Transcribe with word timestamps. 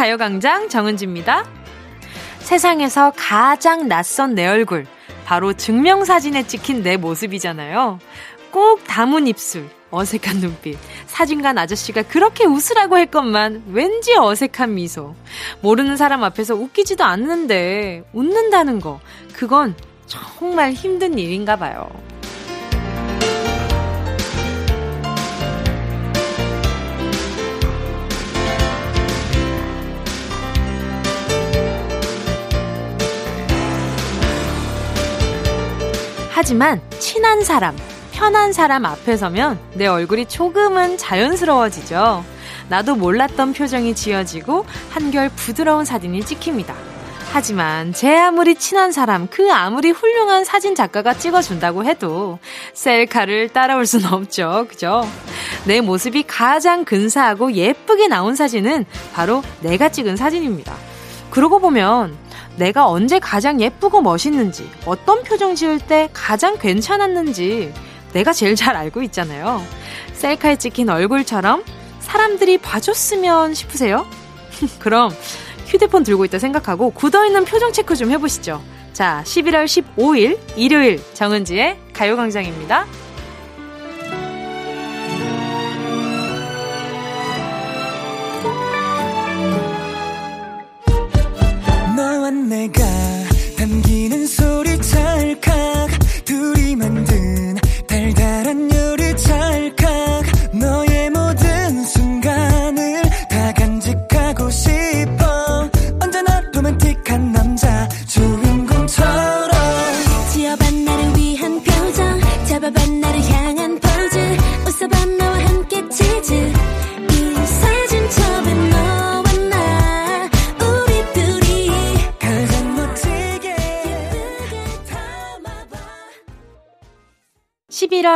가요광장 0.00 0.70
정은지입니다. 0.70 1.44
세상에서 2.38 3.12
가장 3.14 3.86
낯선 3.86 4.34
내 4.34 4.46
얼굴. 4.46 4.86
바로 5.26 5.52
증명사진에 5.52 6.46
찍힌 6.46 6.82
내 6.82 6.96
모습이잖아요. 6.96 7.98
꼭 8.50 8.82
담은 8.84 9.26
입술, 9.26 9.68
어색한 9.90 10.38
눈빛, 10.38 10.78
사진관 11.06 11.58
아저씨가 11.58 12.04
그렇게 12.04 12.46
웃으라고 12.46 12.96
했건만 12.96 13.62
왠지 13.66 14.14
어색한 14.16 14.74
미소. 14.74 15.14
모르는 15.60 15.98
사람 15.98 16.24
앞에서 16.24 16.54
웃기지도 16.54 17.04
않는데 17.04 18.02
웃는다는 18.14 18.80
거, 18.80 19.00
그건 19.34 19.74
정말 20.06 20.72
힘든 20.72 21.18
일인가 21.18 21.56
봐요. 21.56 21.90
하지만 36.42 36.80
친한 36.98 37.44
사람, 37.44 37.76
편한 38.12 38.54
사람 38.54 38.86
앞에 38.86 39.18
서면 39.18 39.58
내 39.74 39.86
얼굴이 39.86 40.24
조금은 40.24 40.96
자연스러워지죠. 40.96 42.24
나도 42.70 42.96
몰랐던 42.96 43.52
표정이 43.52 43.94
지어지고 43.94 44.64
한결 44.88 45.28
부드러운 45.28 45.84
사진이 45.84 46.24
찍힙니다. 46.24 46.74
하지만 47.30 47.92
제 47.92 48.16
아무리 48.16 48.54
친한 48.54 48.90
사람, 48.90 49.26
그 49.26 49.52
아무리 49.52 49.90
훌륭한 49.90 50.46
사진 50.46 50.74
작가가 50.74 51.12
찍어준다고 51.12 51.84
해도 51.84 52.38
셀카를 52.72 53.50
따라올 53.50 53.84
순 53.84 54.06
없죠. 54.06 54.64
그죠? 54.66 55.06
내 55.66 55.82
모습이 55.82 56.22
가장 56.22 56.86
근사하고 56.86 57.52
예쁘게 57.52 58.08
나온 58.08 58.34
사진은 58.34 58.86
바로 59.12 59.42
내가 59.60 59.90
찍은 59.90 60.16
사진입니다. 60.16 60.74
그러고 61.28 61.58
보면 61.60 62.16
내가 62.60 62.86
언제 62.86 63.18
가장 63.18 63.58
예쁘고 63.58 64.02
멋있는지, 64.02 64.68
어떤 64.84 65.22
표정 65.22 65.54
지을 65.54 65.80
때 65.80 66.10
가장 66.12 66.58
괜찮았는지 66.58 67.72
내가 68.12 68.34
제일 68.34 68.54
잘 68.54 68.76
알고 68.76 69.02
있잖아요. 69.04 69.64
셀카에 70.12 70.56
찍힌 70.56 70.90
얼굴처럼 70.90 71.64
사람들이 72.00 72.58
봐줬으면 72.58 73.54
싶으세요? 73.54 74.06
그럼 74.78 75.10
휴대폰 75.68 76.02
들고 76.02 76.26
있다 76.26 76.38
생각하고 76.38 76.90
굳어있는 76.90 77.46
표정 77.46 77.72
체크 77.72 77.96
좀 77.96 78.10
해보시죠. 78.10 78.62
자, 78.92 79.22
11월 79.24 79.64
15일 79.64 80.38
일요일 80.56 81.00
정은지의 81.14 81.78
가요광장입니다. 81.94 82.84
내가 92.50 92.82
담기는 93.56 94.26
소리 94.26 94.76
찰칵 94.82 95.88
둘이 96.24 96.74
만든 96.74 97.54
달달한 97.86 98.49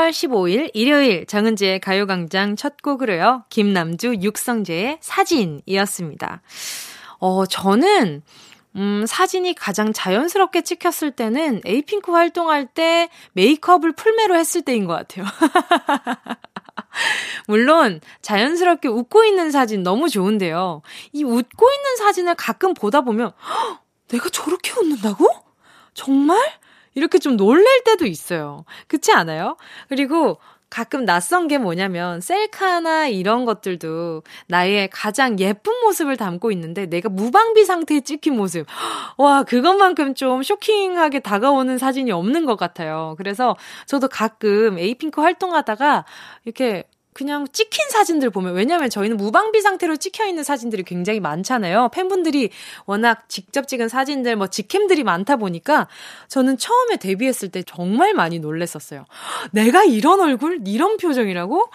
11월 0.04 0.10
15일 0.10 0.70
일요일 0.74 1.26
정은지의 1.26 1.80
가요광장 1.80 2.56
첫 2.56 2.82
곡으로요. 2.82 3.44
김남주 3.48 4.16
육성재의 4.20 4.98
사진이었습니다. 5.00 6.42
어, 7.18 7.46
저는 7.46 8.22
음, 8.76 9.04
사진이 9.06 9.54
가장 9.54 9.92
자연스럽게 9.92 10.62
찍혔을 10.62 11.12
때는 11.12 11.60
에이핑크 11.64 12.10
활동할 12.10 12.66
때 12.66 13.08
메이크업을 13.34 13.92
풀메로 13.92 14.36
했을 14.36 14.62
때인 14.62 14.86
것 14.86 14.94
같아요. 14.94 15.24
물론 17.46 18.00
자연스럽게 18.20 18.88
웃고 18.88 19.24
있는 19.24 19.50
사진 19.50 19.82
너무 19.82 20.08
좋은데요. 20.08 20.82
이 21.12 21.22
웃고 21.22 21.70
있는 21.70 21.96
사진을 21.98 22.34
가끔 22.34 22.74
보다 22.74 23.00
보면 23.00 23.32
"헉, 23.48 23.80
내가 24.08 24.28
저렇게 24.28 24.72
웃는다고? 24.78 25.28
정말? 25.94 26.38
이렇게 26.94 27.18
좀 27.18 27.36
놀랄 27.36 27.82
때도 27.84 28.06
있어요. 28.06 28.64
그렇지 28.88 29.12
않아요? 29.12 29.56
그리고 29.88 30.38
가끔 30.74 31.04
낯선 31.04 31.46
게 31.46 31.56
뭐냐면 31.56 32.20
셀카나 32.20 33.06
이런 33.06 33.44
것들도 33.44 34.24
나의 34.48 34.88
가장 34.90 35.38
예쁜 35.38 35.72
모습을 35.82 36.16
담고 36.16 36.50
있는데 36.50 36.86
내가 36.86 37.08
무방비 37.08 37.64
상태에 37.64 38.00
찍힌 38.00 38.36
모습. 38.36 38.66
와, 39.16 39.44
그것만큼 39.44 40.16
좀 40.16 40.42
쇼킹하게 40.42 41.20
다가오는 41.20 41.78
사진이 41.78 42.10
없는 42.10 42.44
것 42.44 42.56
같아요. 42.56 43.14
그래서 43.18 43.56
저도 43.86 44.08
가끔 44.08 44.76
에이핑크 44.76 45.20
활동하다가 45.20 46.06
이렇게 46.44 46.82
그냥 47.14 47.46
찍힌 47.52 47.88
사진들 47.90 48.30
보면 48.30 48.54
왜냐면 48.54 48.90
저희는 48.90 49.16
무방비 49.16 49.60
상태로 49.62 49.96
찍혀 49.96 50.26
있는 50.26 50.42
사진들이 50.42 50.82
굉장히 50.82 51.20
많잖아요. 51.20 51.88
팬분들이 51.92 52.50
워낙 52.86 53.28
직접 53.28 53.68
찍은 53.68 53.88
사진들 53.88 54.34
뭐 54.36 54.48
직캠들이 54.48 55.04
많다 55.04 55.36
보니까 55.36 55.86
저는 56.28 56.58
처음에 56.58 56.96
데뷔했을 56.96 57.50
때 57.50 57.62
정말 57.62 58.14
많이 58.14 58.40
놀랬었어요. 58.40 59.04
내가 59.52 59.84
이런 59.84 60.20
얼굴, 60.20 60.60
이런 60.66 60.96
표정이라고? 60.96 61.70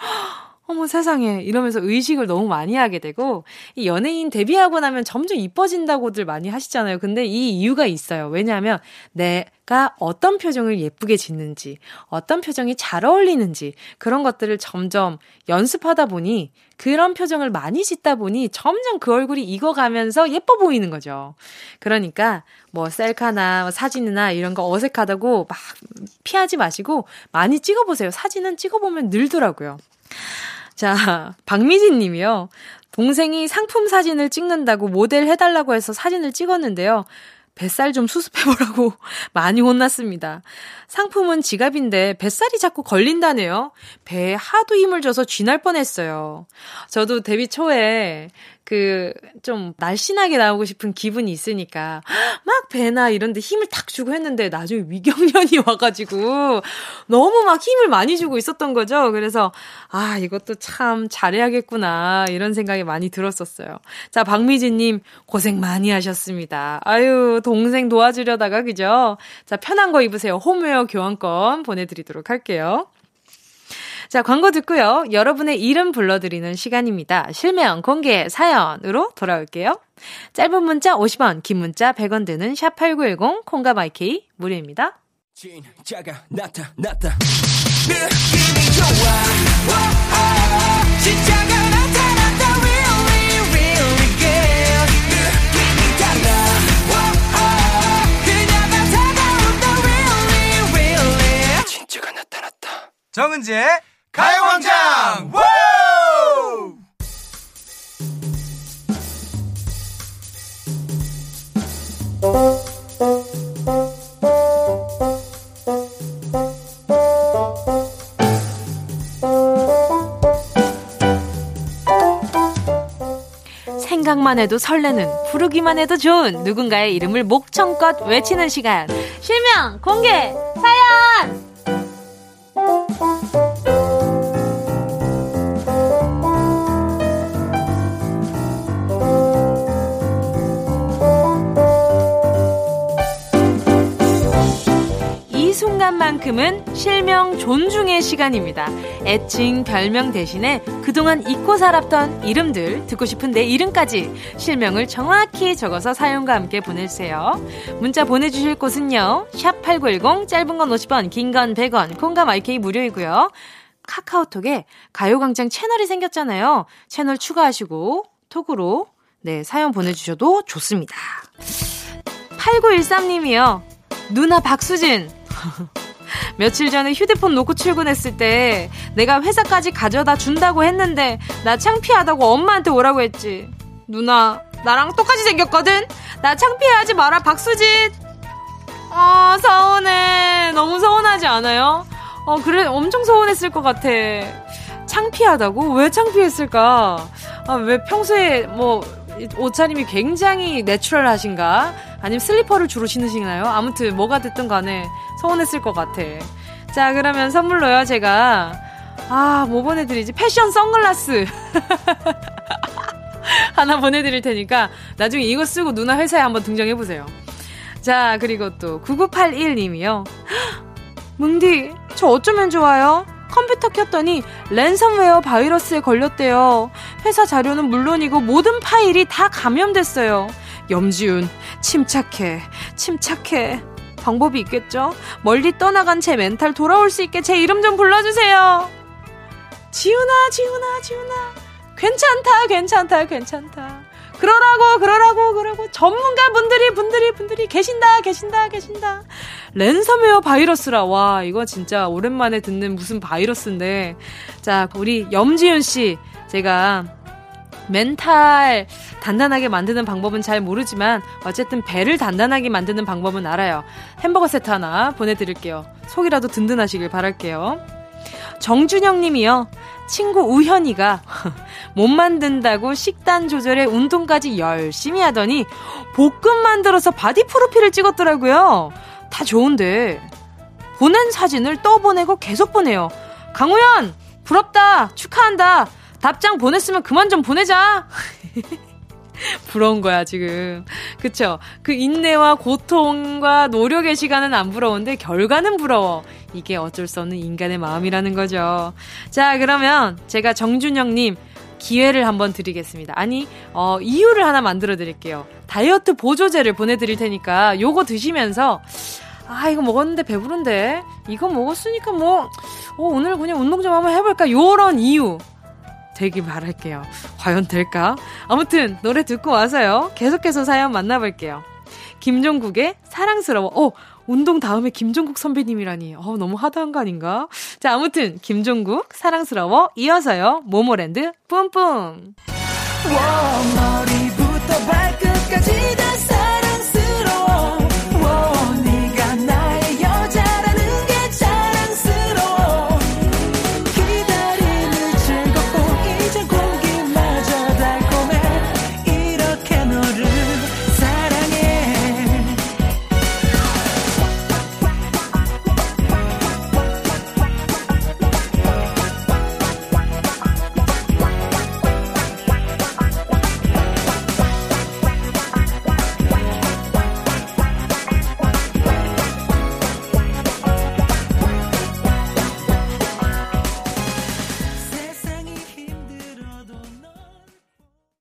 어머 0.70 0.86
세상에 0.86 1.42
이러면서 1.42 1.80
의식을 1.82 2.26
너무 2.26 2.46
많이 2.46 2.76
하게 2.76 3.00
되고 3.00 3.42
이 3.74 3.88
연예인 3.88 4.30
데뷔하고 4.30 4.78
나면 4.78 5.04
점점 5.04 5.36
이뻐진다고들 5.36 6.24
많이 6.24 6.48
하시잖아요. 6.48 7.00
근데 7.00 7.24
이 7.24 7.50
이유가 7.50 7.86
있어요. 7.86 8.28
왜냐하면 8.28 8.78
내가 9.10 9.96
어떤 9.98 10.38
표정을 10.38 10.78
예쁘게 10.78 11.16
짓는지, 11.16 11.78
어떤 12.06 12.40
표정이 12.40 12.76
잘 12.76 13.04
어울리는지 13.04 13.74
그런 13.98 14.22
것들을 14.22 14.58
점점 14.58 15.18
연습하다 15.48 16.06
보니 16.06 16.52
그런 16.76 17.14
표정을 17.14 17.50
많이 17.50 17.82
짓다 17.84 18.14
보니 18.14 18.50
점점 18.50 19.00
그 19.00 19.12
얼굴이 19.12 19.42
익어가면서 19.42 20.30
예뻐 20.30 20.56
보이는 20.56 20.88
거죠. 20.88 21.34
그러니까 21.80 22.44
뭐 22.70 22.88
셀카나 22.88 23.62
뭐 23.62 23.70
사진이나 23.72 24.30
이런 24.30 24.54
거 24.54 24.70
어색하다고 24.70 25.46
막 25.48 25.58
피하지 26.22 26.56
마시고 26.56 27.06
많이 27.32 27.58
찍어보세요. 27.58 28.12
사진은 28.12 28.56
찍어보면 28.56 29.10
늘더라고요. 29.10 29.78
자, 30.80 31.34
박미진 31.44 31.98
님이요. 31.98 32.48
동생이 32.90 33.48
상품 33.48 33.86
사진을 33.86 34.30
찍는다고 34.30 34.88
모델 34.88 35.26
해달라고 35.26 35.74
해서 35.74 35.92
사진을 35.92 36.32
찍었는데요. 36.32 37.04
뱃살 37.54 37.92
좀 37.92 38.06
수습해보라고 38.06 38.94
많이 39.34 39.60
혼났습니다. 39.60 40.40
상품은 40.88 41.42
지갑인데 41.42 42.14
뱃살이 42.14 42.58
자꾸 42.58 42.82
걸린다네요. 42.82 43.72
배에 44.06 44.32
하도 44.32 44.74
힘을 44.74 45.02
줘서 45.02 45.26
쥐날 45.26 45.60
뻔했어요. 45.60 46.46
저도 46.88 47.20
데뷔 47.20 47.46
초에 47.46 48.30
그 48.70 49.12
좀 49.42 49.74
날씬하게 49.78 50.36
나오고 50.38 50.64
싶은 50.64 50.92
기분이 50.92 51.30
있으니까 51.32 52.02
막 52.44 52.68
배나 52.68 53.10
이런 53.10 53.32
데 53.32 53.40
힘을 53.40 53.66
탁 53.66 53.86
주고 53.86 54.12
했는데 54.12 54.48
나중에 54.48 54.84
위경련이 54.88 55.58
와가지고 55.66 56.60
너무 57.06 57.44
막 57.44 57.60
힘을 57.62 57.88
많이 57.88 58.16
주고 58.16 58.38
있었던 58.38 58.74
거죠. 58.74 59.12
그래서 59.12 59.52
아 59.88 60.18
이것도 60.18 60.56
참 60.56 61.08
잘해야겠구나 61.10 62.26
이런 62.28 62.54
생각이 62.54 62.84
많이 62.84 63.08
들었었어요. 63.08 63.78
자 64.10 64.24
박미진님 64.24 65.00
고생 65.26 65.60
많이 65.60 65.90
하셨습니다. 65.90 66.80
아유 66.84 67.40
동생 67.42 67.88
도와주려다가 67.88 68.62
그죠? 68.62 69.16
자 69.46 69.56
편한 69.56 69.92
거 69.92 70.02
입으세요. 70.02 70.36
홈웨어 70.36 70.86
교환권 70.86 71.62
보내드리도록 71.62 72.30
할게요. 72.30 72.86
자, 74.10 74.22
광고 74.22 74.50
듣고요. 74.50 75.04
여러분의 75.12 75.62
이름 75.62 75.92
불러드리는 75.92 76.56
시간입니다. 76.56 77.28
실명 77.30 77.80
공개 77.80 78.28
사연으로 78.28 79.12
돌아올게요. 79.14 79.78
짧은 80.32 80.64
문자 80.64 80.96
50원, 80.96 81.44
긴 81.44 81.58
문자 81.58 81.92
100원 81.92 82.26
드는 82.26 82.54
샵8910, 82.54 83.44
콩과 83.44 83.72
마이케이 83.74 84.26
무료입니다. 84.34 84.98
진짜가 85.34 86.24
나타났다 86.28 87.16
느낌이 87.86 88.60
좋아 88.74 89.06
오오, 89.70 90.98
진짜가 91.00 91.54
나타났다 91.70 92.44
really 92.60 93.38
really 93.46 94.10
good 94.18 94.90
느낌이 95.06 95.80
달라 96.00 96.26
오오, 96.90 97.38
그녀가 98.26 98.74
다가온다 98.90 99.64
really 99.78 100.58
really 100.72 101.64
진짜가 101.64 102.10
나타났다 102.10 102.90
정은지의 103.12 103.64
가요광장! 104.12 105.30
생각만 123.78 124.38
해도 124.38 124.58
설레는 124.58 125.08
부르기만 125.30 125.78
해도 125.78 125.96
좋은 125.96 126.42
누군가의 126.42 126.96
이름을 126.96 127.24
목청껏 127.24 128.02
외치는 128.06 128.48
시간. 128.48 128.88
실명 129.20 129.80
공개 129.80 130.34
사연! 130.56 131.49
순간만큼은 145.80 146.74
실명 146.74 147.38
존중의 147.38 148.02
시간입니다. 148.02 148.68
애칭, 149.06 149.64
별명 149.64 150.12
대신에 150.12 150.62
그동안 150.84 151.26
잊고 151.26 151.56
살았던 151.56 152.24
이름들, 152.24 152.86
듣고 152.86 153.06
싶은 153.06 153.30
내 153.30 153.44
이름까지 153.44 154.12
실명을 154.36 154.86
정확히 154.88 155.56
적어서 155.56 155.94
사연과 155.94 156.34
함께 156.34 156.60
보내주세요. 156.60 157.32
문자 157.80 158.04
보내주실 158.04 158.56
곳은요. 158.56 159.28
샵8910, 159.32 160.28
짧은 160.28 160.58
건 160.58 160.68
50원, 160.68 161.08
긴 161.08 161.32
건 161.32 161.54
100원, 161.54 161.98
콩감 161.98 162.28
IK 162.28 162.58
무료이고요. 162.58 163.30
카카오톡에 163.82 164.66
가요광장 164.92 165.48
채널이 165.48 165.86
생겼잖아요. 165.86 166.66
채널 166.88 167.16
추가하시고 167.16 168.04
톡으로 168.28 168.88
네 169.22 169.42
사연 169.44 169.72
보내주셔도 169.72 170.42
좋습니다. 170.42 170.94
8913님이요. 172.36 173.62
누나 174.10 174.40
박수진. 174.40 175.19
며칠 176.36 176.70
전에 176.70 176.92
휴대폰 176.92 177.34
놓고 177.34 177.54
출근했을 177.54 178.16
때 178.16 178.70
내가 178.94 179.20
회사까지 179.22 179.70
가져다 179.70 180.16
준다고 180.16 180.64
했는데 180.64 181.18
나 181.44 181.56
창피하다고 181.56 182.24
엄마한테 182.24 182.70
오라고 182.70 183.00
했지. 183.02 183.48
누나, 183.86 184.42
나랑 184.64 184.94
똑같이 184.94 185.24
생겼거든? 185.24 185.86
나 186.22 186.34
창피해하지 186.36 186.94
마라, 186.94 187.20
박수진! 187.20 187.92
아, 188.92 189.38
서운해. 189.40 190.52
너무 190.52 190.78
서운하지 190.78 191.26
않아요? 191.26 191.86
어, 192.26 192.36
그래, 192.36 192.66
엄청 192.66 193.04
서운했을 193.04 193.50
것 193.50 193.62
같아. 193.62 193.88
창피하다고? 194.86 195.74
왜 195.74 195.90
창피했을까? 195.90 197.08
아, 197.46 197.54
왜 197.54 197.82
평소에 197.84 198.42
뭐, 198.46 198.82
옷차림이 199.36 199.86
굉장히 199.86 200.62
natural 200.62 201.06
하신가? 201.06 201.74
아니면 202.00 202.20
슬리퍼를 202.20 202.68
주로 202.68 202.86
신으시나요? 202.86 203.44
아무튼 203.44 203.96
뭐가 203.96 204.20
됐든 204.20 204.48
간에 204.48 204.86
서운했을 205.22 205.62
것 205.62 205.72
같아. 205.72 206.02
자, 206.74 206.92
그러면 206.92 207.30
선물로요, 207.30 207.84
제가. 207.84 208.52
아, 209.08 209.46
뭐 209.48 209.62
보내드리지? 209.62 210.12
패션 210.12 210.50
선글라스. 210.50 211.26
하나 213.54 213.78
보내드릴 213.78 214.22
테니까 214.22 214.70
나중에 214.96 215.22
이거 215.24 215.44
쓰고 215.44 215.72
누나 215.72 215.96
회사에 215.96 216.20
한번 216.20 216.42
등장해보세요. 216.42 217.06
자, 217.80 218.18
그리고 218.20 218.56
또 218.58 218.80
9981님이요. 218.82 220.04
뭉디, 221.16 221.72
저 221.94 222.08
어쩌면 222.08 222.50
좋아요? 222.50 223.06
컴퓨터 223.30 223.68
켰더니 223.68 224.22
랜섬웨어 224.50 225.20
바이러스에 225.20 225.80
걸렸대요. 225.80 226.70
회사 227.04 227.24
자료는 227.26 227.66
물론이고 227.66 228.20
모든 228.20 228.60
파일이 228.60 229.06
다 229.08 229.28
감염됐어요. 229.28 230.28
염지훈, 230.70 231.28
침착해, 231.60 232.42
침착해. 232.76 233.62
방법이 234.02 234.40
있겠죠? 234.40 234.94
멀리 235.22 235.56
떠나간 235.58 236.00
제 236.00 236.16
멘탈 236.16 236.54
돌아올 236.54 236.90
수 236.90 237.02
있게 237.02 237.20
제 237.20 237.36
이름 237.38 237.60
좀 237.60 237.76
불러주세요. 237.76 238.70
지훈아, 239.70 240.30
지훈아, 240.30 240.80
지훈아. 240.82 241.14
괜찮다, 241.76 242.46
괜찮다, 242.48 243.04
괜찮다. 243.04 243.89
그러라고, 244.20 244.78
그러라고, 244.78 245.32
그러고. 245.34 245.70
전문가 245.72 246.30
분들이, 246.32 246.74
분들이, 246.74 247.12
분들이 247.12 247.46
계신다, 247.46 248.00
계신다, 248.02 248.48
계신다. 248.48 249.02
랜섬웨어 249.54 250.20
바이러스라. 250.20 250.84
와, 250.84 251.22
이거 251.22 251.44
진짜 251.44 251.88
오랜만에 251.88 252.40
듣는 252.40 252.76
무슨 252.76 253.00
바이러스인데. 253.00 253.96
자, 254.42 254.68
우리 254.74 255.06
염지윤 255.10 255.62
씨. 255.62 255.98
제가 256.28 256.84
멘탈 257.68 258.66
단단하게 259.00 259.48
만드는 259.48 259.84
방법은 259.84 260.22
잘 260.22 260.40
모르지만 260.40 261.02
어쨌든 261.24 261.62
배를 261.62 261.98
단단하게 261.98 262.48
만드는 262.48 262.84
방법은 262.84 263.26
알아요. 263.26 263.64
햄버거 264.00 264.26
세트 264.26 264.50
하나 264.50 264.90
보내드릴게요. 264.90 265.64
속이라도 265.86 266.28
든든하시길 266.28 266.88
바랄게요. 266.88 267.60
정준영 268.40 269.00
님이요. 269.00 269.48
친구 269.90 270.20
우현이가 270.20 271.02
몸 271.74 271.88
만든다고 271.88 272.74
식단 272.74 273.28
조절에 273.28 273.64
운동까지 273.64 274.38
열심히 274.38 275.00
하더니 275.00 275.44
복근 275.94 276.42
만들어서 276.42 276.92
바디 276.92 277.24
프로필을 277.24 277.72
찍었더라고요. 277.72 278.72
다 279.10 279.24
좋은데 279.24 280.00
보낸 280.78 281.10
사진을 281.10 281.62
또 281.62 281.78
보내고 281.78 282.16
계속 282.16 282.52
보내요. 282.52 282.88
강우현 283.34 283.92
부럽다 284.24 284.94
축하한다 284.94 285.66
답장 286.00 286.38
보냈으면 286.38 286.82
그만 286.84 287.10
좀 287.10 287.20
보내자. 287.22 287.86
부러운 289.48 289.80
거야, 289.80 290.04
지금. 290.04 290.64
그쵸? 291.00 291.38
그 291.62 291.72
인내와 291.72 292.36
고통과 292.36 293.48
노력의 293.48 293.96
시간은 293.96 294.34
안 294.34 294.50
부러운데 294.50 294.96
결과는 294.96 295.56
부러워. 295.56 296.02
이게 296.32 296.56
어쩔 296.56 296.86
수 296.86 297.00
없는 297.00 297.16
인간의 297.16 297.58
마음이라는 297.58 298.14
거죠. 298.14 298.72
자, 299.10 299.38
그러면 299.38 299.98
제가 300.06 300.32
정준영님 300.32 301.16
기회를 301.58 302.06
한번 302.06 302.32
드리겠습니다. 302.32 302.94
아니, 302.96 303.28
어, 303.52 303.78
이유를 303.80 304.24
하나 304.24 304.40
만들어 304.40 304.76
드릴게요. 304.76 305.26
다이어트 305.46 305.94
보조제를 305.94 306.54
보내드릴 306.54 306.96
테니까 306.96 307.60
요거 307.60 307.84
드시면서 307.84 308.62
아, 309.28 309.48
이거 309.48 309.62
먹었는데 309.62 310.02
배부른데? 310.02 310.82
이거 311.08 311.28
먹었으니까 311.28 311.92
뭐, 311.92 312.24
어, 312.24 312.30
오늘 312.78 313.16
그냥 313.16 313.40
운동 313.40 313.62
좀 313.62 313.72
한번 313.72 313.92
해볼까? 313.92 314.28
요런 314.28 314.80
이유. 314.80 315.18
되길 316.00 316.24
바랄게요. 316.24 316.82
과연 317.18 317.46
될까? 317.46 317.94
아무튼 318.26 318.78
노래 318.82 319.04
듣고 319.04 319.30
와서요. 319.30 319.92
계속해서 319.94 320.46
사연 320.46 320.72
만나볼게요. 320.72 321.42
김종국의 322.00 322.76
사랑스러워. 322.84 323.50
어, 323.54 323.72
운동 324.06 324.40
다음에 324.40 324.70
김종국 324.70 325.18
선배님이라니. 325.18 325.96
어, 325.96 326.16
너무 326.18 326.36
하드한 326.36 326.72
거 326.72 326.80
아닌가? 326.80 327.28
자, 327.60 327.74
아무튼 327.74 328.18
김종국 328.22 328.94
사랑스러워 328.94 329.68
이어서요. 329.76 330.40
모모랜드 330.46 331.12
뿜뿜. 331.28 332.14
머리부터 333.54 334.66
발끝까지 334.66 335.76
다 335.76 335.96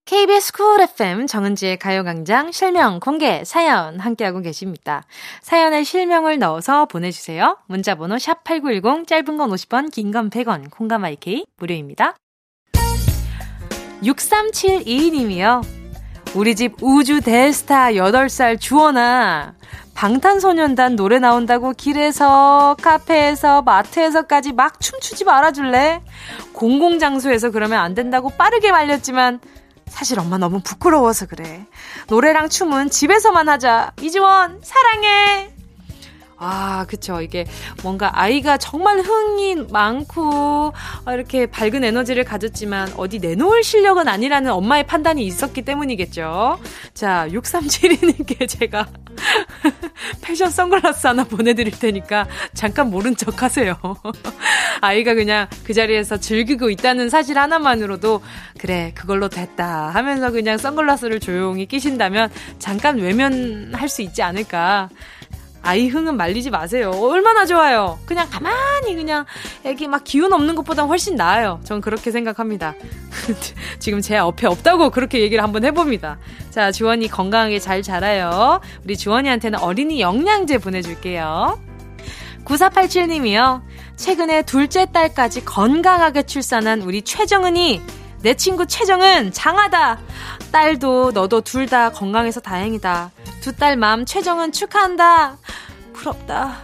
KBS 0.10 0.54
쿨 0.54 0.82
FM 0.82 1.28
정은지의 1.28 1.78
가요광장 1.78 2.52
실명 2.52 3.00
공개 3.00 3.44
사연 3.46 4.00
함께하고 4.00 4.42
계십니다. 4.42 5.04
사연에 5.44 5.84
실명을 5.84 6.40
넣어서 6.40 6.86
보내주세요. 6.86 7.60
문자번호 7.68 8.16
샵8910 8.16 9.06
짧은 9.06 9.38
건 9.38 9.52
50원 9.52 9.92
긴 9.92 10.12
건 10.12 10.32
100원 10.32 10.72
콩감 10.72 11.04
IK 11.04 11.46
무료입니다. 11.58 12.16
6372님이요. 14.02 15.64
우리 16.34 16.56
집 16.56 16.74
우주 16.82 17.22
대스타 17.22 17.92
8살 17.92 18.60
주원아. 18.60 19.54
방탄소년단 19.94 20.96
노래 20.96 21.20
나온다고 21.20 21.74
길에서, 21.74 22.76
카페에서, 22.82 23.62
마트에서까지 23.62 24.54
막 24.54 24.80
춤추지 24.80 25.26
말아줄래? 25.26 26.02
공공장소에서 26.54 27.52
그러면 27.52 27.80
안 27.80 27.94
된다고 27.94 28.30
빠르게 28.30 28.72
말렸지만, 28.72 29.42
사실 29.90 30.20
엄마 30.20 30.38
너무 30.38 30.62
부끄러워서 30.62 31.26
그래. 31.26 31.66
노래랑 32.08 32.50
춤은 32.50 32.90
집에서만 32.90 33.50
하자. 33.50 33.92
이지원, 34.02 34.60
사랑해! 34.64 35.50
아, 36.42 36.86
그쵸. 36.88 37.20
이게 37.22 37.46
뭔가 37.84 38.12
아이가 38.14 38.58
정말 38.58 39.02
흥이 39.02 39.68
많고, 39.72 40.74
어, 41.06 41.12
이렇게 41.12 41.46
밝은 41.46 41.84
에너지를 41.84 42.24
가졌지만 42.24 42.94
어디 42.96 43.20
내놓을 43.20 43.62
실력은 43.62 44.08
아니라는 44.08 44.52
엄마의 44.52 44.88
판단이 44.88 45.26
있었기 45.26 45.64
때문이겠죠. 45.64 46.60
자, 46.94 47.28
6372님께 47.30 48.48
제가 48.48 48.88
패션 50.22 50.50
선글라스 50.50 51.08
하나 51.08 51.24
보내드릴 51.24 51.78
테니까 51.78 52.28
잠깐 52.54 52.90
모른 52.90 53.16
척 53.16 53.44
하세요. 53.44 53.76
아이가 54.82 55.14
그냥 55.14 55.48
그 55.64 55.74
자리에서 55.74 56.18
즐기고 56.18 56.70
있다는 56.70 57.10
사실 57.10 57.38
하나만으로도 57.38 58.22
그래, 58.58 58.92
그걸로 58.96 59.30
됐다 59.30 59.90
하면서 59.90 60.32
그냥 60.32 60.58
선글라스를 60.58 61.20
조용히 61.20 61.66
끼신다면 61.66 62.30
잠깐 62.60 62.98
외면할 62.98 63.90
수 63.90 64.02
있지 64.02 64.22
않을까. 64.22 64.90
아이 65.62 65.88
흥은 65.88 66.18
말리지 66.18 66.50
마세요. 66.50 66.92
얼마나 66.92 67.46
좋아요. 67.46 68.00
그냥 68.06 68.28
가만히 68.30 68.96
그냥 68.96 69.26
애기 69.64 69.88
막 69.88 70.04
기운 70.04 70.34
없는 70.34 70.56
것보다 70.56 70.84
훨씬 70.84 71.16
나아요. 71.16 71.60
전 71.64 71.82
그렇게 71.82 72.12
생각합니다. 72.12 72.76
지금 73.80 74.02
제 74.02 74.16
옆에 74.16 74.48
없다고 74.48 74.90
그렇게 74.90 75.20
얘기를 75.22 75.44
한번 75.44 75.66
해봅니다. 75.66 76.18
자, 76.50 76.72
주원이 76.72 77.08
건강하게 77.08 77.60
잘 77.60 77.82
자라요. 77.82 78.62
우리 78.84 78.98
주원이한테는 78.98 79.60
어린이 79.60 80.02
영양제 80.02 80.60
보내줄게요. 80.60 81.60
9487님이요. 82.46 83.62
최근에 83.96 84.44
둘째 84.44 84.86
딸까지 84.92 85.46
건강하게 85.46 86.24
출산한 86.24 86.82
우리 86.82 87.02
최정은이 87.02 87.82
내 88.22 88.34
친구 88.34 88.66
최정은 88.66 89.32
장하다. 89.32 90.00
딸도 90.52 91.12
너도 91.12 91.42
둘 91.42 91.68
다 91.68 91.92
건강해서 91.92 92.40
다행이다. 92.40 93.12
두 93.42 93.54
딸 93.56 93.78
맘 93.78 94.06
최정은 94.06 94.52
축하한다. 94.52 95.38
부럽다. 95.94 96.58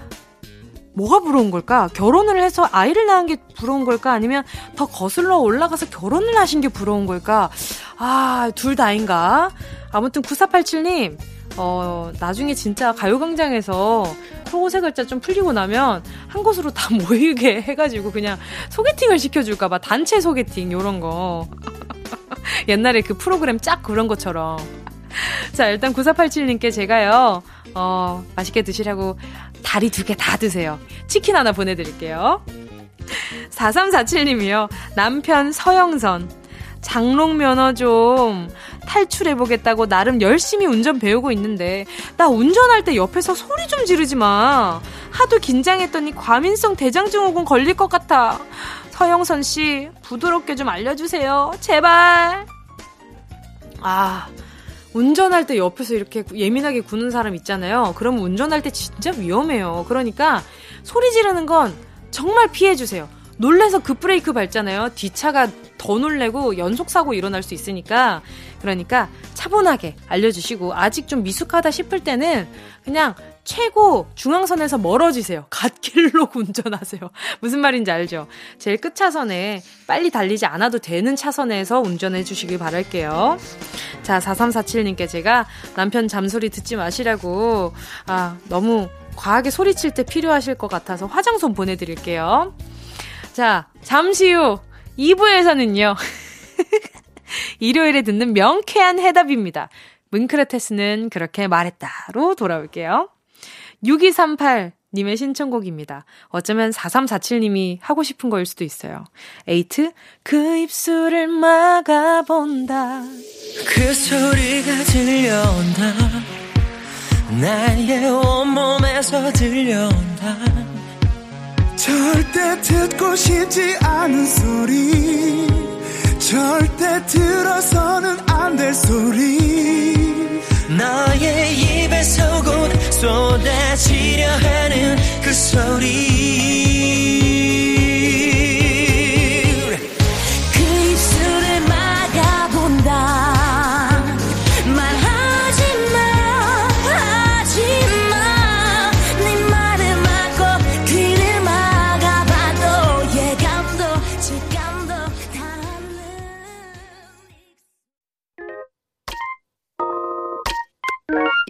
뭐가 0.93 1.19
부러운 1.19 1.51
걸까? 1.51 1.89
결혼을 1.93 2.41
해서 2.41 2.67
아이를 2.71 3.05
낳은 3.05 3.25
게 3.27 3.37
부러운 3.57 3.83
걸까? 3.85 4.13
아니면 4.13 4.43
더 4.75 4.85
거슬러 4.85 5.37
올라가서 5.37 5.87
결혼을 5.87 6.37
하신 6.37 6.61
게 6.61 6.69
부러운 6.69 7.05
걸까? 7.05 7.49
아, 7.97 8.49
둘 8.55 8.75
다인가? 8.77 9.51
아무튼 9.91 10.21
9487님, 10.21 11.17
어, 11.57 12.11
나중에 12.19 12.53
진짜 12.53 12.93
가요광장에서 12.93 14.05
속옷의 14.47 14.81
글자 14.81 15.05
좀 15.05 15.19
풀리고 15.19 15.51
나면 15.51 16.01
한 16.27 16.43
곳으로 16.43 16.71
다 16.71 16.87
모이게 16.95 17.61
해가지고 17.61 18.11
그냥 18.11 18.37
소개팅을 18.69 19.19
시켜줄까봐 19.19 19.79
단체 19.79 20.21
소개팅 20.21 20.71
요런 20.71 21.01
거 21.01 21.47
옛날에 22.67 23.01
그 23.01 23.15
프로그램 23.17 23.59
짝 23.59 23.83
그런 23.83 24.07
것처럼. 24.07 24.57
자 25.53 25.69
일단 25.69 25.93
9487님께 25.93 26.73
제가요 26.73 27.41
어 27.73 28.23
맛있게 28.35 28.61
드시라고 28.63 29.17
다리 29.63 29.89
두 29.89 30.03
개 30.03 30.15
다 30.15 30.37
드세요. 30.37 30.79
치킨 31.07 31.35
하나 31.35 31.51
보내드릴게요. 31.51 32.41
4347님이요. 33.51 34.69
남편 34.95 35.51
서영선. 35.51 36.29
장롱 36.81 37.37
면허 37.37 37.73
좀 37.73 38.47
탈출해보겠다고 38.85 39.87
나름 39.87 40.21
열심히 40.21 40.67
운전 40.67 40.99
배우고 40.99 41.31
있는데 41.31 41.85
나 42.15 42.27
운전할 42.27 42.83
때 42.83 42.95
옆에서 42.95 43.33
소리 43.33 43.67
좀 43.67 43.85
지르지 43.85 44.15
마. 44.15 44.79
하도 45.09 45.39
긴장했더니 45.39 46.13
과민성 46.13 46.75
대장증후군 46.75 47.45
걸릴 47.45 47.73
것 47.73 47.87
같아. 47.89 48.39
서영선 48.95 49.43
씨 49.43 49.89
부드럽게 50.03 50.55
좀 50.55 50.69
알려주세요. 50.69 51.51
제발. 51.59 52.45
아. 53.81 54.27
운전할 54.93 55.45
때 55.45 55.57
옆에서 55.57 55.93
이렇게 55.93 56.23
예민하게 56.33 56.79
구는 56.79 57.11
사람 57.11 57.35
있잖아요. 57.35 57.93
그럼 57.97 58.19
운전할 58.19 58.61
때 58.61 58.69
진짜 58.69 59.11
위험해요. 59.11 59.83
그러니까 59.89 60.41
소리 60.83 61.11
지르는 61.11 61.45
건 61.45 61.75
정말 62.11 62.49
피해주세요. 62.49 63.09
놀래서 63.35 63.79
급브레이크 63.79 64.31
밟잖아요. 64.31 64.91
뒷차가 64.95 65.49
더 65.77 65.97
놀래고 65.97 66.57
연속사고 66.57 67.13
일어날 67.13 67.43
수 67.43 67.53
있으니까. 67.53 68.21
그러니까 68.61 69.09
차분하게 69.33 69.97
알려주시고, 70.07 70.73
아직 70.73 71.09
좀 71.09 71.23
미숙하다 71.23 71.71
싶을 71.71 71.99
때는 71.99 72.47
그냥 72.85 73.13
최고 73.45 74.07
중앙선에서 74.15 74.79
멀어지세요. 74.79 75.45
갓길로 75.49 76.29
운전하세요. 76.35 77.01
무슨 77.39 77.59
말인지 77.61 77.91
알죠? 77.91 78.27
제일 78.57 78.77
끝 78.77 78.95
차선에 78.95 79.61
빨리 79.87 80.09
달리지 80.09 80.47
않아도 80.47 80.79
되는 80.79 81.15
차선에서 81.15 81.79
운전해 81.79 82.23
주시길 82.23 82.57
바랄게요. 82.57 83.37
자, 84.01 84.19
4347님께 84.19 85.07
제가 85.07 85.45
남편 85.75 86.07
잠소리 86.07 86.49
듣지 86.49 86.75
마시라고, 86.75 87.73
아, 88.07 88.37
너무 88.49 88.89
과하게 89.15 89.51
소리칠 89.51 89.91
때 89.91 90.03
필요하실 90.03 90.55
것 90.55 90.67
같아서 90.67 91.05
화장솜 91.05 91.53
보내드릴게요. 91.53 92.53
자, 93.31 93.67
잠시 93.81 94.33
후 94.33 94.59
2부에서는요. 94.97 95.95
일요일에 97.59 98.01
듣는 98.01 98.33
명쾌한 98.33 98.99
해답입니다. 98.99 99.69
문크레테스는 100.09 101.09
그렇게 101.11 101.47
말했다로 101.47 102.35
돌아올게요. 102.35 103.09
6238 103.85 104.73
님의 104.93 105.17
신청곡입니다. 105.17 106.05
어쩌면 106.29 106.71
4347님이 106.71 107.79
하고 107.81 108.01
싶은 108.01 108.29
거일 108.29 108.45
수도 108.45 108.63
있어요. 108.63 109.03
에이트 109.47 109.91
그 110.23 110.57
입술을 110.57 111.27
막아본다. 111.27 113.01
그 113.67 113.93
소리가 113.93 114.83
들려온다 114.85 115.93
나의 117.41 118.09
온몸에서 118.09 119.31
들려온다 119.33 120.37
절대 121.75 122.61
듣고 122.61 123.15
싶지 123.15 123.75
않은 123.81 124.25
소리 124.25 125.47
절대 126.19 127.05
들어서는 127.05 128.17
안 128.29 128.55
될 128.55 128.73
소리 128.73 130.41
너의 130.77 131.57
입에서 131.57 132.43
곧 132.43 132.69
쏟아지려 132.91 134.27
하는 134.29 134.95
그 135.21 135.33
소리 135.33 137.24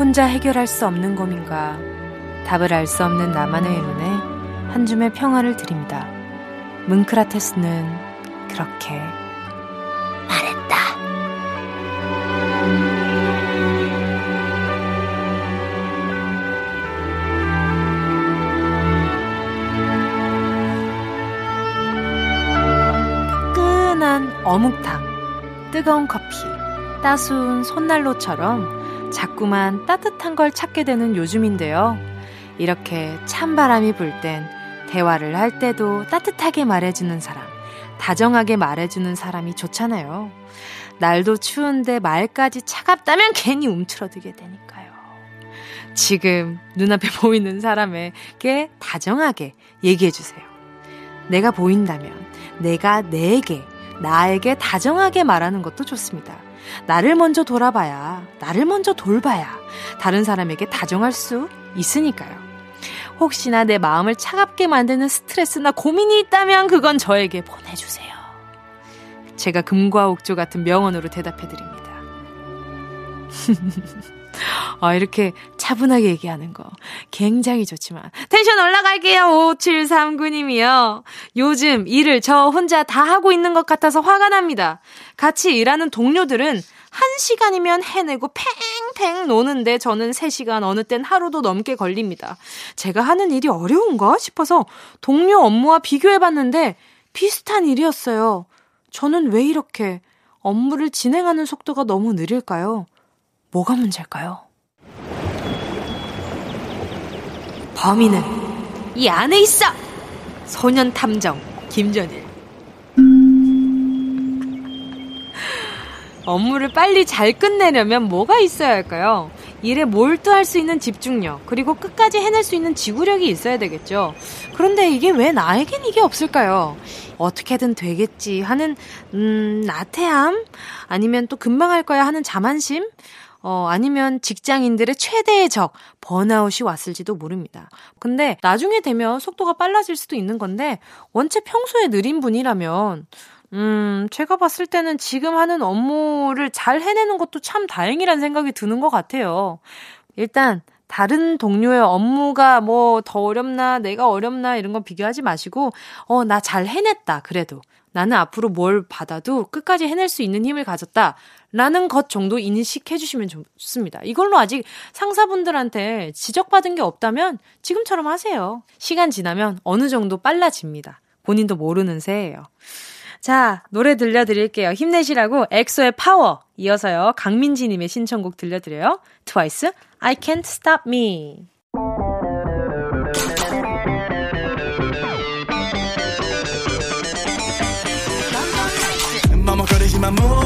혼자 0.00 0.24
해결할 0.24 0.66
수 0.66 0.86
없는 0.86 1.14
고민과 1.14 1.78
답을 2.46 2.72
알 2.72 2.86
수 2.86 3.04
없는 3.04 3.32
나만의 3.32 3.70
의문에 3.70 4.04
한 4.72 4.86
줌의 4.86 5.12
평화를 5.12 5.58
드립니다. 5.58 6.08
문크라테스는 6.86 8.48
그렇게 8.48 8.98
말했다 10.26 10.76
뜨끈한 23.52 24.32
어묵탕, 24.44 25.70
뜨거운 25.72 26.08
커피, 26.08 26.24
따스운 27.02 27.62
손난로처럼 27.62 28.79
자꾸만 29.10 29.86
따뜻한 29.86 30.36
걸 30.36 30.50
찾게 30.50 30.84
되는 30.84 31.16
요즘인데요. 31.16 31.98
이렇게 32.58 33.16
찬바람이 33.26 33.94
불 33.94 34.20
땐 34.20 34.44
대화를 34.90 35.36
할 35.36 35.58
때도 35.58 36.06
따뜻하게 36.06 36.64
말해주는 36.64 37.20
사람, 37.20 37.44
다정하게 37.98 38.56
말해주는 38.56 39.14
사람이 39.14 39.54
좋잖아요. 39.54 40.30
날도 40.98 41.38
추운데 41.38 41.98
말까지 42.00 42.62
차갑다면 42.62 43.32
괜히 43.34 43.66
움츠러들게 43.66 44.32
되니까요. 44.32 44.90
지금 45.94 46.58
눈앞에 46.76 47.08
보이는 47.20 47.60
사람에게 47.60 48.70
다정하게 48.78 49.54
얘기해주세요. 49.82 50.40
내가 51.28 51.50
보인다면 51.50 52.12
내가 52.58 53.02
내게, 53.02 53.62
나에게 54.02 54.56
다정하게 54.56 55.24
말하는 55.24 55.62
것도 55.62 55.84
좋습니다. 55.84 56.36
나를 56.86 57.14
먼저 57.14 57.44
돌아봐야, 57.44 58.26
나를 58.38 58.64
먼저 58.64 58.92
돌봐야 58.92 59.58
다른 60.00 60.24
사람에게 60.24 60.66
다정할 60.66 61.12
수 61.12 61.48
있으니까요. 61.76 62.36
혹시나 63.18 63.64
내 63.64 63.78
마음을 63.78 64.14
차갑게 64.14 64.66
만드는 64.66 65.08
스트레스나 65.08 65.72
고민이 65.72 66.20
있다면 66.20 66.66
그건 66.68 66.98
저에게 66.98 67.42
보내주세요. 67.42 68.10
제가 69.36 69.62
금과 69.62 70.08
옥조 70.08 70.36
같은 70.36 70.64
명언으로 70.64 71.08
대답해 71.08 71.48
드립니다. 71.48 71.90
아, 74.80 74.94
이렇게 74.94 75.32
차분하게 75.56 76.06
얘기하는 76.06 76.52
거 76.52 76.64
굉장히 77.10 77.66
좋지만 77.66 78.10
텐션 78.28 78.58
올라갈게요. 78.58 79.22
5739님이요. 79.58 81.02
요즘 81.36 81.86
일을 81.86 82.20
저 82.20 82.48
혼자 82.48 82.82
다 82.82 83.02
하고 83.02 83.32
있는 83.32 83.54
것 83.54 83.66
같아서 83.66 84.00
화가 84.00 84.28
납니다. 84.28 84.80
같이 85.16 85.56
일하는 85.56 85.90
동료들은 85.90 86.60
한 86.90 87.08
시간이면 87.18 87.84
해내고 87.84 88.30
팽팽 88.34 89.28
노는데 89.28 89.78
저는 89.78 90.10
3시간 90.10 90.64
어느 90.64 90.82
땐 90.82 91.04
하루도 91.04 91.40
넘게 91.40 91.76
걸립니다. 91.76 92.36
제가 92.74 93.00
하는 93.00 93.30
일이 93.30 93.48
어려운가 93.48 94.18
싶어서 94.18 94.66
동료 95.00 95.38
업무와 95.38 95.78
비교해봤는데 95.78 96.76
비슷한 97.12 97.66
일이었어요. 97.66 98.46
저는 98.90 99.32
왜 99.32 99.44
이렇게 99.44 100.00
업무를 100.40 100.90
진행하는 100.90 101.46
속도가 101.46 101.84
너무 101.84 102.12
느릴까요? 102.12 102.86
뭐가 103.52 103.74
문제일까요? 103.74 104.38
범인은 107.74 108.22
이 108.94 109.08
안에 109.08 109.40
있어! 109.40 109.66
소년 110.44 110.92
탐정 110.92 111.40
김전일. 111.68 112.24
업무를 116.26 116.68
빨리 116.68 117.04
잘 117.06 117.32
끝내려면 117.32 118.04
뭐가 118.04 118.38
있어야 118.38 118.68
할까요? 118.70 119.30
일에 119.62 119.84
몰두할 119.84 120.44
수 120.44 120.58
있는 120.58 120.78
집중력, 120.78 121.44
그리고 121.46 121.74
끝까지 121.74 122.18
해낼 122.18 122.44
수 122.44 122.54
있는 122.54 122.74
지구력이 122.74 123.26
있어야 123.28 123.58
되겠죠. 123.58 124.14
그런데 124.54 124.90
이게 124.90 125.10
왜 125.10 125.32
나에겐 125.32 125.84
이게 125.86 126.00
없을까요? 126.00 126.76
어떻게든 127.18 127.74
되겠지 127.74 128.42
하는, 128.42 128.76
음, 129.14 129.62
나태함? 129.66 130.44
아니면 130.86 131.26
또 131.26 131.36
금방 131.36 131.72
할 131.72 131.82
거야 131.82 132.06
하는 132.06 132.22
자만심? 132.22 132.86
어, 133.42 133.66
아니면 133.70 134.20
직장인들의 134.20 134.96
최대의 134.96 135.48
적, 135.48 135.72
번아웃이 136.00 136.64
왔을지도 136.64 137.14
모릅니다. 137.14 137.68
근데 137.98 138.36
나중에 138.42 138.80
되면 138.80 139.18
속도가 139.18 139.54
빨라질 139.54 139.96
수도 139.96 140.14
있는 140.16 140.38
건데, 140.38 140.78
원체 141.12 141.40
평소에 141.40 141.88
느린 141.88 142.20
분이라면, 142.20 143.06
음, 143.54 144.06
제가 144.10 144.36
봤을 144.36 144.66
때는 144.66 144.98
지금 144.98 145.36
하는 145.36 145.62
업무를 145.62 146.50
잘 146.50 146.80
해내는 146.82 147.18
것도 147.18 147.40
참 147.40 147.66
다행이란 147.66 148.20
생각이 148.20 148.52
드는 148.52 148.80
것 148.80 148.90
같아요. 148.90 149.58
일단, 150.16 150.62
다른 150.88 151.38
동료의 151.38 151.80
업무가 151.80 152.60
뭐 152.60 153.00
더 153.02 153.20
어렵나, 153.20 153.78
내가 153.78 154.08
어렵나, 154.08 154.56
이런 154.56 154.72
거 154.72 154.80
비교하지 154.80 155.22
마시고, 155.22 155.70
어, 156.06 156.24
나 156.24 156.40
잘 156.40 156.66
해냈다, 156.66 157.20
그래도. 157.20 157.60
나는 157.92 158.16
앞으로 158.18 158.48
뭘 158.50 158.86
받아도 158.88 159.46
끝까지 159.46 159.86
해낼 159.88 160.08
수 160.08 160.22
있는 160.22 160.44
힘을 160.44 160.64
가졌다. 160.64 161.16
라는 161.52 161.88
것 161.88 162.08
정도 162.08 162.38
인식해 162.38 162.96
주시면 162.96 163.28
좋습니다. 163.28 164.00
이걸로 164.04 164.38
아직 164.38 164.64
상사분들한테 164.92 166.12
지적받은 166.14 166.76
게 166.76 166.82
없다면 166.82 167.38
지금처럼 167.62 168.06
하세요. 168.06 168.62
시간 168.78 169.10
지나면 169.10 169.58
어느 169.64 169.88
정도 169.88 170.16
빨라집니다. 170.16 171.00
본인도 171.22 171.56
모르는 171.56 172.00
새예요. 172.00 172.44
자, 173.20 173.64
노래 173.70 173.96
들려드릴게요. 173.96 174.72
힘내시라고 174.72 175.46
엑소의 175.50 175.92
파워. 175.92 176.40
이어서요. 176.56 177.12
강민지님의 177.16 177.88
신청곡 177.88 178.36
들려드려요. 178.36 179.00
트와이스, 179.26 179.72
I 179.98 180.14
can't 180.14 180.46
stop 180.46 180.82
me. 180.86 181.48
머 190.10 190.39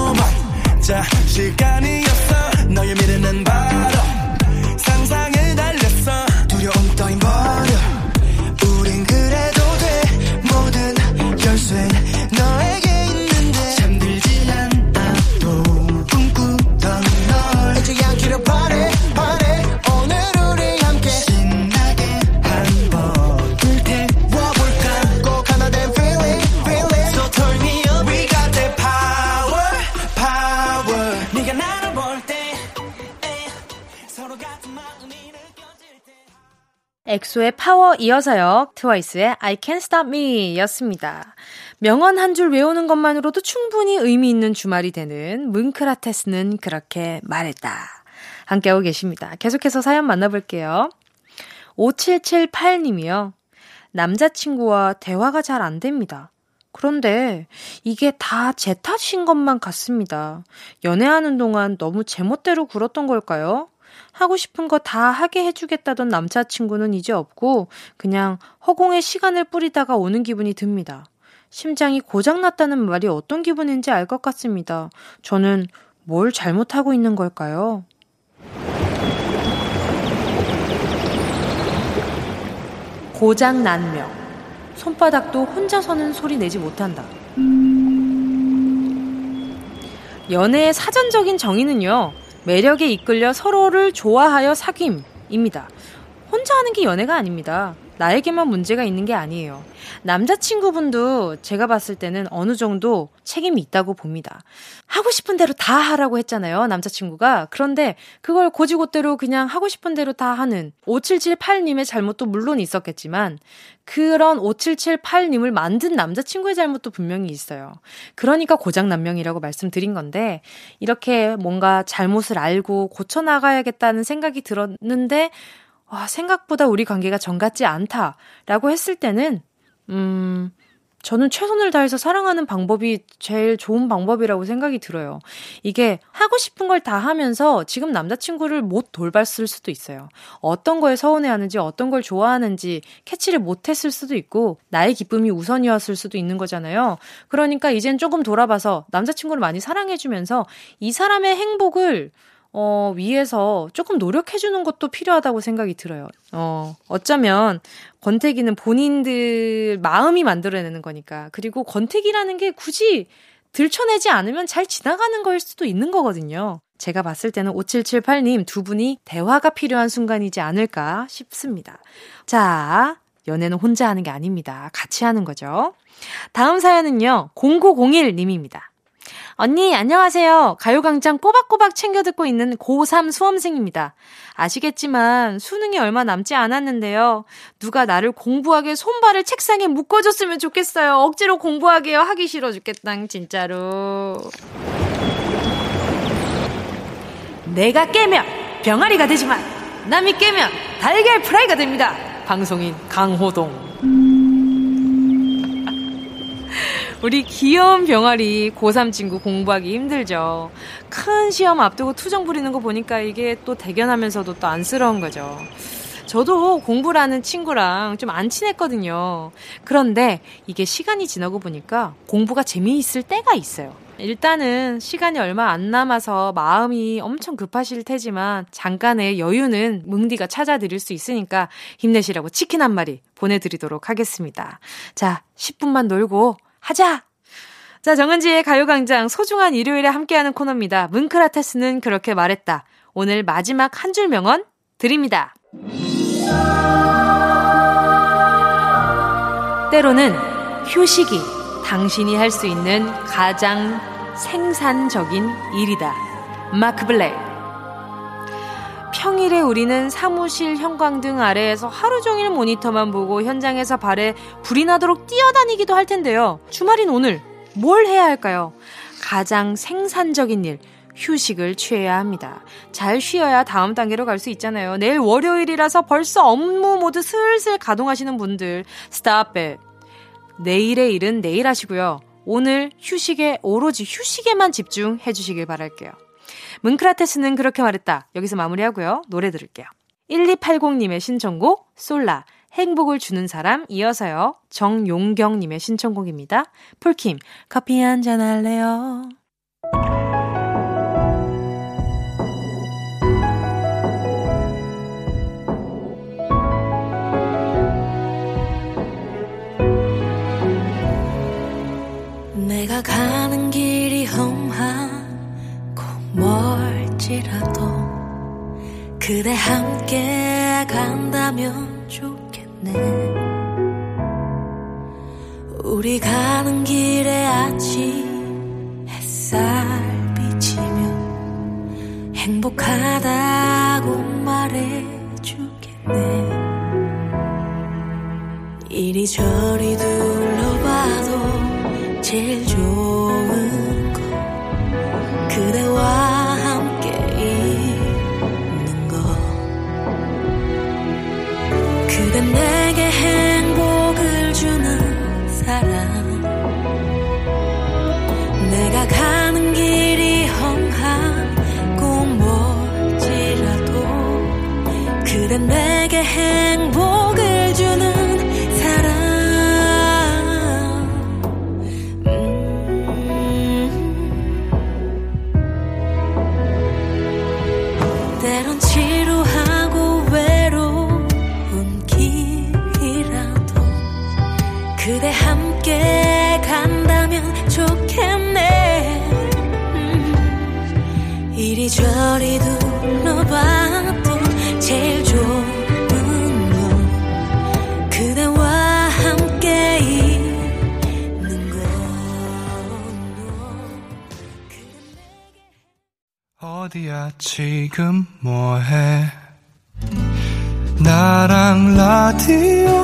자 0.85 1.03
시간이었어. 1.27 2.35
너의 2.69 2.95
미래는 2.95 3.43
바 3.43 3.74
엑소의 37.15 37.53
파워 37.53 37.95
이어서요. 37.95 38.73
트와이스의 38.75 39.37
I 39.39 39.57
Can't 39.57 39.77
Stop 39.77 40.09
Me 40.09 40.59
였습니다. 40.59 41.35
명언 41.79 42.19
한 42.19 42.35
줄 42.35 42.51
외우는 42.51 42.87
것만으로도 42.89 43.41
충분히 43.41 43.97
의미 43.97 44.31
있는 44.31 44.53
주말이 44.55 44.91
되는 44.91 45.53
문크라테스는 45.53 46.57
그렇게 46.59 47.21
말했다. 47.23 47.73
함께하고 48.47 48.83
계십니다. 48.83 49.35
계속해서 49.39 49.81
사연 49.81 50.07
만나볼게요. 50.07 50.91
5778님이요. 51.77 53.33
남자친구와 53.93 54.95
대화가 54.95 55.41
잘 55.43 55.63
안 55.63 55.79
됩니다. 55.81 56.31
그런데 56.73 57.47
이게 57.85 58.11
다 58.19 58.53
제 58.53 58.75
탓인 58.75 59.25
것만 59.25 59.61
같습니다. 59.61 60.43
연애하는 60.85 61.39
동안 61.39 61.79
너무 61.79 62.03
제멋대로 62.03 62.67
굴었던 62.67 63.07
걸까요? 63.07 63.69
하고 64.15 64.37
싶은 64.37 64.69
거 64.69 64.79
다 64.79 65.11
하게 65.11 65.45
해주겠다던 65.45 66.09
남자친구는 66.09 66.95
이제 66.95 67.13
없고 67.13 67.69
그냥 67.97 68.39
허공에 68.67 69.01
시간을 69.01 69.45
뿌리다가 69.45 69.97
오는 69.97 70.23
기분이 70.23 70.55
듭니다. 70.55 71.05
심장이 71.51 72.01
고장났다는 72.01 72.79
말이 72.79 73.07
어떤 73.09 73.43
기분인지 73.43 73.91
알 73.91 74.07
것 74.07 74.23
같습니다. 74.23 74.89
저는 75.23 75.67
뭘 76.05 76.33
잘못하고 76.33 76.93
있는 76.95 77.15
걸까요? 77.17 77.85
고장 83.13 83.63
난명. 83.63 84.11
손바닥도 84.77 85.45
혼자서는 85.45 86.13
소리 86.13 86.37
내지 86.37 86.59
못한다. 86.59 87.05
연애의 90.31 90.73
사전적인 90.73 91.39
정의는요, 91.39 92.13
매력에 92.45 92.87
이끌려 92.89 93.33
서로를 93.33 93.93
좋아하여 93.93 94.53
사귐입니다. 94.53 95.67
혼자 96.31 96.55
하는 96.55 96.73
게 96.73 96.83
연애가 96.83 97.15
아닙니다. 97.15 97.75
나에게만 97.99 98.49
문제가 98.49 98.85
있는 98.85 99.05
게 99.05 99.15
아니에요. 99.15 99.63
남자친구분도 100.03 101.37
제가 101.43 101.67
봤을 101.67 101.95
때는 101.95 102.27
어느 102.31 102.57
정도 102.57 103.09
책임이 103.25 103.61
있다고 103.63 103.95
봅니다. 103.95 104.43
하고 104.87 105.11
싶은 105.11 105.37
대로 105.37 105.53
다 105.53 105.75
하라고 105.77 106.19
했잖아요, 106.19 106.67
남자친구가. 106.67 107.49
그런데 107.51 107.97
그걸 108.21 108.51
고지고대로 108.51 109.17
그냥 109.17 109.47
하고 109.47 109.69
싶은 109.69 109.95
대로 109.95 110.13
다 110.13 110.33
하는 110.35 110.73
5778님의 110.87 111.87
잘못도 111.87 112.27
물론 112.27 112.61
있었겠지만 112.61 113.39
그런 113.85 114.39
5778님을 114.39 115.51
만든 115.51 115.95
남자친구의 115.95 116.55
잘못도 116.55 116.91
분명히 116.91 117.29
있어요. 117.29 117.75
그러니까 118.15 118.57
고장난명이라고 118.57 119.41
말씀드린 119.41 119.95
건데 119.95 120.41
이렇게 120.81 121.37
뭔가 121.37 121.83
잘못을 121.83 122.39
알고 122.39 122.89
고쳐나가야겠다는 122.89 124.03
생각이 124.03 124.43
들었는데 124.43 125.31
와, 125.95 126.09
생각보다 126.09 126.67
우리 126.67 126.85
관계가 126.85 127.19
정 127.19 127.39
같지 127.39 127.65
않다라고 127.65 128.71
했을 128.71 128.97
때는, 128.97 129.41
음, 129.91 130.51
저는 131.03 131.29
최선을 131.29 131.71
다해서 131.71 131.99
사랑하는 131.99 132.47
방법이 132.47 133.01
제일 133.19 133.59
좋은 133.59 133.89
방법이라고 133.89 134.45
생각이 134.47 134.79
들어요. 134.79 135.21
이게 135.63 135.99
하고 136.11 136.39
싶은 136.39 136.67
걸 136.67 136.81
다 136.81 136.97
하면서 136.97 137.63
지금 137.65 137.93
남자친구를 137.93 138.63
못 138.63 138.91
돌봤을 138.91 139.47
수도 139.47 139.71
있어요. 139.71 140.09
어떤 140.41 140.81
거에 140.81 140.97
서운해하는지 140.97 141.59
어떤 141.59 141.91
걸 141.91 142.03
좋아하는지 142.03 142.81
캐치를 143.05 143.39
못했을 143.39 143.91
수도 143.91 144.17
있고 144.17 144.59
나의 144.71 144.95
기쁨이 144.95 145.31
우선이었을 145.31 145.95
수도 145.95 146.19
있는 146.19 146.39
거잖아요. 146.39 146.97
그러니까 147.29 147.71
이젠 147.71 147.99
조금 147.99 148.23
돌아봐서 148.23 148.87
남자친구를 148.91 149.41
많이 149.41 149.61
사랑해주면서 149.61 150.47
이 150.81 150.91
사람의 150.91 151.37
행복을 151.37 152.11
어, 152.57 152.93
위해서 152.97 153.69
조금 153.73 153.99
노력해주는 153.99 154.63
것도 154.63 154.89
필요하다고 154.89 155.41
생각이 155.41 155.75
들어요. 155.75 156.07
어, 156.31 156.77
어쩌면 156.87 157.59
권태기는 158.01 158.55
본인들 158.55 159.81
마음이 159.83 160.23
만들어내는 160.23 160.81
거니까. 160.81 161.29
그리고 161.33 161.65
권태기라는 161.65 162.37
게 162.37 162.53
굳이 162.53 163.09
들춰내지 163.51 164.09
않으면 164.09 164.47
잘 164.47 164.67
지나가는 164.67 165.23
거일 165.25 165.41
수도 165.41 165.65
있는 165.65 165.91
거거든요. 165.91 166.61
제가 166.79 167.03
봤을 167.03 167.33
때는 167.33 167.53
5778님 167.53 168.47
두 168.47 168.63
분이 168.63 168.99
대화가 169.05 169.51
필요한 169.51 169.89
순간이지 169.89 170.41
않을까 170.41 171.07
싶습니다. 171.09 171.81
자, 172.25 172.99
연애는 173.27 173.59
혼자 173.59 173.89
하는 173.89 174.05
게 174.05 174.11
아닙니다. 174.11 174.71
같이 174.73 175.05
하는 175.05 175.25
거죠. 175.25 175.75
다음 176.33 176.61
사연은요, 176.61 177.31
0901님입니다. 177.35 178.61
언니, 179.37 179.75
안녕하세요. 179.75 180.59
가요광장 180.61 181.19
꼬박꼬박 181.19 181.75
챙겨 181.75 182.05
듣고 182.05 182.25
있는 182.25 182.57
고3 182.57 183.11
수험생입니다. 183.11 183.95
아시겠지만, 184.35 185.41
수능이 185.41 185.77
얼마 185.79 186.05
남지 186.05 186.37
않았는데요. 186.37 187.25
누가 187.59 187.85
나를 187.85 188.13
공부하게 188.13 188.77
손발을 188.77 189.25
책상에 189.25 189.67
묶어줬으면 189.67 190.39
좋겠어요. 190.39 190.99
억지로 190.99 191.39
공부하게요. 191.39 191.99
하기 191.99 192.29
싫어 192.29 192.53
죽겠다, 192.53 192.95
진짜로. 193.09 194.17
내가 197.55 197.91
깨면 197.91 198.25
병아리가 198.63 199.09
되지만, 199.09 199.41
남이 199.89 200.13
깨면 200.13 200.49
달걀 200.81 201.23
프라이가 201.23 201.57
됩니다. 201.57 201.93
방송인 202.25 202.75
강호동. 202.89 203.75
우리 207.05 207.23
귀여운 207.23 207.85
병아리 207.85 208.53
고3 208.53 208.91
친구 208.91 209.19
공부하기 209.19 209.71
힘들죠. 209.75 210.51
큰 210.89 211.31
시험 211.31 211.61
앞두고 211.61 211.93
투정 211.93 212.25
부리는 212.25 212.51
거 212.51 212.61
보니까 212.61 213.01
이게 213.01 213.37
또 213.45 213.55
대견하면서도 213.55 214.37
또 214.37 214.47
안쓰러운 214.47 215.01
거죠. 215.01 215.39
저도 216.07 216.61
공부라는 216.61 217.23
친구랑 217.23 217.99
좀 217.99 218.09
안 218.09 218.31
친했거든요. 218.31 219.33
그런데 219.65 220.21
이게 220.47 220.65
시간이 220.65 221.07
지나고 221.07 221.41
보니까 221.41 221.95
공부가 222.07 222.43
재미있을 222.43 223.03
때가 223.03 223.35
있어요. 223.35 223.77
일단은 223.99 224.81
시간이 224.81 225.19
얼마 225.19 225.51
안 225.51 225.71
남아서 225.71 226.33
마음이 226.33 227.03
엄청 227.03 227.37
급하실 227.37 227.85
테지만 227.85 228.47
잠깐의 228.51 229.19
여유는 229.19 229.83
뭉디가 229.85 230.27
찾아드릴 230.27 230.81
수 230.81 230.95
있으니까 230.95 231.51
힘내시라고 231.77 232.31
치킨 232.31 232.63
한 232.63 232.73
마리 232.73 233.03
보내드리도록 233.15 233.91
하겠습니다. 233.91 234.59
자, 234.95 235.23
10분만 235.37 235.89
놀고 235.89 236.39
하자! 236.65 237.03
자, 237.83 237.95
정은지의 237.95 238.43
가요광장 238.43 239.09
소중한 239.09 239.55
일요일에 239.55 239.87
함께하는 239.89 240.33
코너입니다. 240.33 240.89
문크라테스는 240.89 241.83
그렇게 241.83 242.15
말했다. 242.15 242.65
오늘 242.95 243.23
마지막 243.23 243.83
한 243.85 243.93
줄 243.93 244.09
명언 244.09 244.45
드립니다. 244.79 245.35
때로는 249.71 250.13
휴식이 250.67 251.19
당신이 251.67 252.17
할 252.17 252.31
수 252.31 252.47
있는 252.47 252.87
가장 253.05 253.79
생산적인 254.17 255.29
일이다. 255.61 255.93
마크 256.59 256.87
블랙. 256.87 257.13
평일에 258.95 259.41
우리는 259.41 259.91
사무실 259.91 260.57
형광등 260.57 261.21
아래에서 261.21 261.67
하루 261.67 262.01
종일 262.01 262.31
모니터만 262.31 262.93
보고 262.93 263.23
현장에서 263.23 263.77
발에 263.77 264.15
불이 264.45 264.65
나도록 264.65 265.09
뛰어다니기도 265.09 265.75
할 265.75 265.85
텐데요. 265.85 266.39
주말인 266.49 266.89
오늘 266.91 267.21
뭘 267.55 267.87
해야 267.87 268.05
할까요? 268.05 268.53
가장 269.03 269.57
생산적인 269.57 270.45
일, 270.45 270.59
휴식을 270.95 271.57
취해야 271.57 271.99
합니다. 271.99 272.45
잘 272.71 273.01
쉬어야 273.01 273.43
다음 273.43 273.75
단계로 273.75 274.07
갈 274.07 274.19
수 274.19 274.31
있잖아요. 274.31 274.77
내일 274.77 274.99
월요일이라서 274.99 275.83
벌써 275.83 276.25
업무 276.27 276.79
모두 276.79 277.03
슬슬 277.03 277.59
가동하시는 277.59 278.17
분들, 278.17 278.65
스탑 278.91 279.37
잇. 279.37 279.59
내일의 280.39 280.95
일은 280.95 281.21
내일 281.21 281.49
하시고요. 281.49 281.99
오늘 282.25 282.71
휴식에 282.81 283.39
오로지 283.43 283.85
휴식에만 283.85 284.53
집중해 284.53 285.13
주시길 285.13 285.47
바랄게요. 285.47 285.91
문크라테스는 286.65 287.37
그렇게 287.37 287.63
말했다. 287.63 288.09
여기서 288.15 288.37
마무리하고요. 288.37 289.03
노래 289.09 289.31
들을게요. 289.31 289.67
1280님의 290.11 290.99
신청곡 290.99 291.71
솔라 291.77 292.25
행복을 292.53 292.99
주는 292.99 293.27
사람 293.27 293.67
이어서요. 293.69 294.37
정용경님의 294.49 295.61
신청곡입니다. 295.61 296.45
폴킴 296.81 297.19
커피 297.51 297.81
한 297.81 298.01
잔 298.01 298.21
할래요. 298.23 299.03
내가 312.49 312.81
가 312.83 313.24
멀지라도 317.05 317.61
그대 318.99 319.35
함께 319.35 320.67
간다면 320.69 321.87
좋겠네. 321.89 322.73
우리 325.65 325.99
가는 326.01 326.65
길에 326.65 327.27
아침 327.27 328.87
햇살 328.89 330.15
비치면 330.15 332.15
행복하다고 332.17 333.97
말해주겠네. 334.25 335.45
이리저리 338.71 339.77
둘러봐도 339.77 341.11
제일 342.01 342.47
좋은 342.47 343.93
건 343.93 344.03
그대와 345.29 346.24
그대 352.15 352.27
내게 352.31 352.83
행복을 352.83 354.33
주는 354.35 355.29
사람. 355.29 356.23
내가 358.53 358.87
가는 358.87 359.53
길이 359.53 360.25
험하고 360.29 362.05
멀지라도 362.05 363.73
그대 365.05 365.39
내게 365.39 366.05
행복 366.05 366.94
그대 384.85 385.11
함께 385.11 386.41
간다면 386.45 387.49
좋겠네 387.49 389.11
음. 389.77 391.33
이리저리 391.35 392.39
둘러봐도 392.39 394.21
제일 394.61 395.03
좋은 395.05 395.89
건 395.89 397.89
그대와 397.89 398.45
함께 398.91 399.79
있는 399.79 401.51
것 401.51 401.57
어디야 406.47 407.11
지금 407.17 408.05
뭐해 408.21 409.07
나랑 410.79 411.75
라디오 411.75 412.84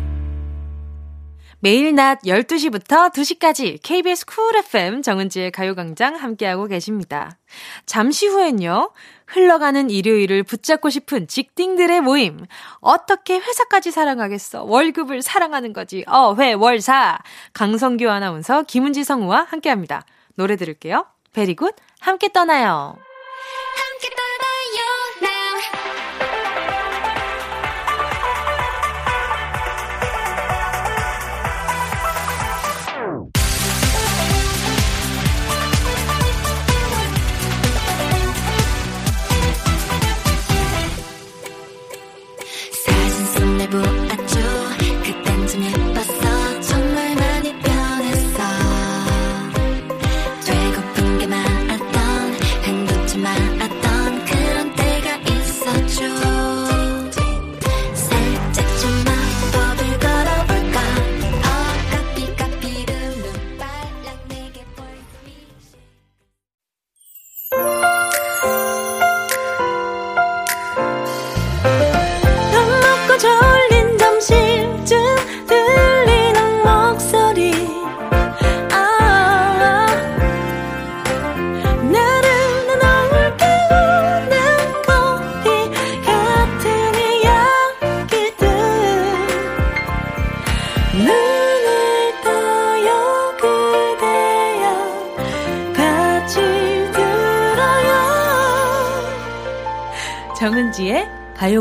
매일 1.63 1.93
낮 1.93 2.19
12시부터 2.23 3.11
2시까지 3.13 3.77
KBS 3.83 4.25
쿨 4.25 4.55
FM 4.57 5.03
정은지의 5.03 5.51
가요광장 5.51 6.15
함께하고 6.15 6.65
계십니다. 6.65 7.37
잠시 7.85 8.27
후엔요. 8.27 8.91
흘러가는 9.27 9.89
일요일을 9.91 10.41
붙잡고 10.43 10.89
싶은 10.89 11.27
직딩들의 11.27 12.01
모임. 12.01 12.45
어떻게 12.79 13.37
회사까지 13.37 13.91
사랑하겠어? 13.91 14.63
월급을 14.63 15.21
사랑하는 15.21 15.71
거지. 15.73 16.03
어 16.07 16.33
회 16.33 16.53
월 16.53 16.81
사. 16.81 17.19
강성규 17.53 18.09
아나운서 18.09 18.63
김은지 18.63 19.03
성우와 19.03 19.45
함께합니다. 19.49 20.03
노래 20.35 20.55
들을게요. 20.55 21.05
베리굿 21.33 21.75
함께 21.99 22.29
떠나요. 22.29 22.97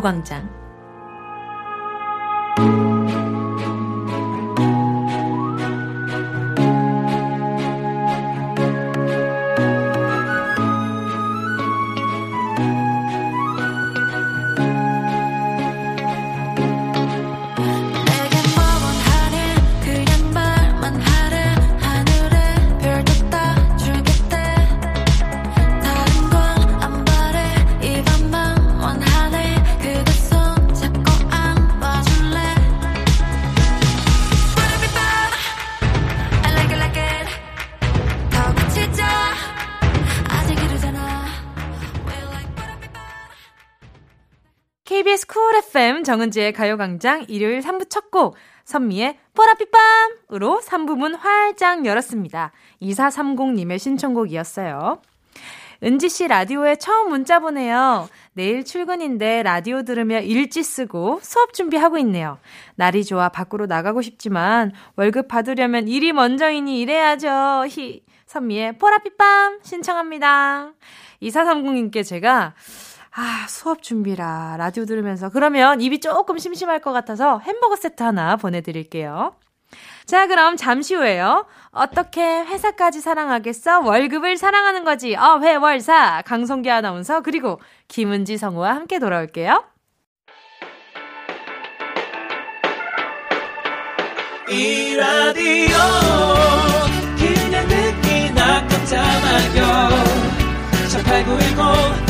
가요광장. 0.01 0.60
정은지의 46.11 46.53
가요광장 46.53 47.27
일요일 47.29 47.61
3부 47.61 47.89
첫 47.89 48.11
곡 48.11 48.35
선미의 48.65 49.17
뽀라삐빰으로 49.33 50.61
3부문 50.61 51.17
활짝 51.17 51.87
열었습니다. 51.87 52.51
2430님의 52.83 53.79
신청곡이었어요. 53.79 55.01
은지 55.85 56.09
씨 56.09 56.27
라디오에 56.27 56.75
처음 56.77 57.11
문자 57.11 57.39
보내요. 57.39 58.09
내일 58.33 58.65
출근인데 58.65 59.45
라디오 59.45 59.85
들으며 59.85 60.19
일지 60.19 60.65
쓰고 60.65 61.21
수업 61.23 61.55
준비하고 61.55 61.97
있네요. 61.99 62.39
날이 62.75 63.05
좋아 63.05 63.29
밖으로 63.29 63.67
나가고 63.67 64.03
싶지만 64.03 64.73
월급 64.97 65.29
받으려면 65.29 65.87
일이 65.87 66.13
먼저이니 66.13 66.81
일해야죠. 66.81 67.67
히. 67.69 68.03
선미의 68.27 68.79
뽀라삐빰 68.79 69.65
신청합니다. 69.65 70.73
2430님께 71.23 72.05
제가 72.05 72.55
아, 73.13 73.47
수업 73.49 73.83
준비라. 73.83 74.57
라디오 74.57 74.85
들으면서. 74.85 75.31
그러면 75.31 75.81
입이 75.81 76.01
조금 76.01 76.39
심심할 76.39 76.81
것 76.81 76.93
같아서 76.93 77.39
햄버거 77.41 77.77
세트 77.77 78.03
하나 78.03 78.37
보내드릴게요. 78.37 79.35
자, 80.07 80.27
그럼 80.27 80.57
잠시 80.57 80.95
후에요. 80.95 81.47
어떻게 81.71 82.21
회사까지 82.23 83.01
사랑하겠어? 83.01 83.81
월급을 83.81 84.37
사랑하는 84.37 84.85
거지. 84.85 85.15
어, 85.17 85.39
회월사. 85.41 86.23
강성기 86.27 86.71
아나운서, 86.71 87.21
그리고 87.21 87.61
김은지 87.89 88.37
성우와 88.39 88.75
함께 88.75 88.99
돌아올게요. 88.99 89.65
이 94.49 94.97
라디오 94.97 95.77
그냥 97.17 97.69
듣기나 97.69 98.67
깜짝마요 98.67 99.89
18910 100.89 102.10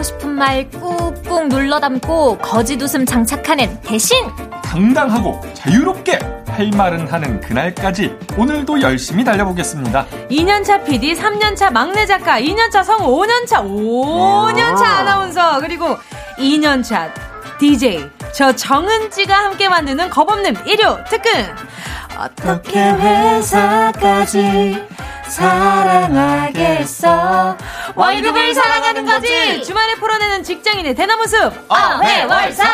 하고 0.00 0.02
싶은 0.02 0.30
말 0.30 0.68
꾹꾹 0.70 1.48
눌러 1.48 1.78
담고 1.78 2.38
거짓 2.38 2.80
웃음 2.80 3.04
장착하는 3.04 3.78
대신 3.82 4.16
당당하고 4.64 5.38
자유롭게 5.52 6.18
할 6.46 6.70
말은 6.70 7.06
하는 7.06 7.38
그날까지 7.40 8.16
오늘도 8.38 8.80
열심히 8.80 9.22
달려보겠습니다. 9.24 10.06
2년차 10.30 10.86
PD, 10.86 11.14
3년차 11.14 11.70
막내 11.70 12.06
작가, 12.06 12.40
2년차 12.40 12.82
성우, 12.82 13.06
5년차, 13.20 13.62
5년차 13.62 14.82
아나운서, 14.82 15.60
그리고 15.60 15.98
2년차 16.38 17.10
DJ. 17.58 18.08
저 18.32 18.56
정은지가 18.56 19.34
함께 19.34 19.68
만드는 19.68 20.08
겁없는 20.08 20.66
일요 20.66 20.98
특근. 21.10 21.30
어떻게 22.18 22.80
회사까지 22.90 24.82
사랑하겠어? 26.20 27.08
월급을 27.94 28.52
사랑하는 28.54 29.04
거지! 29.06 29.62
주말에 29.62 29.94
풀어내는 29.94 30.42
직장인의 30.42 30.94
대나무 30.94 31.26
숲! 31.26 31.52
어회월사! 31.68 32.64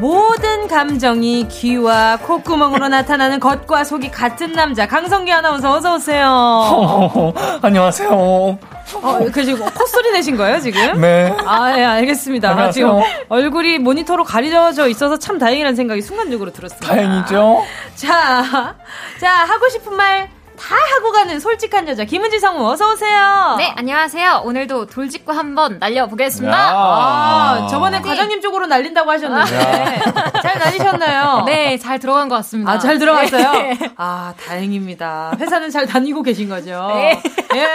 모든 0.00 0.66
감정이 0.66 1.46
귀와 1.48 2.16
콧구멍으로 2.18 2.88
나타나는 2.88 3.38
겉과 3.40 3.84
속이 3.84 4.10
같은 4.10 4.52
남자 4.52 4.86
강성기 4.86 5.30
아나운서 5.32 5.74
어서 5.74 5.96
오세요. 5.96 6.26
어, 6.28 7.32
안녕하세요. 7.62 8.58
어, 9.02 9.18
그 9.32 9.44
지금 9.44 9.64
콧소리 9.72 10.12
내신 10.12 10.36
거예요 10.36 10.60
지금? 10.60 11.00
네. 11.00 11.34
아, 11.46 11.76
예, 11.78 11.84
알겠습니다. 11.84 12.50
안녕하세요. 12.50 12.72
지금 13.02 13.24
얼굴이 13.28 13.78
모니터로 13.78 14.24
가려져 14.24 14.88
있어서 14.88 15.18
참 15.18 15.38
다행이라는 15.38 15.76
생각이 15.76 16.02
순간적으로 16.02 16.52
들었습니다. 16.52 16.86
다행이죠. 16.86 17.64
자, 17.94 18.74
자, 19.20 19.30
하고 19.30 19.68
싶은 19.68 19.94
말 19.96 20.40
다 20.60 20.76
하고 20.76 21.10
가는 21.10 21.40
솔직한 21.40 21.88
여자 21.88 22.04
김은지 22.04 22.38
성우 22.38 22.70
어서 22.70 22.92
오세요. 22.92 23.54
네, 23.56 23.72
안녕하세요. 23.76 24.42
오늘도 24.44 24.86
돌직구 24.88 25.32
한번 25.32 25.78
날려보겠습니다. 25.80 26.54
야. 26.54 26.72
아, 26.76 27.66
저번에 27.70 28.02
과장님 28.02 28.42
쪽으로 28.42 28.66
날린다고 28.66 29.10
하셨는데 29.10 30.02
잘 30.42 30.58
날리셨나요? 30.58 31.44
네, 31.46 31.78
잘 31.78 31.98
들어간 31.98 32.28
것 32.28 32.34
같습니다. 32.36 32.72
아, 32.72 32.78
잘 32.78 32.98
들어갔어요? 32.98 33.52
네. 33.52 33.78
아, 33.96 34.34
다행입니다. 34.46 35.32
회사는 35.40 35.70
잘 35.70 35.86
다니고 35.86 36.22
계신 36.22 36.50
거죠? 36.50 36.88
네. 36.92 37.22
예. 37.54 37.66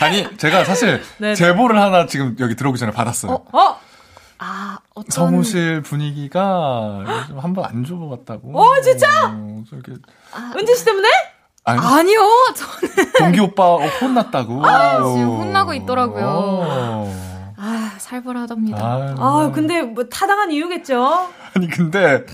아니, 0.00 0.36
제가 0.36 0.64
사실 0.64 1.02
네네. 1.18 1.34
제보를 1.36 1.80
하나 1.80 2.06
지금 2.06 2.36
여기 2.40 2.54
들어오기 2.56 2.78
전에 2.78 2.92
받았어요. 2.92 3.32
어? 3.52 3.76
아, 4.38 4.78
어떤. 4.94 5.10
사무실 5.10 5.82
분위기가 5.82 7.04
요즘 7.06 7.38
한번 7.38 7.64
안 7.66 7.84
좋았다고. 7.84 8.58
어, 8.60 8.80
진짜? 8.82 9.06
어, 9.32 9.62
저렇게 9.70 9.92
은지 10.56 10.76
씨 10.76 10.84
때문에? 10.84 11.08
아니, 11.66 11.80
아니요, 11.80 12.20
저는. 12.54 13.12
동기 13.18 13.40
오빠 13.40 13.64
어, 13.64 13.78
혼났다고. 14.00 14.66
아, 14.66 14.96
지금 15.14 15.28
혼나고 15.38 15.72
있더라고요. 15.74 16.24
어. 16.26 17.34
아, 17.56 17.92
살벌하답니다. 17.96 18.84
아유. 18.84 19.14
아, 19.18 19.50
근데 19.54 19.80
뭐 19.82 20.04
타당한 20.04 20.50
이유겠죠? 20.52 21.28
아니 21.56 21.68
근데 21.68 22.26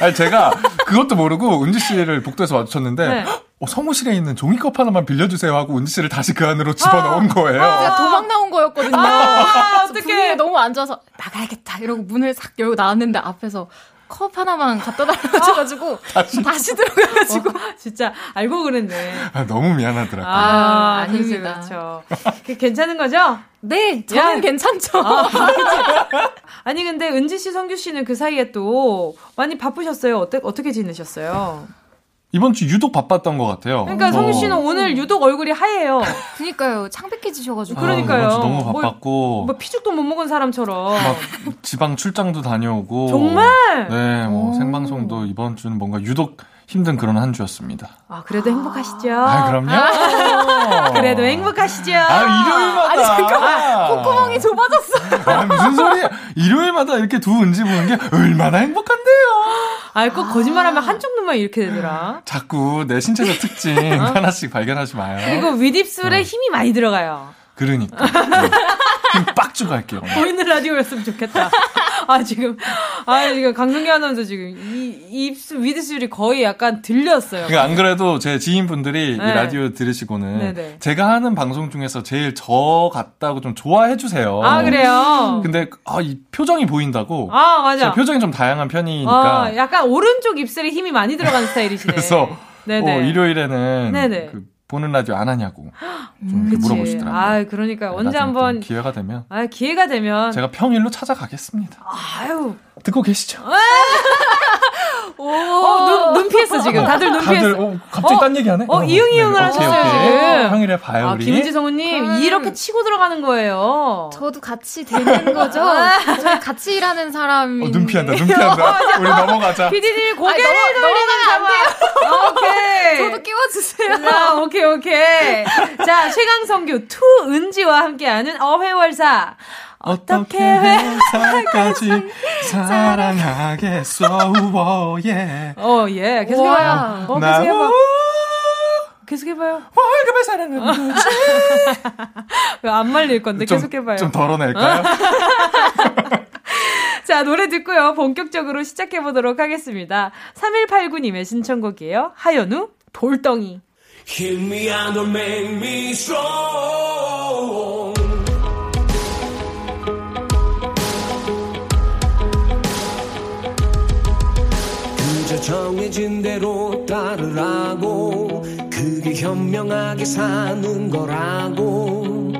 아니 0.00 0.14
제가 0.14 0.52
그것도 0.86 1.16
모르고 1.16 1.64
은지 1.64 1.80
씨를 1.80 2.22
복도에서 2.22 2.56
마주쳤는데 2.58 3.08
네. 3.08 3.24
어, 3.58 3.66
사무실에 3.66 4.14
있는 4.14 4.36
종이컵 4.36 4.78
하나만 4.78 5.06
빌려주세요 5.06 5.56
하고 5.56 5.78
은지 5.78 5.92
씨를 5.92 6.10
다시 6.10 6.34
그 6.34 6.46
안으로 6.46 6.74
집어넣은 6.74 7.28
거예요. 7.28 7.58
제가 7.58 7.96
도망 7.96 8.28
나온 8.28 8.50
거였거든요. 8.50 8.96
아. 8.96 9.86
분위기가 9.86 10.34
너무 10.34 10.58
안 10.58 10.74
좋아서 10.74 11.00
나가야겠다 11.18 11.78
이러고 11.78 12.02
문을 12.02 12.34
싹 12.34 12.52
열고 12.58 12.74
나왔는데 12.74 13.18
앞에서 13.18 13.68
컵 14.08 14.36
하나만 14.36 14.78
갖다 14.78 15.04
달라가지고 15.04 15.98
다시, 16.44 16.74
들어가가지고 16.76 17.50
진짜 17.76 18.12
알고 18.34 18.62
그랬네. 18.62 19.12
아, 19.32 19.46
너무 19.46 19.74
미안하더라고요. 19.74 20.32
아, 20.32 20.38
아, 20.38 20.96
아닙니다. 21.00 21.54
그렇죠. 21.54 22.02
그, 22.44 22.56
괜찮은 22.56 22.98
거죠? 22.98 23.38
네 23.60 24.06
저는 24.06 24.36
야. 24.36 24.40
괜찮죠. 24.40 25.02
아니, 26.62 26.84
근데 26.84 27.08
은지 27.08 27.38
씨, 27.38 27.50
성규 27.50 27.76
씨는 27.76 28.04
그 28.04 28.14
사이에 28.14 28.52
또 28.52 29.16
많이 29.34 29.58
바쁘셨어요. 29.58 30.18
어때, 30.18 30.38
어떻게 30.42 30.70
지내셨어요? 30.70 31.66
이번 32.32 32.52
주 32.52 32.66
유독 32.66 32.92
바빴던 32.92 33.38
것 33.38 33.46
같아요. 33.46 33.84
그러니까 33.84 34.08
어, 34.08 34.12
성규 34.12 34.32
씨는 34.34 34.56
오늘 34.58 34.96
유독 34.98 35.22
얼굴이 35.22 35.52
하얘요. 35.52 36.02
그니까요 36.36 36.88
창백해지셔가지고 36.88 37.78
아, 37.78 37.82
그러니까요. 37.82 38.18
이번 38.18 38.30
주 38.30 38.38
너무 38.38 38.62
뭐- 38.64 38.82
바빴고 38.82 39.44
뭐 39.46 39.56
피죽도 39.56 39.92
못 39.92 40.02
먹은 40.02 40.28
사람처럼. 40.28 40.92
막 40.94 41.16
지방 41.62 41.96
출장도 41.96 42.42
다녀오고 42.42 43.08
정말? 43.08 43.88
네, 43.88 44.26
뭐 44.26 44.50
오. 44.50 44.54
생방송도 44.54 45.26
이번 45.26 45.56
주는 45.56 45.78
뭔가 45.78 46.00
유독 46.02 46.36
힘든 46.68 46.96
그런 46.96 47.16
한 47.16 47.32
주였습니다. 47.32 47.88
아, 48.08 48.24
그래도 48.26 48.50
행복하시죠? 48.50 49.12
아, 49.14 49.46
그럼요. 49.46 50.94
그래도 50.94 51.22
행복하시죠? 51.22 51.92
아, 51.94 52.22
일요일마다. 52.22 52.90
아니, 52.90 53.02
잠깐만. 53.04 53.88
콧구멍이 54.02 54.40
좁아졌어. 54.40 54.98
아, 55.26 55.44
무슨 55.44 55.74
소리야. 55.74 56.10
일요일마다 56.36 56.96
이렇게 56.98 57.18
두 57.18 57.32
은지 57.42 57.62
보는 57.62 57.86
게 57.86 57.98
얼마나 58.16 58.58
행복한데요. 58.58 59.26
아, 59.94 60.08
꼭 60.10 60.32
거짓말하면 60.32 60.82
한쪽 60.82 61.14
눈만 61.16 61.36
이렇게 61.36 61.66
되더라. 61.66 62.20
자꾸 62.24 62.84
내 62.86 63.00
신체적 63.00 63.38
특징 63.38 63.76
하나씩 64.00 64.50
발견하지 64.50 64.96
마요. 64.96 65.18
그리고 65.24 65.50
윗입술에 65.56 66.22
힘이 66.22 66.50
많이 66.50 66.72
들어가요. 66.72 67.34
그러니까. 67.56 68.06
네. 68.06 68.50
힘빡 69.16 69.54
주고 69.54 69.72
할게요. 69.72 70.02
보이는 70.14 70.46
라디오였으면 70.46 71.04
좋겠다. 71.04 71.50
아, 72.06 72.22
지금, 72.22 72.56
아, 73.06 73.24
이거 73.24 73.52
강성기 73.52 73.90
아나운서 73.90 74.22
지금, 74.24 74.50
이, 74.50 74.94
이 75.10 75.26
입술, 75.26 75.62
윗입술이 75.62 76.10
거의 76.10 76.42
약간 76.42 76.82
들렸어요. 76.82 77.46
그러니까 77.46 77.62
안 77.62 77.74
그래도 77.74 78.18
제 78.18 78.38
지인분들이 78.38 79.16
네. 79.16 79.24
이 79.24 79.34
라디오 79.34 79.72
들으시고는 79.72 80.38
네네. 80.38 80.76
제가 80.80 81.08
하는 81.08 81.34
방송 81.34 81.70
중에서 81.70 82.02
제일 82.02 82.34
저 82.34 82.90
같다고 82.92 83.40
좀 83.40 83.54
좋아해 83.54 83.96
주세요. 83.96 84.40
아, 84.44 84.62
그래요? 84.62 85.40
근데 85.42 85.68
아, 85.84 86.00
이 86.02 86.18
표정이 86.30 86.66
보인다고. 86.66 87.30
아, 87.32 87.62
맞아. 87.62 87.92
표정이 87.92 88.20
좀 88.20 88.30
다양한 88.30 88.68
편이니까. 88.68 89.42
어, 89.42 89.56
약간 89.56 89.84
오른쪽 89.88 90.38
입술에 90.38 90.68
힘이 90.68 90.92
많이 90.92 91.16
들어가는 91.16 91.48
스타일이시네. 91.48 91.92
그래서 91.92 92.28
네네. 92.64 92.96
어, 92.96 93.00
일요일에는 93.00 93.92
네네. 93.92 94.28
그 94.32 94.42
보는 94.68 94.90
라디오 94.92 95.14
안 95.14 95.28
하냐고 95.28 95.70
좀 96.28 96.48
그치. 96.50 96.56
물어보시더라고요. 96.62 97.14
아, 97.20 97.44
그러니까 97.44 97.92
언제 97.92 98.18
나중에 98.18 98.18
또 98.18 98.26
한번, 98.40 98.60
기회가 98.60 98.92
되면 98.92 99.24
아, 99.28 99.46
기회가 99.46 99.86
되면. 99.86 100.32
제가 100.32 100.50
평일로 100.50 100.90
찾아가겠습니다. 100.90 101.84
아유. 101.84 102.56
듣고 102.84 103.02
계시죠? 103.02 103.42
어, 105.18 105.84
눈, 105.86 106.12
눈 106.12 106.28
피했어, 106.28 106.60
지금. 106.60 106.84
다들 106.84 107.10
눈 107.10 107.20
다들 107.22 107.38
피했어. 107.40 107.58
어, 107.58 107.74
갑자기 107.90 108.14
어, 108.14 108.18
딴 108.20 108.36
얘기 108.36 108.48
하네. 108.48 108.66
어, 108.68 108.84
이응이응을 108.84 109.32
오케이, 109.32 109.44
하셨어요, 109.44 109.80
오케이. 109.80 109.92
지금. 110.10 110.50
평일에 110.50 110.76
봐요 110.78 111.08
아, 111.08 111.12
우리. 111.12 111.24
김은지 111.24 111.52
성우님, 111.52 112.04
음. 112.04 112.18
이렇게 112.22 112.52
치고 112.52 112.82
들어가는 112.84 113.22
거예요. 113.22 114.10
저도 114.12 114.40
같이 114.40 114.84
되는 114.84 115.32
거죠. 115.34 115.60
저희 116.20 116.38
같이 116.38 116.74
일하는 116.76 117.10
사람이. 117.10 117.66
어, 117.66 117.70
눈 117.70 117.86
피한다, 117.86 118.14
눈 118.14 118.26
피한다. 118.26 118.78
우리 119.00 119.08
넘어가자. 119.08 119.70
PD님 119.70 120.16
고개를 120.16 120.44
아니, 120.46 120.74
넘어- 120.74 120.80
돌리는 120.82 121.24
상황. 121.24 122.32
오케이. 122.36 122.96
저도 123.10 123.22
끼워주세요. 123.22 124.02
자, 124.02 124.34
오케이, 124.34 124.64
오케이. 124.64 125.44
자, 125.86 126.10
최강성규, 126.10 126.88
투 126.88 127.00
은지와 127.24 127.80
함께하는 127.80 128.40
어회월사. 128.40 129.34
어떻게 129.86 130.38
회사까지 130.38 131.88
사랑하겠어, 132.50 134.32
우어, 134.52 134.96
예. 135.04 135.54
어, 135.56 135.86
예. 135.90 136.24
계속 136.28 136.42
우와. 136.42 136.54
해봐요. 136.54 137.04
어, 137.08 137.18
나 137.20 137.38
계속 137.40 137.54
해봐. 137.54 137.68
우- 137.68 137.72
계속 139.06 139.28
해봐요. 139.28 139.62
월급을 139.74 140.24
사랑하는 140.24 140.66
거지. 140.66 140.80
안 142.68 142.90
말릴 142.90 143.22
건데 143.22 143.46
좀, 143.46 143.58
계속 143.58 143.72
해봐요. 143.72 143.96
좀 143.98 144.10
덜어낼까요? 144.10 144.82
자, 147.06 147.22
노래 147.22 147.48
듣고요. 147.48 147.94
본격적으로 147.94 148.64
시작해보도록 148.64 149.38
하겠습니다. 149.38 150.10
3189님의 150.34 151.24
신청곡이에요. 151.24 152.10
하연우, 152.16 152.70
돌덩이. 152.92 153.60
Hit 154.08 154.40
me 154.42 154.68
and 154.68 154.98
make 155.00 155.56
me 155.56 155.90
strong. 155.92 157.25
정해진 165.46 166.22
대로 166.22 166.84
따르라고 166.86 168.42
그게 168.68 169.14
현명하게 169.14 170.04
사는 170.04 170.90
거라고. 170.90 172.32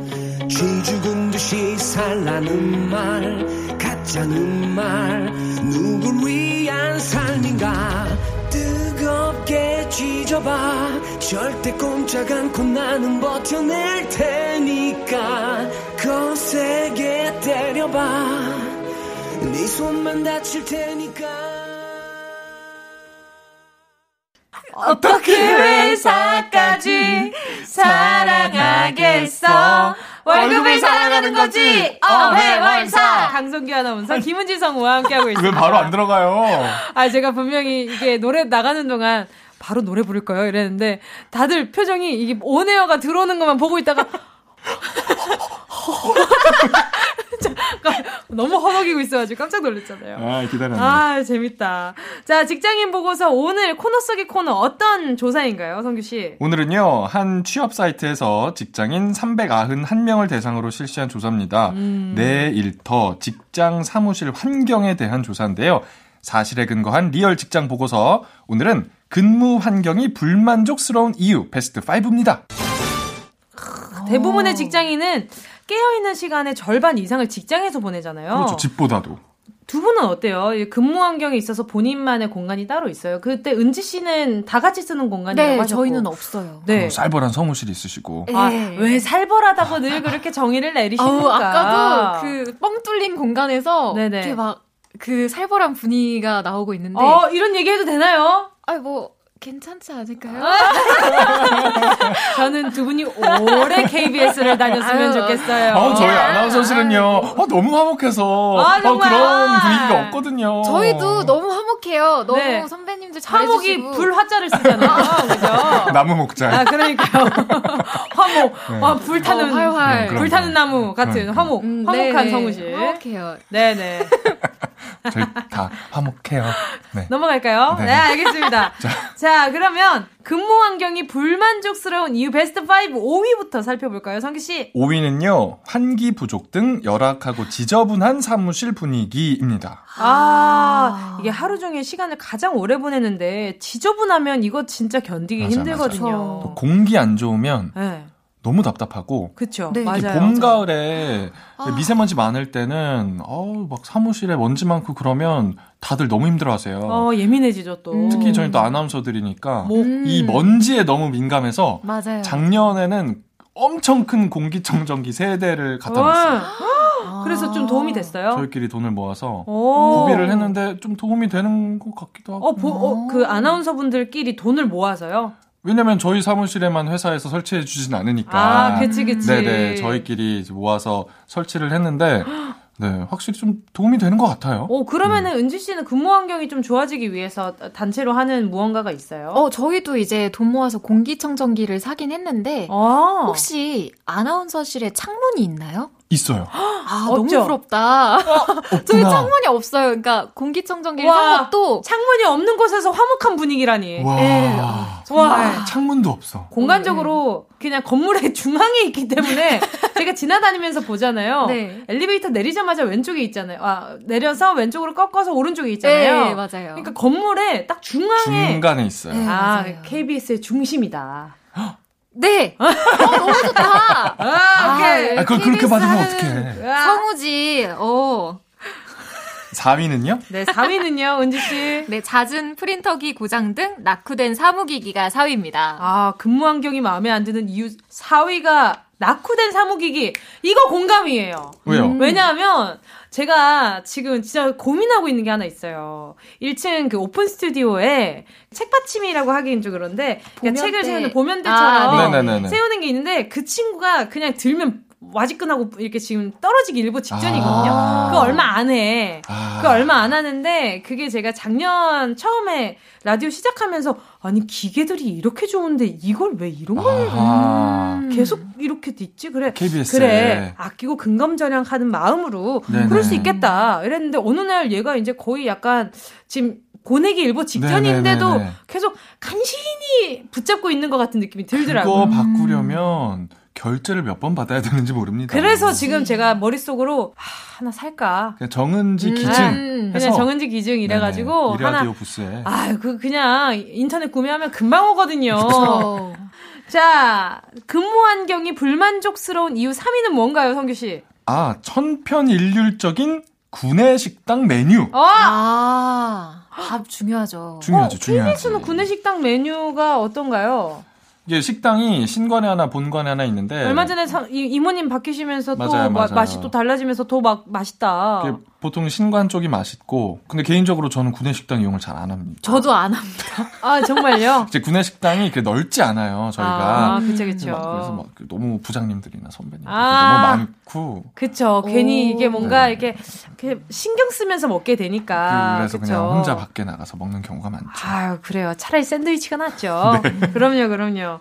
쥐 0.49 0.83
죽은 0.83 1.31
듯이 1.31 1.79
살라는 1.79 2.91
말 2.91 3.79
가짜는 3.79 4.75
말 4.75 5.33
누굴 5.71 6.27
위한 6.29 6.99
삶인가. 6.99 8.09
뜨겁게 8.51 9.89
쥐져봐. 9.89 11.21
절대 11.21 11.73
꼼짝 11.75 12.29
않고 12.29 12.65
나는 12.65 13.21
버텨낼 13.21 14.09
테니까. 14.09 15.71
거세게 16.03 17.39
때려봐. 17.41 18.77
네 19.53 19.67
손만 19.69 20.25
다칠 20.25 20.65
테니까 20.65 21.46
어떻게 24.77 25.35
회사까지 25.55 27.33
사랑하겠어? 27.65 29.47
월급을 30.25 30.79
사랑하는 30.79 31.33
거지. 31.35 31.99
어회월사. 32.07 33.29
강성기 33.29 33.73
아나운서 33.73 34.19
김은지 34.19 34.59
성우와 34.59 34.97
함께하고 34.97 35.27
왜 35.29 35.33
있습니다. 35.33 35.59
바로 35.59 35.77
안 35.79 35.91
들어가요? 35.91 36.69
아 36.95 37.09
제가 37.09 37.31
분명히 37.33 37.85
이게 37.85 38.19
노래 38.19 38.45
나가는 38.45 38.87
동안 38.87 39.27
바로 39.59 39.81
노래 39.83 40.03
부를 40.03 40.23
거예요 40.25 40.47
이랬는데 40.47 41.01
다들 41.31 41.73
표정이 41.73 42.13
이게 42.13 42.37
온에어가 42.43 43.01
들어오는 43.01 43.39
것만 43.39 43.57
보고 43.57 43.79
있다가 43.79 44.05
잠깐 47.41 48.05
너무 48.29 48.57
허벅이고 48.57 49.01
있어가지고 49.01 49.39
깜짝 49.39 49.63
놀랐잖아요. 49.63 50.17
아, 50.19 50.47
기다렸네. 50.49 50.81
아, 50.81 51.23
재밌다. 51.23 51.95
자, 52.25 52.47
직장인 52.47 52.91
보고서 52.91 53.31
오늘 53.31 53.77
코너 53.77 54.01
속의 54.01 54.27
코너 54.27 54.53
어떤 54.53 55.17
조사인가요, 55.17 55.83
성규 55.83 56.03
씨? 56.03 56.37
오늘은요, 56.39 57.05
한 57.05 57.45
취업 57.45 57.75
사이트에서 57.75 58.55
직장인 58.55 59.13
391명을 59.13 60.29
대상으로 60.29 60.71
실시한 60.71 61.09
조사입니다. 61.09 61.71
음. 61.71 62.15
내 62.17 62.51
일터, 62.55 63.19
직장 63.21 63.83
사무실 63.83 64.31
환경에 64.33 64.97
대한 64.97 65.23
조사인데요. 65.23 65.83
사실에 66.23 66.67
근거한 66.67 67.11
real 67.13 67.37
직장 67.37 67.69
보고서. 67.69 68.25
오늘은 68.49 68.91
근무 69.09 69.59
환경이 69.59 70.15
불만족스러운 70.15 71.15
이유 71.17 71.49
베스트 71.51 71.81
5입니다. 71.81 72.43
대부분의 74.09 74.55
직장인은 74.57 75.29
깨어있는 75.67 76.15
시간의 76.15 76.55
절반 76.55 76.99
이상을 76.99 77.29
직장에서 77.29 77.81
보내잖아요. 77.81 78.35
그렇죠. 78.35 78.57
집보다도. 78.57 79.19
두 79.67 79.81
분은 79.81 80.05
어때요? 80.05 80.55
이 80.55 80.71
근무 80.71 81.03
환경에 81.03 81.37
있어서 81.37 81.67
본인만의 81.67 82.31
공간이 82.31 82.69
따로 82.69 82.89
있어요. 82.89 83.21
그때 83.21 83.51
은지 83.51 83.83
씨는 83.83 84.45
다 84.45 84.61
같이 84.61 84.81
쓰는 84.81 85.11
공간이라고 85.11 85.51
네, 85.55 85.59
하셨고. 85.59 85.83
저희는 85.83 86.07
없어요. 86.07 86.63
네. 86.67 86.87
어, 86.87 86.91
쌀벌한 86.91 87.33
사무실이 87.33 87.73
있으시고. 87.73 88.27
아, 88.33 88.49
네. 88.49 88.77
왜 88.79 89.01
살벌하다고 89.01 89.81
늘 89.81 90.03
그렇게 90.05 90.31
정의를 90.31 90.73
내리십니까? 90.75 91.05
아우, 91.21 91.29
아까도 91.29 92.21
그 92.21 92.57
뻥 92.61 92.83
뚫린 92.85 93.17
공간에서 93.17 93.93
네네. 93.95 94.19
이렇게 94.19 94.35
막 94.35 94.65
그 94.99 95.29
살벌한 95.29 95.75
분위기가 95.75 96.41
나오고 96.41 96.73
있는데 96.73 96.99
어, 96.99 97.29
이런 97.31 97.55
얘기 97.55 97.69
해도 97.69 97.85
되나요? 97.85 98.51
아니 98.63 98.81
뭐 98.81 99.11
괜찮지 99.51 99.93
않을까요? 99.93 100.43
저는 102.35 102.71
두 102.71 102.85
분이 102.85 103.05
오래 103.05 103.85
KBS를 103.85 104.59
다녔으면 104.59 105.03
아유. 105.03 105.13
좋겠어요. 105.13 105.75
어, 105.77 105.95
저희 105.95 106.09
아나운서실은요, 106.09 107.01
어, 107.01 107.47
너무 107.47 107.77
화목해서, 107.79 108.59
아, 108.59 108.79
어, 108.79 108.83
정말? 108.83 109.09
그런 109.09 109.61
분위기가 109.61 110.01
없거든요. 110.07 110.63
저희도 110.65 111.27
너무 111.27 111.49
화목해요. 111.53 112.25
너무 112.27 112.39
네. 112.41 112.67
선배님들 112.67 113.21
화목이 113.25 113.67
잘해주시고 113.69 113.93
불 113.93 114.13
화자를 114.15 114.51
쓰잖아요. 114.51 114.91
그죠? 115.29 115.47
나무 115.95 116.17
목장. 116.17 116.53
아, 116.53 116.65
그러니까요. 116.65 117.27
화목. 118.17 118.57
아, 118.83 118.95
불타는, 118.95 119.53
어, 119.53 119.55
활활. 119.55 120.09
네. 120.09 120.15
불타는 120.17 120.53
나무 120.55 120.93
같은 120.93 121.13
그러니까. 121.13 121.41
화목. 121.41 121.63
음, 121.63 121.85
화목한 121.87 122.13
네네. 122.17 122.31
성우실. 122.33 122.77
화목해요. 122.77 123.37
네네. 123.51 124.09
저희 125.11 125.25
다 125.51 125.71
화목해요. 125.91 126.45
네. 126.95 127.07
넘어갈까요? 127.09 127.77
네, 127.79 127.87
네. 127.87 127.93
알겠습니다. 127.93 128.73
자. 129.17 129.51
그러면 129.51 130.07
근무 130.23 130.63
환경이 130.63 131.07
불만족스러운 131.07 132.17
이유 132.17 132.31
베스트 132.31 132.61
5 132.61 132.65
5위부터 132.65 133.63
살펴볼까요, 133.63 134.21
성기 134.21 134.41
씨? 134.41 134.73
5위는요, 134.75 135.59
환기 135.67 136.13
부족 136.13 136.51
등 136.51 136.83
열악하고 136.83 137.49
지저분한 137.49 138.21
사무실 138.21 138.73
분위기입니다. 138.73 139.85
아, 139.99 141.17
이게 141.21 141.31
하루 141.31 141.59
종일 141.59 141.85
시간을 141.85 142.19
가장 142.19 142.57
오래 142.57 142.77
보내는데 142.77 143.59
지저분하면 143.61 144.43
이거 144.43 144.67
진짜 144.67 145.01
견디기 145.01 145.45
맞아, 145.45 145.55
힘들거든요. 145.55 146.05
맞아. 146.05 146.17
또 146.43 146.55
공기 146.57 146.99
안 146.99 147.17
좋으면 147.17 147.73
네, 147.75 148.07
너무 148.47 148.63
답답하고, 148.63 149.33
그쵸. 149.35 149.73
네. 149.75 149.83
맞아요. 149.83 150.21
봄, 150.21 150.39
가을에 150.39 151.31
아. 151.57 151.73
미세먼지 151.73 152.15
많을 152.15 152.53
때는, 152.53 153.19
어우, 153.25 153.67
막 153.69 153.85
사무실에 153.85 154.37
먼지 154.37 154.65
많고 154.65 154.95
그러면 154.95 155.57
다들 155.81 156.07
너무 156.07 156.29
힘들어 156.29 156.53
하세요. 156.53 156.79
어, 156.79 157.13
예민해지죠, 157.13 157.83
또. 157.83 157.93
음. 157.93 158.09
특히 158.09 158.33
저희 158.33 158.53
또 158.53 158.61
아나운서들이니까, 158.61 159.63
뭐, 159.65 159.79
음. 159.79 160.05
이 160.07 160.23
먼지에 160.23 160.85
너무 160.85 161.09
민감해서, 161.11 161.81
맞아요. 161.83 162.23
작년에는 162.23 163.17
엄청 163.55 164.05
큰 164.05 164.31
공기청정기 164.31 165.11
세 165.11 165.39
대를 165.39 165.81
갖다 165.81 166.01
놨어요. 166.01 166.39
아. 166.39 167.23
그래서 167.25 167.51
좀 167.51 167.67
도움이 167.67 167.93
됐어요. 167.95 168.31
저희끼리 168.37 168.69
돈을 168.69 168.93
모아서 168.93 169.43
오. 169.49 170.05
구비를 170.07 170.31
했는데 170.31 170.79
좀 170.79 170.95
도움이 170.97 171.29
되는 171.29 171.79
것 171.81 171.95
같기도 171.95 172.35
하고. 172.37 172.47
어, 172.47 172.55
보, 172.55 172.69
어, 172.69 173.07
그 173.09 173.27
아나운서 173.27 173.75
분들끼리 173.75 174.37
돈을 174.37 174.67
모아서요? 174.67 175.33
왜냐면 175.67 175.99
저희 175.99 176.23
사무실에만 176.23 176.89
회사에서 176.89 177.29
설치해 177.29 177.65
주진 177.65 177.95
않으니까. 177.95 178.39
아, 178.39 178.79
그치, 178.79 179.05
그치. 179.05 179.27
네네. 179.27 179.75
저희끼리 179.75 180.45
모아서 180.51 181.07
설치를 181.27 181.73
했는데, 181.73 182.23
네, 182.79 183.07
확실히 183.09 183.39
좀 183.39 183.63
도움이 183.73 183.99
되는 183.99 184.17
것 184.19 184.27
같아요. 184.27 184.67
오, 184.69 184.85
그러면은 184.85 185.33
음. 185.33 185.39
은지 185.39 185.59
씨는 185.59 185.85
근무 185.85 186.13
환경이 186.13 186.49
좀 186.49 186.63
좋아지기 186.63 187.13
위해서 187.13 187.57
단체로 187.73 188.13
하는 188.13 188.51
무언가가 188.51 188.93
있어요? 188.93 189.31
어, 189.31 189.51
저희도 189.51 189.97
이제 189.97 190.31
돈 190.33 190.49
모아서 190.53 190.79
공기청정기를 190.79 191.81
사긴 191.81 192.13
했는데 192.13 192.67
어. 192.71 193.25
혹시 193.27 193.93
아나운서실에 194.05 194.91
창문이 194.91 195.43
있나요? 195.43 195.91
있어요. 196.09 196.47
아, 196.53 197.07
없죠? 197.11 197.37
너무 197.37 197.45
부럽다. 197.45 198.19
저희 198.85 199.03
없구나. 199.03 199.11
창문이 199.11 199.47
없어요. 199.49 199.87
그러니까 199.87 200.31
공기청정기를 200.35 201.11
와. 201.11 201.17
산 201.17 201.51
것도 201.51 201.81
창문이 201.81 202.25
없는 202.25 202.57
곳에서 202.57 202.91
화목한 202.93 203.37
분위기라니. 203.37 204.05
와. 204.05 204.21
예. 204.21 204.57
와. 205.11 205.65
창문도 205.65 206.09
없어. 206.11 206.47
공간적으로 206.51 207.47
그냥 207.59 207.83
건물의 207.83 208.35
중앙에 208.35 208.83
있기 208.87 209.09
때문에 209.09 209.61
제가 209.99 210.15
지나다니면서 210.15 210.81
보잖아요. 210.83 211.47
네. 211.47 211.83
엘리베이터 211.89 212.29
내리자마자 212.29 212.85
왼쪽에 212.85 213.21
있잖아요. 213.25 213.59
아, 213.63 213.97
내려서 214.03 214.53
왼쪽으로 214.53 214.95
꺾어서 214.95 215.33
오른쪽에 215.33 215.71
있잖아요. 215.73 216.25
네, 216.27 216.35
맞아요. 216.35 216.49
그러니까 216.77 216.93
건물의 216.93 217.67
딱 217.67 217.83
중앙에 217.83 218.53
중간에 218.53 218.87
있어요. 218.87 219.15
네. 219.15 219.27
아, 219.27 219.63
맞아요. 219.63 219.79
KBS의 219.85 220.41
중심이다. 220.41 221.35
네. 222.17 222.57
어, 222.59 222.65
너무 223.17 223.33
좋다. 223.33 224.15
아, 224.19 224.75
오케이. 224.75 225.19
아, 225.19 225.25
그걸 225.25 225.41
그렇게 225.41 225.69
받으면 225.69 225.99
어떡해. 225.99 226.69
아. 226.69 226.85
성우지. 226.85 227.69
어. 227.79 228.41
4위는요? 229.55 230.21
네, 230.29 230.45
4위는요, 230.45 231.23
은지 231.23 231.39
씨. 231.41 231.85
네, 231.89 232.03
잦은 232.03 232.57
프린터기 232.57 233.15
고장 233.15 233.55
등 233.55 233.75
낙후된 233.79 234.35
사무기기가 234.35 235.09
4위입니다. 235.09 235.55
아, 235.55 236.15
근무 236.19 236.47
환경이 236.47 236.81
마음에 236.83 237.11
안 237.11 237.25
드는 237.25 237.49
이유 237.49 237.69
4위가 237.91 238.81
낙후된 238.99 239.53
사무기기. 239.53 240.13
이거 240.43 240.69
공감이에요. 240.69 241.51
왜요? 241.65 241.85
음. 241.87 242.01
왜냐하면 242.01 242.81
제가 243.17 243.83
지금 243.83 244.21
진짜 244.21 244.53
고민하고 244.53 245.09
있는 245.09 245.25
게 245.25 245.31
하나 245.31 245.47
있어요. 245.47 246.17
1층 246.43 246.91
그 246.91 246.99
오픈 246.99 247.27
스튜디오에 247.27 248.27
책받침이라고 248.51 249.33
하기엔 249.33 249.63
좀 249.63 249.73
그런데 249.73 250.21
그러니까. 250.39 250.63
책을 250.63 250.85
세우는 250.85 251.13
보면대처럼 251.13 251.65
아, 251.65 252.09
네네네네. 252.11 252.49
세우는 252.49 252.81
게 252.81 252.89
있는데 252.89 253.29
그 253.29 253.47
친구가 253.47 254.11
그냥 254.11 254.35
들면 254.35 254.85
와지끈하고 255.01 255.71
이렇게 255.79 255.99
지금 255.99 256.33
떨어지기 256.41 256.81
일보 256.81 257.03
직전이거든요. 257.03 257.71
아. 257.71 258.07
그거 258.09 258.21
얼마 258.21 258.57
안 258.57 258.71
해. 258.71 259.21
아. 259.29 259.59
그 259.61 259.69
얼마 259.69 259.97
안 259.97 260.13
하는데 260.13 260.83
그게 260.83 261.09
제가 261.09 261.33
작년 261.33 262.17
처음에 262.17 262.79
라디오 263.05 263.29
시작하면서 263.31 263.97
아니 264.21 264.47
기계들이 264.47 265.05
이렇게 265.05 265.47
좋은데 265.47 265.85
이걸 265.87 266.35
왜 266.39 266.49
이런 266.49 266.79
걸 266.79 267.07
아하. 267.09 268.01
계속 268.11 268.41
이렇게 268.59 268.95
있지? 268.99 269.31
그래. 269.31 269.53
KBS 269.55 269.97
에. 269.97 269.99
그래. 269.99 270.55
아끼고 270.57 270.97
근검절약하는 270.97 271.89
마음으로 271.91 272.63
네네. 272.71 272.89
그럴 272.89 273.05
수 273.05 273.15
있겠다. 273.15 273.83
이랬는데 273.85 274.19
어느 274.19 274.41
날 274.41 274.73
얘가 274.73 274.97
이제 274.97 275.13
거의 275.13 275.47
약간 275.47 275.93
지금 276.27 276.57
보내기 276.85 277.21
일보 277.21 277.45
직전인데도 277.45 278.29
네네네네. 278.29 278.51
계속 278.67 278.95
간신히 279.21 280.25
붙잡고 280.31 280.71
있는 280.71 280.89
것 280.89 280.97
같은 280.99 281.21
느낌이 281.21 281.45
그거 281.45 281.57
들더라고요. 281.59 282.09
바꾸려면 282.11 283.29
결제를 283.57 284.03
몇 284.05 284.21
번 284.21 284.35
받아야 284.37 284.61
되는지 284.63 284.93
모릅니다. 284.93 285.33
그래서 285.33 285.73
지금 285.73 286.05
제가 286.05 286.37
머릿속으로 286.37 287.15
하, 287.17 287.59
하나 287.59 287.73
살까? 287.73 288.35
그냥 288.39 288.51
정은지 288.51 289.11
기증 289.13 289.45
음. 289.45 289.93
해서 289.95 290.07
그냥 290.07 290.17
정은지 290.17 290.49
기증 290.49 290.79
이래가지고 290.81 291.55
하나 291.57 291.83
부스에 291.93 292.43
아유 292.45 292.79
그 292.79 292.99
그냥 292.99 293.55
인터넷 293.73 294.13
구매하면 294.13 294.51
금방 294.53 294.89
오거든요. 294.91 295.35
어. 295.43 296.13
자 296.69 297.41
근무 297.67 297.87
환경이 298.07 298.55
불만족스러운 298.55 299.57
이유 299.57 299.71
3위는 299.71 300.11
뭔가요, 300.11 300.55
성규 300.55 300.75
씨? 300.75 301.03
아 301.27 301.57
천편일률적인 301.63 303.23
구내 303.51 303.97
식당 303.97 304.47
메뉴 304.47 304.83
어, 304.93 305.03
아, 305.03 306.43
밥 306.51 306.89
중요하죠. 306.89 307.61
중요하죠, 307.63 307.97
어, 307.97 307.99
중요하죠. 307.99 308.31
KBS는 308.33 308.61
구내 308.63 308.85
식당 308.85 309.23
메뉴가 309.23 310.01
어떤가요? 310.01 310.85
이게 311.27 311.41
식당이 311.41 312.07
신관에 312.07 312.47
하나 312.47 312.71
본관에 312.71 313.11
하나 313.11 313.25
있는데 313.25 313.65
얼마 313.65 313.85
전에 313.85 314.07
사- 314.07 314.27
이, 314.31 314.43
이모님 314.47 314.89
바뀌시면서 314.89 315.57
맞아요, 315.57 315.89
또 315.89 315.91
맞아요. 315.91 316.15
맛이 316.15 316.41
또 316.41 316.51
달라지면서 316.51 317.05
더 317.05 317.21
막 317.21 317.45
맛있다. 317.47 318.21
보통 318.67 318.89
신관 318.89 319.29
쪽이 319.29 319.47
맛있고 319.47 320.19
근데 320.27 320.43
개인적으로 320.43 320.89
저는 320.89 321.13
구내 321.13 321.33
식당 321.33 321.61
이용을 321.61 321.79
잘 321.79 321.97
안 321.97 322.11
합니다. 322.11 322.39
저도 322.43 322.75
안 322.75 322.93
합니다. 322.93 323.25
아 323.63 323.81
정말요? 323.81 324.47
이제 324.51 324.61
구내 324.61 324.83
식당이 324.83 325.31
그 325.31 325.39
넓지 325.39 325.83
않아요 325.83 326.31
저희가 326.33 326.97
아 326.97 327.01
그쵸 327.01 327.25
그쵸. 327.25 327.53
막 327.53 327.63
그래서 327.73 327.93
막 327.93 328.07
너무 328.29 328.59
부장님들이나 328.61 329.31
선배님들 329.31 329.73
아. 329.73 330.21
너무 330.21 330.27
많고 330.43 331.05
그쵸. 331.15 331.59
오. 331.59 331.63
괜히 331.63 332.11
이게 332.11 332.29
뭔가 332.29 332.67
네. 332.67 332.73
이렇게, 332.73 332.97
이렇게 333.41 333.63
신경 333.71 334.11
쓰면서 334.11 334.49
먹게 334.49 334.75
되니까. 334.75 335.57
그래서 335.59 335.79
아, 335.79 335.81
그쵸. 335.81 335.93
그냥 335.95 336.17
혼자 336.17 336.35
밖에 336.37 336.65
나가서 336.65 336.97
먹는 336.97 337.23
경우가 337.23 337.49
많죠. 337.49 337.69
아유 337.85 338.19
그래요. 338.21 338.53
차라리 338.59 338.83
샌드위치가 338.83 339.37
낫죠. 339.37 340.01
네. 340.03 340.33
그럼요 340.33 340.69
그럼요. 340.69 341.21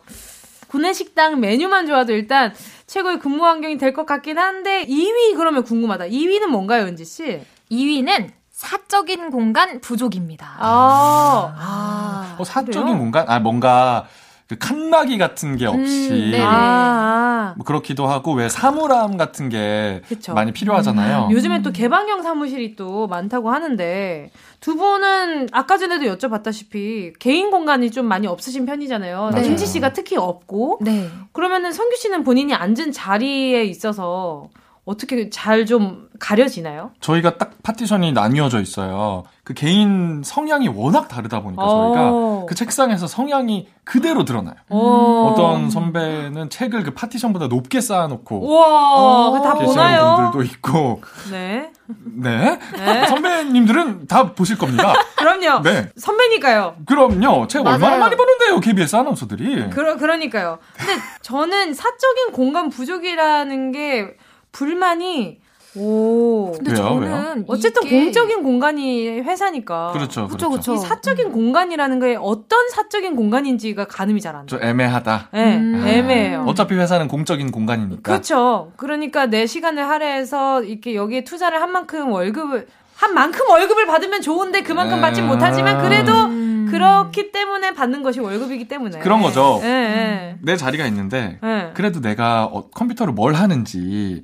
구내식당 0.67 1.39
메뉴만 1.39 1.85
좋아도 1.85 2.11
일단 2.11 2.53
최고의 2.87 3.19
근무 3.19 3.43
환경이 3.45 3.77
될 3.77 3.93
것 3.93 4.05
같긴 4.05 4.37
한데 4.37 4.85
2위 4.85 5.35
그러면 5.35 5.63
궁금하다. 5.63 6.05
2위는 6.05 6.47
뭔가요, 6.47 6.83
은지 6.85 7.03
씨? 7.05 7.41
2위는 7.71 8.29
사적인 8.51 9.31
공간 9.31 9.81
부족입니다. 9.81 10.55
아, 10.59 11.53
아. 11.57 12.35
어, 12.37 12.43
사적인 12.43 12.83
그래요? 12.83 12.97
공간? 12.97 13.25
아, 13.27 13.39
뭔가, 13.39 14.05
그 14.47 14.57
칸막이 14.59 15.17
같은 15.17 15.57
게 15.57 15.65
없이 15.65 16.31
음. 16.35 16.39
아, 16.39 17.53
뭐 17.57 17.65
그렇기도 17.65 18.05
하고 18.05 18.33
왜 18.33 18.47
사물함 18.47 19.17
같은 19.17 19.49
게 19.49 20.03
그쵸. 20.07 20.35
많이 20.35 20.51
필요하잖아요. 20.51 21.29
요즘엔 21.31 21.63
또 21.63 21.71
개방형 21.71 22.21
사무실이 22.21 22.75
또 22.75 23.07
많다고 23.07 23.49
하는데 23.51 24.29
두 24.65 24.75
분은 24.75 25.49
아까 25.51 25.77
전에도 25.77 26.05
여쭤봤다시피 26.05 27.13
개인 27.19 27.51
공간이 27.51 27.91
좀 27.91 28.07
많이 28.07 28.25
없으신 28.25 28.65
편이잖아요. 28.65 29.29
맞아요. 29.31 29.43
김지 29.43 29.67
씨가 29.67 29.93
특히 29.93 30.17
없고 30.17 30.79
네. 30.81 31.07
그러면은 31.33 31.71
성규 31.71 31.95
씨는 31.97 32.23
본인이 32.23 32.51
앉은 32.51 32.91
자리에 32.91 33.63
있어서 33.65 34.49
어떻게 34.85 35.29
잘 35.31 35.65
좀 35.65 36.05
가려지나요? 36.19 36.91
저희가 37.01 37.37
딱 37.37 37.51
파티션이 37.63 38.11
나뉘어져 38.13 38.61
있어요. 38.61 39.23
그 39.43 39.53
개인 39.53 40.21
성향이 40.23 40.67
워낙 40.69 41.07
다르다 41.07 41.41
보니까 41.41 41.61
어. 41.63 41.93
저희가 41.93 42.45
그 42.47 42.55
책상에서 42.55 43.07
성향이 43.07 43.67
그대로 43.83 44.23
드러나요. 44.25 44.55
어. 44.69 45.31
어떤 45.33 45.69
선배는 45.69 46.49
책을 46.49 46.83
그 46.83 46.91
파티션보다 46.93 47.47
높게 47.47 47.81
쌓아놓고 47.81 48.47
우와, 48.47 49.31
그거 49.31 49.43
다 49.43 49.53
계시는 49.55 49.73
보나요? 49.75 50.15
분들도 50.31 50.43
있고, 50.53 51.01
네. 51.31 51.71
네. 52.03 52.59
네. 52.77 53.05
선배님들은 53.07 54.07
다 54.07 54.33
보실 54.33 54.57
겁니다. 54.57 54.93
그럼요. 55.17 55.61
네. 55.63 55.89
선배니까요. 55.97 56.75
그럼요. 56.85 57.47
책 57.47 57.65
얼마나. 57.65 57.97
많이 57.97 58.15
보는데요, 58.15 58.59
KBS 58.59 58.95
아나운서들이. 58.95 59.69
그러, 59.71 59.97
그러니까요. 59.97 60.59
근데 60.77 60.93
저는 61.21 61.73
사적인 61.73 62.31
공간 62.31 62.69
부족이라는 62.69 63.71
게 63.71 64.15
불만이, 64.55 65.39
오. 65.77 66.53
근데 66.53 66.71
왜요? 66.71 66.77
저는 66.77 67.43
어쨌든 67.49 67.83
이게- 67.83 67.99
공적인 68.05 68.41
공간이 68.43 69.19
회사니까. 69.19 69.91
그렇죠, 69.91 70.27
그렇죠. 70.27 70.49
그쵸. 70.49 70.73
이 70.73 70.77
사적인 70.77 71.33
공간이라는 71.33 71.99
게 71.99 72.15
어떤 72.17 72.69
사적인 72.69 73.17
공간인지가 73.17 73.83
가늠이 73.85 74.21
잘안좀 74.21 74.57
돼요. 74.59 74.69
애매하다. 74.69 75.29
네, 75.33 75.57
음. 75.57 75.83
애매해요. 75.85 76.45
어차피 76.47 76.75
회사는 76.75 77.09
공적인 77.09 77.51
공간이니까. 77.51 78.01
그렇죠. 78.03 78.71
그러니까 78.77 79.25
내 79.25 79.45
시간을 79.45 79.85
할애해서 79.85 80.63
이렇게 80.63 80.95
여기에 80.95 81.25
투자를 81.25 81.61
한 81.61 81.73
만큼 81.73 82.09
월급을 82.09 82.67
한 82.95 83.13
만큼 83.13 83.47
월급을 83.49 83.85
받으면 83.87 84.21
좋은데 84.21 84.61
그만큼 84.63 85.01
받지 85.01 85.21
음. 85.21 85.27
못하지만 85.27 85.81
그래도 85.81 86.13
음. 86.13 86.67
그렇기 86.69 87.31
때문에 87.31 87.73
받는 87.73 88.03
것이 88.03 88.19
월급이기 88.19 88.67
때문에 88.67 88.99
그런 88.99 89.21
거죠. 89.21 89.59
예, 89.63 89.67
예. 89.67 90.37
내 90.41 90.57
자리가 90.57 90.85
있는데 90.87 91.39
예. 91.43 91.71
그래도 91.73 92.01
내가 92.01 92.45
어, 92.45 92.69
컴퓨터로 92.69 93.13
뭘 93.13 93.33
하는지 93.33 94.23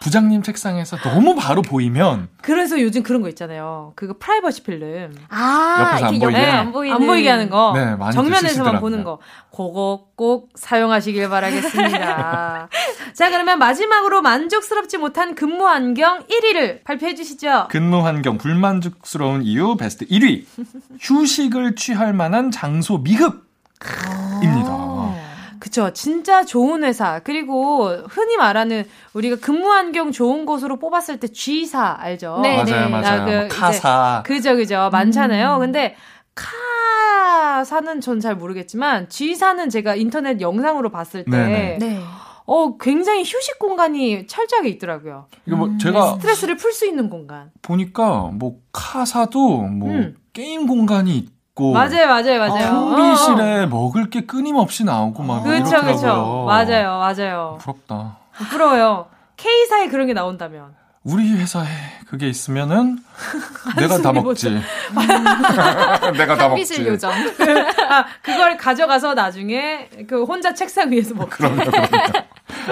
부장님 0.00 0.42
책상에서 0.42 0.96
너무 0.98 1.34
바로 1.34 1.60
보이면 1.60 2.28
그래서 2.40 2.80
요즘 2.80 3.02
그런 3.02 3.20
거 3.20 3.28
있잖아요. 3.30 3.92
그거 3.96 4.14
프라이버시 4.18 4.62
필름. 4.62 5.14
아, 5.28 5.88
옆에서 5.90 6.06
안 6.06 6.14
이게 6.14 6.24
보이게? 6.24 6.40
네, 6.40 6.46
안 6.50 6.72
보이는 6.72 6.96
안 6.96 7.06
보이게 7.06 7.28
하는 7.28 7.50
거. 7.50 7.72
네, 7.74 7.96
많이 7.96 8.14
정면에서만. 8.14 8.80
보는 8.80 9.02
거. 9.04 9.18
그거 9.50 10.06
꼭 10.14 10.50
사용하시길 10.54 11.28
바라겠습니다. 11.28 12.68
자, 13.14 13.30
그러면 13.30 13.58
마지막으로 13.58 14.22
만족스럽지 14.22 14.98
못한 14.98 15.34
근무 15.34 15.66
환경 15.66 16.20
1위를 16.26 16.84
발표해 16.84 17.14
주시죠. 17.14 17.66
근무 17.68 18.04
환경 18.04 18.38
불만족스러운 18.38 19.42
이유 19.42 19.76
베스트 19.76 20.06
1위 20.06 20.44
휴식을 21.00 21.74
취할 21.74 22.12
만한 22.12 22.50
장소 22.52 22.98
미흡입니다. 22.98 24.87
그쵸. 25.60 25.92
진짜 25.92 26.44
좋은 26.44 26.84
회사. 26.84 27.20
그리고 27.20 27.88
흔히 28.08 28.36
말하는 28.36 28.84
우리가 29.14 29.36
근무 29.36 29.70
환경 29.70 30.12
좋은 30.12 30.46
곳으로 30.46 30.78
뽑았을 30.78 31.18
때 31.20 31.28
G사 31.28 31.96
알죠? 31.98 32.40
네, 32.42 32.56
맞아요, 32.56 32.84
네. 32.84 32.88
맞아요. 32.88 33.02
나그뭐 33.18 33.44
이제 33.46 33.48
카사 33.56 34.22
그죠, 34.26 34.56
그죠. 34.56 34.88
많잖아요. 34.92 35.58
근데 35.58 35.96
카사는 36.34 38.00
전 38.00 38.20
잘 38.20 38.34
모르겠지만 38.36 39.08
G사는 39.08 39.68
제가 39.70 39.94
인터넷 39.96 40.40
영상으로 40.40 40.90
봤을 40.90 41.24
때 41.24 41.30
네네. 41.30 41.78
네. 41.80 42.00
어, 42.46 42.76
굉장히 42.78 43.20
휴식 43.22 43.58
공간이 43.58 44.26
철저하게 44.26 44.70
있더라고요. 44.70 45.26
이거 45.46 45.56
뭐 45.56 45.66
음, 45.68 45.78
제가 45.78 46.14
스트레스를 46.14 46.56
풀 46.56 46.72
수 46.72 46.86
있는 46.86 47.10
공간. 47.10 47.50
보니까 47.62 48.30
뭐 48.32 48.56
카사도 48.72 49.62
뭐 49.62 49.90
음. 49.90 50.16
게임 50.32 50.66
공간이 50.66 51.28
있고 51.58 51.72
맞아요, 51.72 52.06
맞아요, 52.06 52.38
맞아요. 52.38 52.68
어, 52.72 52.92
어. 52.92 52.96
탕비실에 52.96 53.66
먹을 53.66 54.08
게 54.08 54.22
끊임없이 54.22 54.84
나오고 54.84 55.22
막 55.24 55.46
이렇더라고요. 55.46 55.94
그쵸. 55.94 56.44
맞아요, 56.46 56.98
맞아요. 56.98 57.58
부럽다. 57.60 58.16
부러워요. 58.50 59.06
K사에 59.36 59.88
그런 59.88 60.06
게 60.06 60.12
나온다면. 60.12 60.78
우리 61.04 61.32
회사에 61.32 61.66
그게 62.06 62.28
있으면은 62.28 62.98
내가 63.76 63.98
다 63.98 64.12
먹지. 64.12 64.50
내가 66.16 66.36
다 66.36 66.48
먹지. 66.48 66.86
요정. 66.86 67.10
아, 67.10 68.04
그걸 68.22 68.56
가져가서 68.56 69.14
나중에 69.14 69.88
그 70.08 70.24
혼자 70.24 70.54
책상 70.54 70.90
위에서 70.90 71.14
먹고. 71.14 71.30
그럼요, 71.30 71.64
그럼요. 71.64 71.88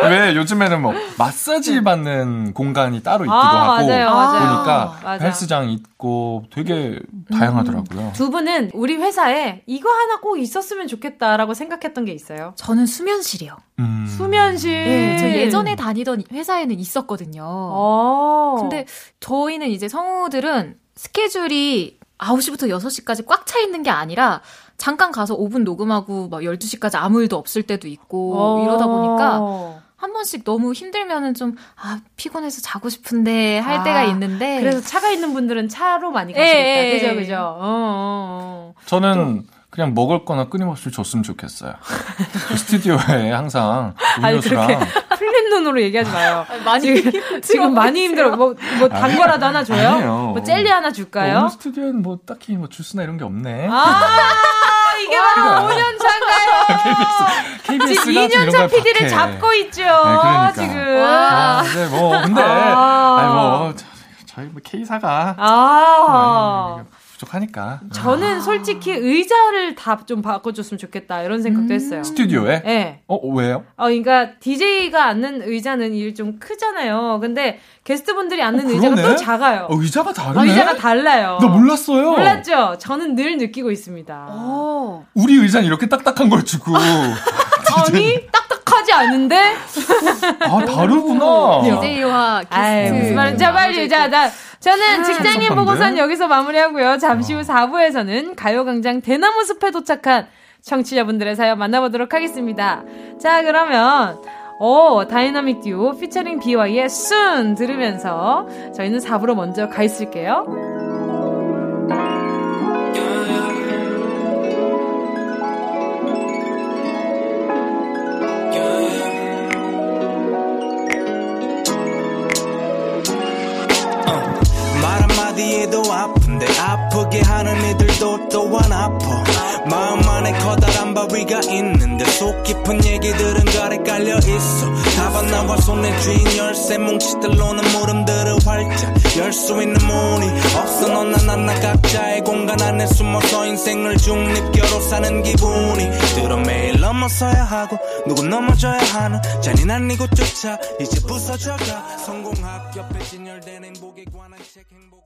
왜 0.02 0.34
요즘에는 0.36 0.82
뭐 0.82 0.94
마사지 1.18 1.82
받는 1.82 2.54
공간이 2.54 3.02
따로 3.02 3.24
있기도 3.24 3.34
아, 3.34 3.76
하고 3.76 3.86
맞아요, 3.86 4.10
맞아요. 4.10 4.54
보니까 4.56 5.00
맞아. 5.02 5.24
헬스장 5.24 5.70
있고 5.70 6.44
되게 6.52 6.98
다양하더라고요. 7.32 8.12
두 8.14 8.30
분은 8.30 8.70
우리 8.74 8.96
회사에 8.96 9.62
이거 9.66 9.90
하나 9.90 10.20
꼭 10.20 10.38
있었으면 10.38 10.86
좋겠다라고 10.88 11.54
생각했던 11.54 12.04
게 12.04 12.12
있어요. 12.12 12.52
저는 12.56 12.86
수면실이요. 12.86 13.56
음. 13.80 14.06
수면실. 14.16 14.70
네, 14.72 15.16
저 15.18 15.28
예전에 15.28 15.76
다니던 15.76 16.24
회사에는 16.32 16.78
있었거든요. 16.78 17.42
어. 17.44 18.56
근데 18.60 18.86
저희는 19.20 19.68
이제 19.68 19.88
성우들은 19.88 20.76
스케줄이 20.94 21.98
9시부터 22.18 22.68
6시까지 22.68 23.26
꽉 23.26 23.46
차 23.46 23.58
있는 23.60 23.82
게 23.82 23.90
아니라 23.90 24.40
잠깐 24.76 25.12
가서 25.12 25.36
5분 25.36 25.62
녹음하고 25.62 26.28
막 26.28 26.40
12시까지 26.40 26.96
아무 26.96 27.22
일도 27.22 27.36
없을 27.36 27.62
때도 27.62 27.88
있고 27.88 28.34
어. 28.36 28.62
이러다 28.64 28.86
보니까 28.86 29.82
한 29.96 30.12
번씩 30.12 30.44
너무 30.44 30.72
힘들면은 30.74 31.32
좀, 31.34 31.56
아, 31.74 32.00
피곤해서 32.16 32.60
자고 32.60 32.90
싶은데 32.90 33.58
할 33.60 33.78
아, 33.78 33.82
때가 33.82 34.02
있는데. 34.04 34.60
그래서 34.60 34.80
차가 34.82 35.10
있는 35.10 35.32
분들은 35.32 35.68
차로 35.70 36.10
많이 36.10 36.34
예, 36.34 36.38
가시겠다. 36.38 36.68
예, 36.68 36.92
그죠, 36.92 37.06
예. 37.06 37.14
그죠. 37.14 37.34
어, 37.36 37.58
어, 37.60 38.74
어. 38.74 38.74
저는 38.84 39.46
그냥 39.70 39.94
먹을 39.94 40.24
거나 40.26 40.48
끊임없이 40.48 40.90
줬으면 40.90 41.22
좋겠어요. 41.22 41.72
그 42.48 42.56
스튜디오에 42.58 43.30
항상 43.32 43.94
아니, 44.22 44.34
음료수랑 44.34 44.66
그렇 44.66 44.78
게 45.46 45.50
풀린 45.50 45.50
눈으로 45.50 45.80
얘기하지 45.82 46.10
마요. 46.10 46.46
많이 46.64 46.80
지금, 46.82 47.40
지금 47.42 47.74
많이 47.74 48.02
힘들어. 48.04 48.36
뭐, 48.36 48.54
뭐, 48.78 48.88
단 48.88 49.16
거라도 49.16 49.46
하나 49.46 49.62
줘요? 49.64 49.88
아니에요. 49.90 50.12
뭐, 50.34 50.42
젤리 50.42 50.68
하나 50.68 50.90
줄까요? 50.92 51.38
오늘 51.38 51.50
스튜디오엔 51.50 52.02
뭐 52.02 52.18
딱히 52.26 52.52
뭐 52.56 52.68
주스나 52.68 53.02
이런 53.02 53.16
게 53.16 53.24
없네. 53.24 53.68
아, 53.70 54.00
이게 55.02 55.16
바로 55.34 55.68
5년 55.68 55.98
차인가요? 55.98 56.66
KBS가 57.64 58.02
지금 58.28 58.46
2년 58.46 58.50
차 58.52 58.66
PD를 58.66 59.08
잡고 59.08 59.52
있죠. 59.54 59.82
그러니까. 59.82 60.52
지금. 60.52 61.04
아, 61.04 61.62
근데 61.62 61.86
뭐 61.88 62.20
근데 62.22 62.42
아. 62.42 63.16
아니 63.18 63.32
뭐 63.34 63.74
저- 63.76 63.86
저희 64.26 64.46
뭐 64.46 64.60
K사가 64.64 65.34
아. 65.38 66.84
부족하니까 67.16 67.80
저는 67.92 68.40
솔직히 68.40 68.92
의자를 68.92 69.74
다 69.74 69.96
좀 70.06 70.22
바꿔줬으면 70.22 70.78
좋겠다 70.78 71.22
이런 71.22 71.42
생각도 71.42 71.72
했어요. 71.74 72.04
스튜디오에 72.04 72.62
예. 72.66 73.00
어 73.08 73.16
왜요? 73.28 73.64
어, 73.76 73.84
그러니까 73.86 74.34
DJ가 74.38 75.06
앉는 75.06 75.42
의자는 75.42 75.94
일 75.94 76.14
좀 76.14 76.38
크잖아요. 76.38 77.18
근데 77.20 77.58
게스트분들이 77.84 78.42
앉는 78.42 78.66
어, 78.66 78.70
의자가? 78.70 78.94
또 79.02 79.16
작아요. 79.16 79.66
어, 79.68 79.76
의자가 79.80 80.12
다르네. 80.12 80.38
어, 80.40 80.44
의자가 80.44 80.76
달라요. 80.76 81.38
나 81.40 81.46
몰랐어요. 81.48 82.10
몰랐죠? 82.10 82.76
저는 82.78 83.14
늘 83.16 83.36
느끼고 83.38 83.70
있습니다. 83.72 84.26
어. 84.30 85.04
우리 85.14 85.34
의자는 85.36 85.66
이렇게 85.66 85.88
딱딱한 85.88 86.28
걸 86.28 86.44
주고 86.44 86.72
아니, 86.76 88.26
딱딱하지 88.30 88.92
않은데? 88.92 89.54
아 90.40 90.64
다르구나. 90.64 91.62
DJ와 91.80 92.38
게스트. 92.40 92.54
아이, 92.54 92.90
무슨 92.92 93.14
말인지. 93.14 93.38
자, 93.44 93.52
빨리. 93.52 93.88
자, 93.88 94.08
나, 94.08 94.30
저는 94.66 95.04
직장인 95.04 95.42
섭섭한데? 95.42 95.54
보고선 95.54 95.98
여기서 95.98 96.26
마무리하고요. 96.26 96.98
잠시 96.98 97.34
후 97.34 97.42
4부에서는 97.42 98.34
가요광장 98.36 99.00
대나무 99.00 99.44
숲에 99.44 99.70
도착한 99.70 100.26
청취자분들의 100.62 101.36
사연 101.36 101.58
만나보도록 101.58 102.12
하겠습니다. 102.12 102.82
자, 103.20 103.42
그러면, 103.42 104.18
오, 104.58 105.06
다이나믹 105.06 105.60
듀오 105.60 105.96
featuring 105.96 106.40
비와이의 106.40 106.86
Soon 106.86 107.54
들으면서 107.54 108.48
저희는 108.74 108.98
4부로 108.98 109.34
먼저 109.36 109.68
가 109.68 109.84
있을게요. 109.84 110.75
아프게 126.96 127.20
하는 127.20 127.70
이들도 127.70 128.28
또한 128.30 128.72
아파. 128.72 129.22
마음 129.68 130.08
안에 130.08 130.32
커다란 130.38 130.94
바위가 130.94 131.40
있는데 131.40 132.04
속 132.06 132.42
깊은 132.42 132.84
얘기들은 132.84 133.44
가래 133.44 133.76
깔려 133.78 134.16
있어. 134.16 134.74
다반 134.96 135.26
나와 135.30 135.56
손에 135.58 135.94
쥔 136.00 136.38
열쇠 136.38 136.78
뭉치들로는 136.78 137.64
물음들을 137.72 138.38
활짝 138.46 138.94
열 139.18 139.32
수 139.32 139.60
있는 139.60 139.74
문이 139.86 140.26
없어. 140.56 140.88
너나 140.88 141.18
나나 141.18 141.60
각자의 141.60 142.22
공간 142.22 142.60
안에 142.62 142.86
숨어서 142.86 143.44
인생을 143.46 143.98
중립교로 143.98 144.80
사는 144.80 145.22
기분이 145.22 145.90
들어. 146.14 146.36
매일 146.38 146.80
넘어서야 146.80 147.44
하고 147.44 147.76
누구 148.06 148.22
넘어져야 148.22 148.78
하는 148.78 149.20
잔인한 149.42 149.90
이곳조차 149.90 150.58
이제 150.80 151.00
부서져가. 151.06 151.98
성공학교 151.98 152.82
진열된 153.04 153.64
행복에 153.64 154.04
관한 154.16 154.38
책 154.52 154.66
이루기 154.70 155.05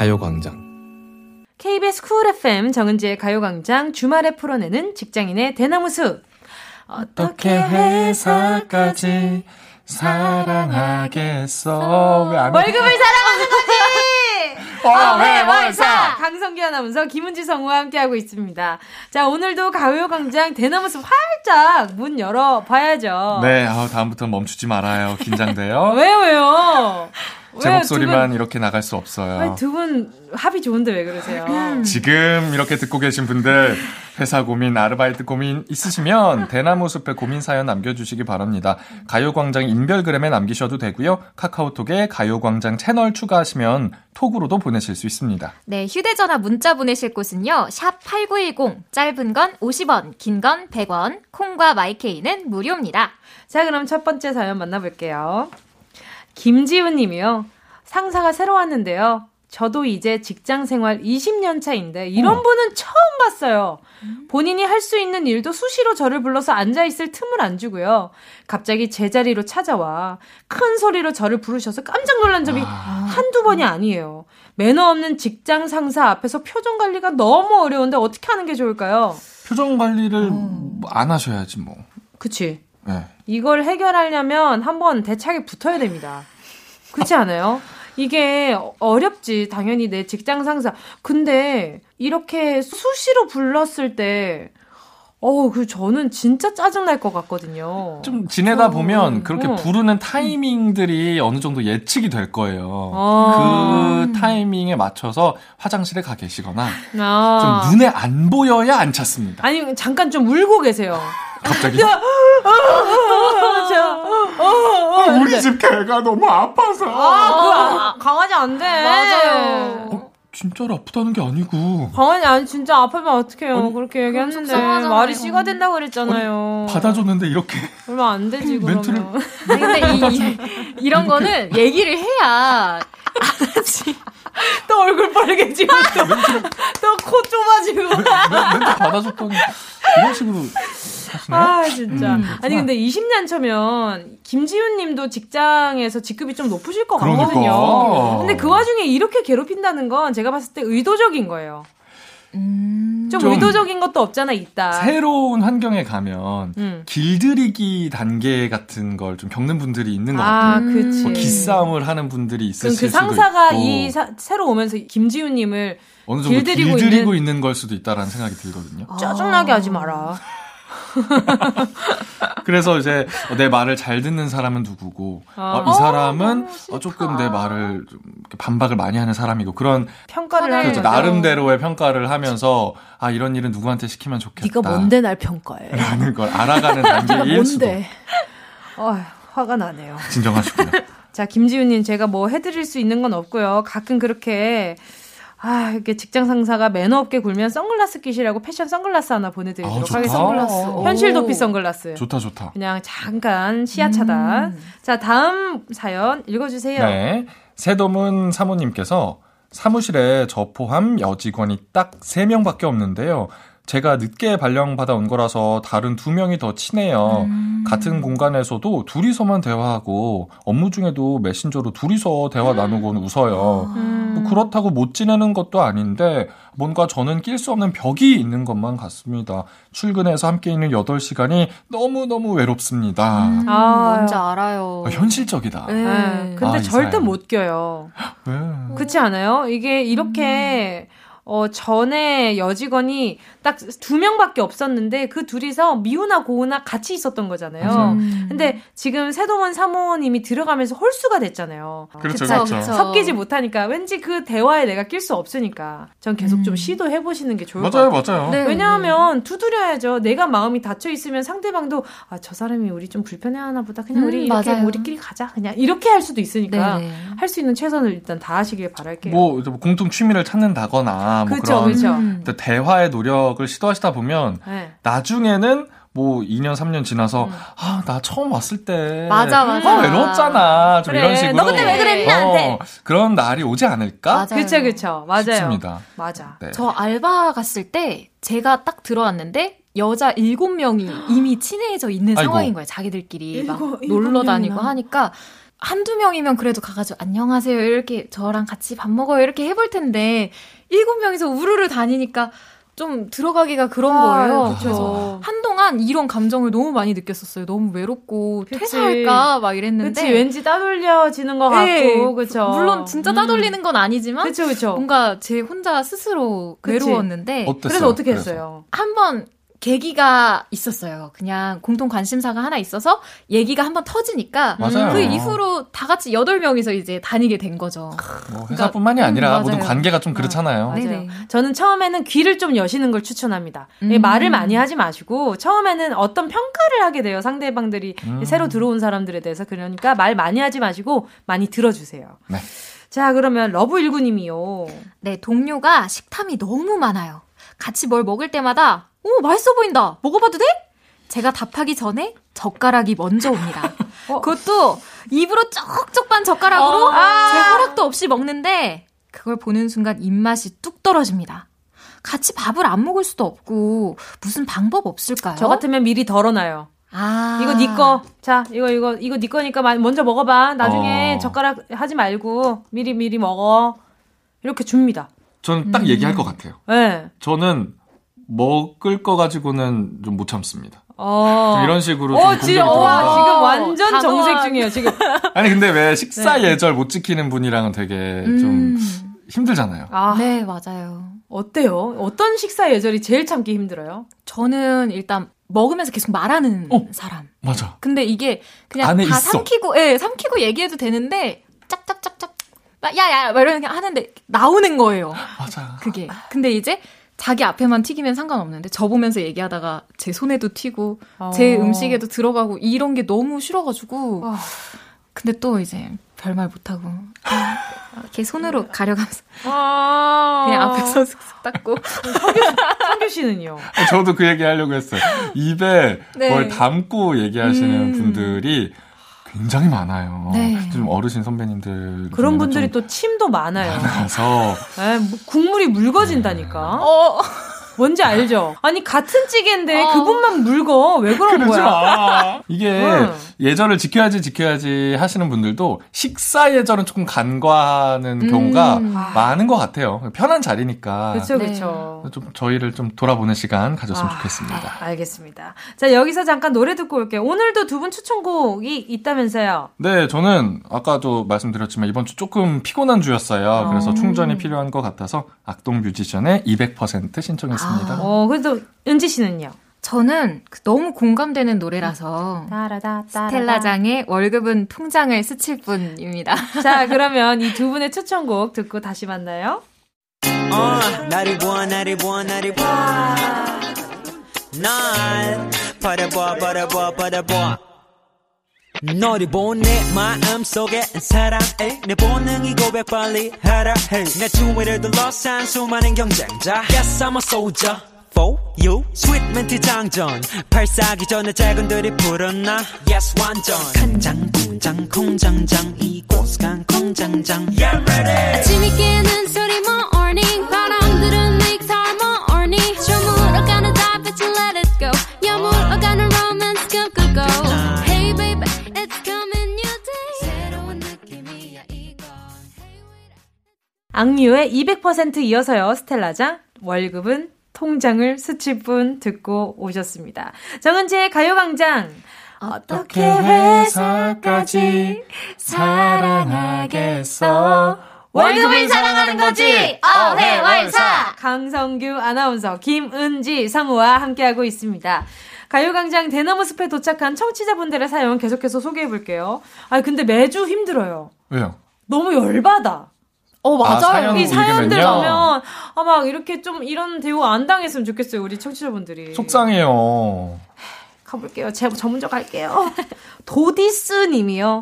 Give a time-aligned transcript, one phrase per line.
[0.00, 1.44] 가요광장.
[1.58, 6.22] KBS 쿨 FM 정은지의 가요광장 주말에 풀어내는 직장인의 대나무 숲.
[6.86, 9.44] 어떻게 회사까지
[9.84, 11.78] 사랑하겠어
[12.30, 13.70] 왜안 월급을 사랑하는 거지!
[14.88, 18.78] 어회월사 강성기 아나운서 김은지 성우와 함께하고 있습니다.
[19.10, 23.40] 자, 오늘도 가요광장 대나무 숲 활짝 문 열어봐야죠.
[23.42, 27.10] 네 아, 다음부터는 멈추지 말아요 긴장돼요 왜요, 왜요?
[27.60, 31.44] 제 목소리만 이렇게 나갈 수 없어요 두 분 합이 좋은데 왜 그러세요?
[31.84, 33.76] 지금 이렇게 듣고 계신 분들
[34.20, 38.76] 회사 고민, 아르바이트 고민 있으시면 대나무 숲에 고민 사연 남겨주시기 바랍니다.
[39.08, 41.18] 가요광장 인별그램에 남기셔도 되고요.
[41.36, 45.52] 카카오톡에 가요광장 채널 추가하시면 톡으로도 보내실 수 있습니다.
[45.64, 47.68] 네, 휴대전화 문자 보내실 곳은요.
[47.70, 53.10] 샵 8910, 짧은 건 50원, 긴 건 100원, 콩과 마이케이는 무료입니다.
[53.48, 55.48] 자, 그럼 첫 번째 사연 만나볼게요.
[56.34, 57.46] 김지훈 님이요.
[57.84, 59.26] 상사가 새로 왔는데요.
[59.48, 63.78] 저도 이제 직장 생활 20년 차인데 이런 분은 처음 봤어요.
[64.28, 68.10] 본인이 할 수 있는 일도 수시로 저를 불러서 앉아 있을 틈을 안 주고요.
[68.46, 74.24] 갑자기 제자리로 찾아와 큰 소리로 저를 부르셔서 깜짝 놀란 점이 한두 번이 아니에요.
[74.54, 79.16] 매너 없는 직장 상사 앞에서 표정 관리가 너무 어려운데 어떻게 하는 게 좋을까요?
[79.48, 80.30] 표정 관리를
[80.86, 81.74] 안 하셔야지 뭐.
[82.18, 82.62] 그치.
[82.86, 83.04] 네.
[83.26, 86.22] 이걸 해결하려면 한번 대차게 붙어야 됩니다.
[86.92, 87.60] 그렇지 않아요?
[87.96, 90.72] 이게 어렵지 당연히 내 직장 상사.
[91.02, 94.50] 근데 이렇게 수시로 불렀을 때
[95.22, 98.00] 어, 그 저는 진짜 짜증 날 것 같거든요.
[98.02, 99.54] 좀 지내다 보면 그렇게 어.
[99.54, 102.90] 부르는 타이밍들이 어느 정도 예측이 될 거예요.
[102.94, 104.06] 아.
[104.06, 106.66] 그 타이밍에 맞춰서 화장실에 가 계시거나
[106.98, 107.60] 아.
[107.68, 109.46] 좀 눈에 안 보여야 안 찾습니다.
[109.46, 110.98] 아니 잠깐 좀 울고 계세요.
[111.42, 112.44] 갑자기 자, 어,
[114.38, 115.20] 어, 어.
[115.20, 116.84] 우리 집 개가 너무 아파서.
[116.86, 118.64] 아, 그 아, 강아지 안 돼.
[118.64, 119.88] 맞아요.
[119.92, 123.58] 어, 진짜로 아프다는 게 아니고 강아지 아니 진짜 아프면 어떡해요.
[123.58, 124.88] 아니, 그렇게 얘기했는데 속상하잖아요.
[124.88, 126.66] 말이 씨가 된다고 그랬잖아요.
[126.70, 128.82] 받아줬는데 이렇게 얼마 안 되지 그러면.
[128.82, 130.36] 멘트를- 아니, 근데 이,
[130.80, 132.78] 이, 런 거는 얘기를 해야
[133.20, 133.96] 알았지.
[134.68, 135.72] 또 얼굴 빨개지고
[136.80, 137.82] 또 코 좁아지고.
[137.88, 139.34] 멘트 받아줬더니
[139.98, 141.36] 이런 식으로 하시네.
[141.36, 142.14] 아 진짜.
[142.16, 147.24] 음, 아니 근데 20년 차면 김지훈님도 직장에서 직급이 좀 높으실 것 그러니까.
[147.26, 148.18] 같거든요.
[148.18, 151.64] 근데 그 와중에 이렇게 괴롭힌다는 건 제가 봤을 때 의도적인 거예요.
[152.32, 154.72] 좀, 좀 의도적인 것도 없잖아 있다.
[154.84, 156.82] 새로운 환경에 가면 음.
[156.86, 160.54] 길들이기 단계 같은 걸 좀 겪는 분들이 있는 것 같아요.
[160.54, 161.02] 아, 그치.
[161.02, 165.78] 뭐 기싸움을 하는 분들이 있을 그럼 수도 그 상사가 있고 이 사- 새로 오면서 김지훈님을
[166.06, 167.40] 어느 정도 길들이고 길들이고, 있는- 있는...
[167.40, 168.86] 걸 수도 있다라는 생각이 들거든요.
[168.98, 170.18] 짜증나게 하지 마라.
[172.44, 175.62] 그래서 이제 내 말을 잘 듣는 사람은 누구고 아.
[175.64, 177.98] 어, 이 사람은 어, 조금 내 말을 좀
[178.38, 180.80] 반박을 많이 하는 사람이고 그런 평가를 하는 그렇죠.
[180.82, 184.46] 나름대로의 평가를 하면서 아 이런 일은 누구한테 시키면 좋겠다.
[184.46, 185.70] 네가 뭔데 날 평가해?
[185.70, 187.88] 라는 걸 알아가는 단계일 수도 뭔데?
[188.76, 188.96] 어,
[189.32, 189.96] 화가 나네요.
[190.10, 190.70] 진정하시고요.
[191.12, 193.64] 자, 김지훈님, 제가 뭐 해드릴 수 있는 건 없고요.
[193.66, 194.76] 가끔 그렇게,
[195.42, 199.98] 아, 이렇게 직장 상사가 매너 없게 굴면 선글라스 끼시라고 패션 선글라스 하나 보내드리도록 아, 좋다.
[199.98, 200.18] 하겠습니다.
[200.48, 200.82] 선글라스.
[200.84, 201.14] 현실 오.
[201.14, 201.94] 도피 선글라스.
[201.94, 202.50] 좋다 좋다.
[202.52, 204.56] 그냥 잠깐 시야 차단.
[204.82, 206.84] 자, 다음 사연 읽어주세요.
[206.84, 207.26] 네.
[207.56, 209.20] 새도문 사모님께서
[209.50, 213.28] 사무실에 저 포함 여직원이 딱 3명밖에 없는데요.
[213.70, 217.28] 제가 늦게 발령받아 온 거라서 다른 두 명이 더 친해요.
[217.64, 223.72] 같은 공간에서도 둘이서만 대화하고 업무 중에도 메신저로 둘이서 대화 나누곤 웃어요.
[223.76, 224.12] 음.
[224.16, 229.44] 뭐 그렇다고 못 지내는 것도 아닌데 뭔가 저는 낄 수 없는 벽이 있는 것만 같습니다.
[229.70, 233.30] 출근해서 함께 있는 8시간이 너무너무 외롭습니다.
[233.46, 234.82] 아, 뭔지 알아요.
[234.84, 235.66] 아, 현실적이다.
[235.68, 235.74] 네.
[235.74, 236.98] 네, 근데 아, 이 절대.
[236.98, 237.92] 못 껴요.
[238.26, 238.34] 왜?
[238.74, 239.46] 그렇지 않아요?
[239.46, 240.88] 이게 이렇게
[241.24, 247.92] 어, 전에 여직원이 딱 두 명밖에 없었는데 그 둘이서 미우나 고우나 같이 있었던 거잖아요.
[247.92, 248.26] 음.
[248.28, 251.88] 근데 지금 세동원 사모님이 들어가면서 홀수가 됐잖아요.
[252.00, 252.56] 그렇죠, 그쵸, 그렇죠.
[252.56, 252.72] 그쵸.
[252.72, 256.56] 섞이지 못하니까 왠지 그 대화에 내가 낄 수 없으니까 전 계속 좀 음.
[256.56, 258.18] 시도해 보시는 게 좋을 것 맞아요, 같아요.
[258.18, 258.30] 맞아요.
[258.30, 258.44] 네.
[258.46, 260.00] 왜냐하면 두드려야죠.
[260.00, 263.82] 내가 마음이 닫혀 있으면 상대방도 아 저 사람이 우리 좀 불편해하나 보다.
[263.82, 264.66] 그냥 음, 우리 이렇게 맞아요.
[264.66, 265.28] 우리끼리 가자.
[265.28, 266.92] 그냥 이렇게 할 수도 있으니까 네네.
[267.16, 269.12] 할수 있는 최선을 일단 다하시길 바랄게요.
[269.14, 271.88] 뭐, 뭐 공통 취미를 찾는다거나 뭐 그쵸, 그런 그쵸.
[271.90, 272.22] 음.
[272.24, 274.72] 또 대화의 노력을 시도하시다 보면 네.
[274.82, 277.32] 나중에는 뭐 2년 3년 지나서 음.
[277.56, 279.68] 아나 처음 왔을 때 맞아, 맞아.
[279.78, 282.46] 아, 외로웠잖아 좀 그래, 이런 식으로 너 그때 왜 그랬니, 나한테?
[282.52, 284.26] 어, 그런 날이 오지 않을까.
[284.26, 285.22] 그쵸 그쵸 맞아요.
[285.24, 285.80] 싶습니다.
[285.96, 286.36] 맞아.
[286.40, 286.52] 네.
[286.52, 292.30] 저 알바 갔을 때 제가 딱 들어왔는데 여자 일곱 명이 이미 친해져 있는 아이고.
[292.30, 292.66] 상황인 거예요.
[292.66, 294.70] 자기들끼리 막 일곱- 일곱 놀러 다니고 명이나.
[294.70, 295.12] 하니까
[295.58, 300.30] 한두 명이면 그래도 가가지고 안녕하세요 이렇게 저랑 같이 밥 먹어요 이렇게 해볼 텐데
[300.70, 302.30] 일곱 명이서 우르르 다니니까
[302.76, 304.44] 좀 들어가기가 그런 거예요.
[304.44, 305.20] 아, 그래서 그쵸.
[305.22, 307.44] 한동안 이런 감정을 너무 많이 느꼈었어요.
[307.44, 308.58] 너무 외롭고 그치.
[308.58, 312.48] 퇴사할까 막 이랬는데 그치 왠지 따돌려지는 것 네, 같고 그쵸.
[312.48, 314.70] 물론 진짜 따돌리는 건 아니지만 그쵸 그쵸.
[314.72, 316.72] 뭔가 제 혼자 스스로 그치.
[316.86, 317.60] 외로웠는데 어땠어요?
[317.60, 318.30] 그래서 어떻게 그래서?
[318.30, 318.64] 했어요?
[318.70, 319.26] 한번
[319.60, 321.10] 계기가 있었어요.
[321.12, 324.92] 그냥 공통 관심사가 하나 있어서 얘기가 한번 터지니까 맞아요.
[324.92, 327.92] 그 이후로 다 같이 여덟 명이서 이제 다니게 된 거죠.
[328.32, 329.42] 뭐 회사뿐만이 음, 아니라 맞아요.
[329.42, 330.68] 모든 관계가 좀 그렇잖아요.
[330.68, 330.84] 맞아요.
[330.84, 331.08] 네네.
[331.28, 333.68] 저는 처음에는 귀를 좀 여시는 걸 추천합니다.
[333.82, 334.00] 예, 음.
[334.00, 337.20] 말을 많이 하지 마시고 처음에는 어떤 평가를 하게 돼요.
[337.20, 338.24] 상대방들이 음.
[338.24, 342.16] 새로 들어온 사람들에 대해서 그러니까 말 많이 하지 마시고 많이 들어주세요.
[342.28, 342.38] 네.
[342.88, 344.68] 자 그러면 러브19님이요.
[345.00, 347.20] 네, 동료가 식탐이 너무 많아요.
[347.58, 349.98] 같이 뭘 먹을 때마다 오 맛있어 보인다.
[350.02, 350.44] 먹어봐도 돼?
[351.08, 353.72] 제가 답하기 전에 젓가락이 먼저 옵니다.
[354.06, 354.80] 그것도
[355.10, 356.90] 입으로 쪽쪽 반 젓가락으로 어.
[356.92, 357.32] 아.
[357.32, 361.48] 제 허락도 없이 먹는데 그걸 보는 순간 입맛이 뚝 떨어집니다.
[362.02, 365.36] 같이 밥을 안 먹을 수도 없고 무슨 방법 없을까요?
[365.36, 366.68] 저 같으면 미리 덜어놔요.
[366.92, 368.02] 아 이거 네 거.
[368.20, 370.54] 자, 이거 이거 이거 네 거니까 마- 먼저 먹어 봐.
[370.54, 371.18] 나중에 어.
[371.18, 373.76] 젓가락 하지 말고 미리 미리 먹어.
[374.42, 375.08] 이렇게 줍니다.
[375.42, 375.72] 저는 음.
[375.72, 376.54] 딱 얘기할 것 같아요.
[376.66, 377.10] 네.
[377.20, 377.74] 저는
[378.30, 380.84] 먹을 거 가지고는 좀 못 참습니다.
[380.96, 381.54] 어.
[381.56, 383.00] 좀 이런 식으로 어, 좀 지금, 와.
[383.14, 384.92] 지금 완전 단호한- 정색 중이에요, 지금.
[385.34, 386.50] 아니 근데 왜 식사 네.
[386.50, 389.14] 예절 못 지키는 분이랑은 되게 좀 음.
[389.30, 389.86] 힘들잖아요.
[389.90, 391.12] 아, 네, 맞아요.
[391.30, 391.96] 어때요?
[392.00, 394.06] 어떤 식사 예절이 제일 참기 힘들어요?
[394.26, 396.86] 저는 일단 먹으면서 계속 말하는 어.
[396.92, 397.28] 사람.
[397.40, 397.76] 맞아.
[397.80, 399.14] 근데 이게 그냥 다 있어.
[399.18, 402.36] 삼키고, 예, 삼키고 얘기해도 되는데 짝짝짝짝,
[402.82, 405.14] 막 야야, 막 이렇게 하는데 나오는 거예요.
[405.38, 405.76] 맞아.
[405.80, 406.08] 그게.
[406.30, 406.80] 근데 이제
[407.20, 411.00] 자기 앞에만 튀기면 상관없는데 저 보면서 얘기하다가 제 손에도 튀고
[411.34, 411.60] 제 어.
[411.60, 414.22] 음식에도 들어가고 이런 게 너무 싫어가지고.
[414.24, 414.38] 아.
[415.12, 416.88] 근데 또 이제 별말 못하고
[418.00, 420.44] 이렇게 손으로 가려가면서 아.
[420.46, 421.76] 그냥 앞에서 슥슥 닦고.
[422.88, 423.58] 성규 씨는요?
[423.90, 425.02] 저도 그 얘기 하려고 했어요.
[425.34, 426.30] 입에 네.
[426.30, 427.92] 뭘 담고 얘기하시는 음.
[427.92, 428.72] 분들이
[429.32, 430.30] 굉장히 많아요.
[430.32, 430.58] 네.
[430.72, 433.80] 좀 어르신 선배님들 그런 분들이 좀또 침도 많아요.
[433.80, 436.78] 많아서 에, 뭐 국물이 묽어진다니까.
[436.80, 437.20] 어,
[437.76, 438.56] 뭔지 알죠?
[438.62, 439.92] 아니, 같은 찌개인데 어.
[439.92, 440.96] 그분만 묽어.
[440.98, 441.64] 왜 그런 그러지 거야?
[441.64, 442.40] 마.
[442.48, 443.14] 이게 응.
[443.40, 448.30] 예절을 지켜야지 지켜야지 하시는 분들도 식사 예절은 조금 간과하는 음.
[448.30, 449.12] 경우가 아.
[449.14, 450.00] 많은 것 같아요.
[450.12, 451.46] 편한 자리니까 그쵸, 네.
[451.48, 452.04] 그쵸.
[452.12, 454.84] 좀 저희를 좀 돌아보는 시간 가졌으면 아, 좋겠습니다.
[454.84, 455.54] 알겠습니다.
[455.76, 457.22] 자, 여기서 잠깐 노래 듣고 올게요.
[457.24, 459.70] 오늘도 두 분 추천곡이 있다면서요?
[459.78, 463.68] 네, 저는 아까도 말씀드렸지만 이번 주 조금 피곤한 주였어요.
[463.70, 463.94] 그래서 어.
[463.94, 467.98] 충전이 필요한 것 같아서 악동 뮤지션의 200% 신청했습니다.
[468.02, 469.50] 어, 그래도 은지 씨는요?
[469.82, 476.34] 저는 그 너무 공감되는 노래라서 따라다, 스텔라장의 월급은 통장을 스칠 뿐입니다.
[476.62, 479.62] 자, 그러면 이 두 분의 추천곡 듣고 다시 만나요.
[480.52, 483.14] 어, 나를 봐, 나를 봐, 나를 봐.
[484.60, 485.50] 날
[485.80, 487.58] 바라봐, 바라봐, 바라봐.
[488.98, 495.94] 너를 본 내 마음 속에 사랑해 내 본능이 고백 빨리 하라 해내 주위를 둘러싼 수많은
[495.94, 497.76] 경쟁자 Yes I'm a soldier
[498.12, 502.58] for you 스윗 멘트 장전 발사기 전에 작은들이 불었나
[502.90, 511.34] Yes 완전 간장 공장 공장장 이곳 간 공장장 Yeah ready 아침이 깨는 소리 morning 바람들은
[511.42, 511.98] make time
[512.30, 514.90] morning 저물어가는 달빛을 let it go
[515.26, 516.80] 여물어가는 romance go
[517.86, 522.06] Hey baby it's coming new day 새로운 느낌이야 이건
[523.92, 525.74] 악뮤의 200% 이어서요.
[525.74, 527.30] 스텔라장 월급은
[527.60, 528.16] 통장을
[528.64, 530.32] 뿐 듣고 오셨습니다.
[530.60, 531.90] 정은지의 가요광장
[532.40, 535.04] 어떻게 회사까지
[535.36, 537.28] 사랑하겠어
[538.12, 539.78] 월급을 사랑하는 거지.
[539.84, 541.14] 어회월사.
[541.16, 545.04] 강성규 아나운서, 김은지 성우와 함께하고 있습니다.
[545.50, 549.42] 가요광장 대나무 숲에 도착한 청취자분들의 사연 계속해서 소개해볼게요.
[549.68, 551.10] 아 근데 매주 힘들어요.
[551.28, 551.56] 왜요?
[551.86, 552.89] 너무 열받아.
[553.42, 553.80] 어, 맞아요.
[553.80, 554.82] 사연 이 사연들?
[554.82, 555.40] 보면
[555.74, 559.14] 아막 이렇게 좀 이런 대우 안 당했으면 좋겠어요 우리 청취자분들이.
[559.14, 560.38] 속상해요.
[561.04, 561.52] 가볼게요.
[561.52, 562.70] 제가 저 먼저 갈게요.
[563.24, 564.60] 도디스님이요.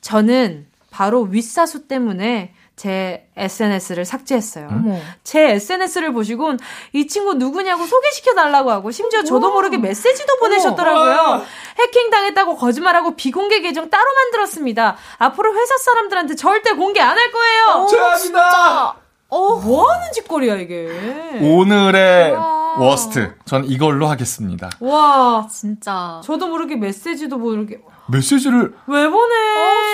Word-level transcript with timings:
저는 0.00 0.66
바로 0.90 1.22
윗사수 1.22 1.88
때문에 1.88 2.54
제 2.76 3.28
SNS를 3.36 4.04
삭제했어요. 4.04 4.66
어머. 4.70 4.98
제 5.22 5.50
SNS를 5.52 6.12
보시곤 6.12 6.58
이 6.92 7.06
친구 7.06 7.34
누구냐고 7.34 7.86
소개시켜 7.86 8.34
달라고 8.34 8.70
하고 8.72 8.90
심지어 8.90 9.22
저도 9.22 9.52
모르게 9.52 9.78
메시지도 9.78 10.36
보내셨더라고요. 10.38 11.42
해킹 11.78 12.10
당했다고 12.10 12.56
거짓말하고 12.56 13.14
비공개 13.14 13.60
계정 13.60 13.90
따로 13.90 14.04
만들었습니다. 14.12 14.96
앞으로 15.18 15.54
회사 15.54 15.76
사람들한테 15.78 16.34
절대 16.34 16.72
공개 16.72 17.00
안 17.00 17.16
할 17.16 17.30
거예요. 17.30 17.86
최악이다! 17.88 18.96
뭐 19.30 19.90
하는 19.90 20.12
짓거리야 20.12 20.56
이게. 20.56 20.88
오늘의 21.40 22.36
워스트. 22.78 23.34
전 23.44 23.64
이걸로 23.64 24.08
하겠습니다. 24.08 24.68
와, 24.80 25.46
진짜. 25.50 26.20
저도 26.24 26.48
모르게 26.48 26.74
메시지도 26.76 27.38
모르게 27.38 27.80
메시지를 28.08 28.74
왜 28.86 29.08
보내? 29.08 29.34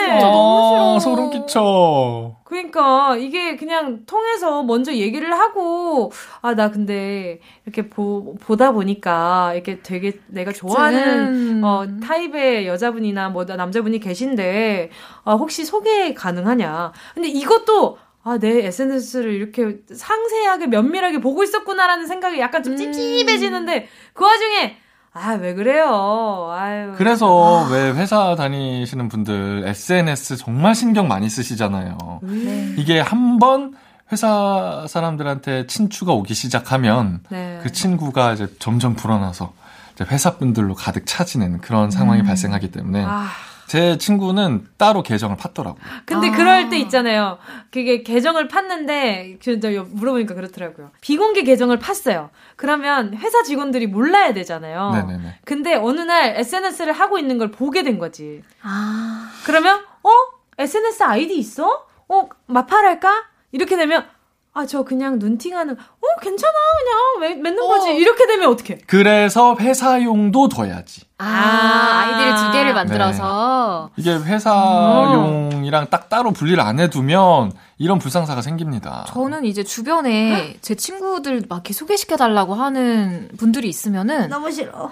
진짜 0.00 0.18
너무 0.26 0.96
아, 0.96 0.98
싫어. 0.98 1.00
소름 1.00 1.30
끼쳐. 1.30 2.36
그러니까 2.44 3.16
이게 3.16 3.54
그냥 3.56 4.04
통해서 4.06 4.62
먼저 4.64 4.92
얘기를 4.92 5.32
하고 5.32 6.10
아 6.42 6.54
나 6.54 6.70
근데 6.70 7.38
이렇게 7.64 7.88
보, 7.88 8.34
보다 8.40 8.72
보니까 8.72 9.52
이렇게 9.54 9.80
되게 9.82 10.18
내가 10.26 10.52
좋아하는 10.52 11.58
음. 11.58 11.64
어 11.64 11.86
타입의 12.02 12.66
여자분이나 12.66 13.28
뭐 13.28 13.44
남자분이 13.44 14.00
계신데 14.00 14.90
아 15.24 15.34
혹시 15.34 15.64
소개 15.64 16.12
가능하냐? 16.12 16.92
근데 17.14 17.28
이것도 17.28 17.98
아, 18.22 18.36
내 18.38 18.66
SNS를 18.66 19.32
이렇게 19.32 19.78
상세하게 19.94 20.66
면밀하게 20.66 21.20
보고 21.20 21.42
있었구나라는 21.42 22.06
생각이 22.06 22.38
약간 22.40 22.62
좀 22.62 22.76
찝찝해지는데 22.76 23.88
그 24.12 24.24
와중에 24.24 24.76
아, 25.12 25.32
왜 25.32 25.54
그래요? 25.54 26.48
아유. 26.52 26.92
그래서 26.96 27.66
왜 27.70 27.90
회사 27.92 28.36
다니시는 28.36 29.08
분들 29.08 29.64
SNS 29.66 30.36
정말 30.36 30.74
신경 30.74 31.08
많이 31.08 31.28
쓰시잖아요. 31.28 32.20
네. 32.22 32.74
이게 32.78 33.00
한 33.00 33.38
번 33.38 33.74
회사 34.12 34.84
사람들한테 34.88 35.66
친추가 35.68 36.12
오기 36.12 36.34
시작하면 36.34 37.20
네. 37.30 37.60
그 37.62 37.70
친구가 37.72 38.32
이제 38.34 38.48
점점 38.58 38.94
불어나서 38.96 39.52
이제 39.94 40.04
회사 40.10 40.36
분들로 40.36 40.74
가득 40.74 41.06
차지는 41.06 41.60
그런 41.60 41.90
상황이 41.92 42.22
발생하기 42.24 42.70
때문에 42.72 43.04
아. 43.06 43.28
제 43.70 43.96
친구는 43.98 44.66
따로 44.78 45.00
계정을 45.04 45.36
팠더라고요. 45.36 45.76
근데 46.04 46.26
아. 46.26 46.32
그럴 46.32 46.68
때 46.70 46.76
있잖아요. 46.78 47.38
그게 47.70 48.02
계정을 48.02 48.48
팠는데 48.48 49.38
그저 49.40 49.84
물어보니까 49.92 50.34
그렇더라고요. 50.34 50.90
비공개 51.00 51.44
계정을 51.44 51.78
팠어요. 51.78 52.30
그러면 52.56 53.14
회사 53.14 53.44
직원들이 53.44 53.86
몰라야 53.86 54.34
되잖아요. 54.34 54.90
네네네. 54.90 55.38
근데 55.44 55.76
어느 55.76 56.00
날 56.00 56.34
SNS를 56.38 56.92
하고 56.92 57.16
있는 57.16 57.38
걸 57.38 57.52
보게 57.52 57.84
된 57.84 58.00
거지. 58.00 58.42
아. 58.60 59.30
그러면 59.46 59.84
어 60.02 60.10
SNS 60.58 61.04
아이디 61.04 61.38
있어? 61.38 61.86
어 62.08 62.28
마팔할까? 62.46 63.22
이렇게 63.52 63.76
되면 63.76 64.04
아 64.52 64.66
저 64.66 64.82
그냥 64.82 65.18
눈팅하는 65.20 65.74
어 65.74 66.20
괜찮아 66.20 66.52
그냥 66.78 67.20
맺- 67.36 67.40
맺는 67.40 67.66
거지 67.68 67.90
어. 67.90 67.92
이렇게 67.92 68.26
되면 68.26 68.48
어떡해? 68.50 68.80
그래서 68.86 69.54
회사용도 69.56 70.48
둬야지. 70.48 71.02
아, 71.18 71.24
아. 71.24 72.00
아이디를 72.00 72.36
두 72.36 72.52
개를 72.52 72.74
만들어서. 72.74 73.90
이게 73.96 74.10
회사용이랑 74.14 75.86
딱 75.90 76.08
따로 76.08 76.32
분리를 76.32 76.60
안 76.60 76.80
해두면 76.80 77.52
이런 77.78 77.98
불상사가 77.98 78.42
생깁니다. 78.42 79.04
저는 79.08 79.44
이제 79.44 79.62
주변에 79.62 80.56
제 80.60 80.74
친구들 80.74 81.44
막 81.48 81.56
이렇게 81.56 81.72
소개시켜달라고 81.72 82.54
하는 82.54 83.28
분들이 83.38 83.68
있으면은, 83.68 84.28
너무 84.28 84.50
싫어. 84.50 84.90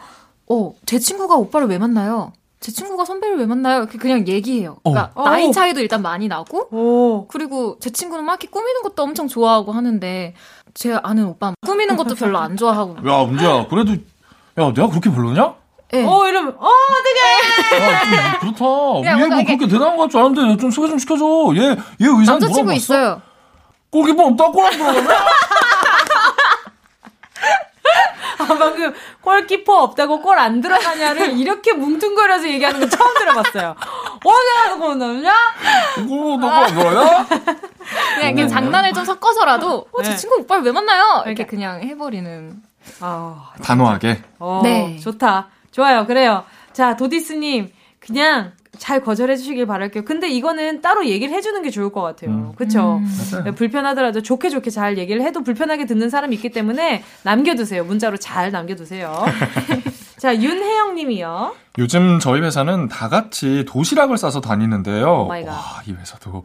어, 0.51 0.75
제 0.87 0.99
친구가 0.99 1.35
오빠를 1.35 1.67
왜 1.69 1.79
만나요? 1.79 2.33
제 2.61 2.73
친구가 2.73 3.05
선배를 3.05 3.39
왜 3.39 3.47
만나요? 3.47 3.79
이렇게 3.81 3.99
그냥 3.99 4.27
얘기해요. 4.27 4.79
그러니까 4.83 5.11
어. 5.15 5.23
나이 5.25 5.47
어. 5.49 5.51
차이도 5.53 5.81
일단 5.81 6.03
많이 6.03 6.27
나고, 6.29 6.69
오. 6.75 7.27
그리고 7.29 7.79
제 7.81 7.91
친구는 7.91 8.25
막 8.25 8.33
이렇게 8.33 8.49
꾸미는 8.49 8.83
것도 8.83 9.03
엄청 9.03 9.29
좋아하고 9.29 9.73
하는데, 9.73 10.35
제 10.75 10.99
아는 11.03 11.27
오빠 11.27 11.53
꾸미는 11.65 11.97
것도 11.97 12.15
별로 12.17 12.39
안 12.39 12.57
좋아하고. 12.57 12.97
야, 13.09 13.25
문제야. 13.25 13.67
그래도, 13.69 13.93
야, 13.93 14.73
내가 14.75 14.89
그렇게 14.89 15.11
별로냐? 15.11 15.55
예. 15.95 16.05
어 16.05 16.29
이러면 16.29 16.55
어 16.59 16.67
어떡해? 16.69 17.87
야, 17.87 18.01
좀 18.41 18.41
그렇다. 18.41 18.59
그냥 18.59 19.05
얘뭐 19.07 19.19
뭔가 19.21 19.41
이게- 19.41 19.57
그렇게 19.57 19.73
대단한 19.73 19.97
것 19.97 20.03
같지 20.03 20.19
않은데 20.19 20.57
좀 20.61 20.71
소개 20.71 20.87
좀 20.89 20.99
시켜줘. 20.99 21.25
얘, 21.57 21.61
얘 21.71 21.77
의상 22.01 22.35
남자친구 22.35 22.65
물어봤어? 22.65 22.75
있어요. 22.77 23.23
골키퍼 23.91 24.23
없다, 24.23 24.51
골안 24.51 24.73
들어가네? 24.73 25.01
아, 28.39 28.45
방금 28.47 28.93
골키퍼 29.21 29.83
없다고 29.83 30.21
골 30.23 30.39
안 30.39 30.61
들어가냐를 30.61 31.37
이렇게 31.39 31.73
뭉뚱거려서 31.73 32.49
얘기하는 32.49 32.81
거 32.81 32.89
처음 32.89 33.13
들어봤어요. 33.15 33.75
어디야, 34.25 34.75
그거 34.75 34.95
넣냐? 34.95 35.33
골, 36.09 36.41
너골안 36.41 36.75
들어가냐? 36.75 37.27
그냥 37.27 38.31
이렇게 38.33 38.47
장난을 38.47 38.93
좀 38.93 39.05
섞어서라도, 39.05 39.87
어, 39.93 40.03
제 40.03 40.11
네. 40.11 40.17
친구 40.17 40.37
오빠를 40.41 40.63
왜 40.65 40.73
만나요? 40.73 41.23
이렇게 41.27 41.45
그러니까. 41.45 41.47
그냥 41.47 41.83
해버리는. 41.83 42.63
아, 43.01 43.51
단호하게. 43.63 44.23
어, 44.39 44.61
네. 44.63 44.99
좋다. 44.99 45.49
좋아요. 45.73 46.07
그래요. 46.07 46.45
자, 46.73 46.97
도디스님, 46.97 47.73
그냥 48.01 48.53
잘 48.79 49.03
거절해 49.03 49.37
주시길 49.37 49.67
바랄게요. 49.67 50.05
근데 50.05 50.29
이거는 50.29 50.81
따로 50.81 51.07
얘기를 51.07 51.35
해주는 51.35 51.61
게 51.63 51.71
좋을 51.71 51.91
것 51.91 52.01
같아요. 52.03 52.31
음. 52.31 52.53
그쵸? 52.57 53.01
맞아요. 53.33 53.55
불편하더라도 53.55 54.23
좋게 54.23 54.49
좋게 54.49 54.71
잘 54.71 54.99
얘기를 54.99 55.23
해도 55.23 55.43
불편하게 55.43 55.87
듣는 55.87 56.11
사람이 56.11 56.35
있기 56.37 56.51
때문에 56.51 57.03
남겨두세요. 57.23 57.85
문자로 57.85 58.17
잘 58.17 58.51
남겨두세요. 58.51 59.25
자, 60.19 60.35
윤혜영 60.35 60.95
님이요. 60.97 61.55
요즘 61.79 62.19
저희 62.19 62.41
회사는 62.41 62.89
다 62.89 63.09
같이 63.09 63.65
도시락을 63.69 64.17
싸서 64.17 64.41
다니는데요. 64.41 65.27
my 65.27 65.45
God. 65.45 65.53
와, 65.53 65.83
이 65.87 65.93
회사도 65.93 66.43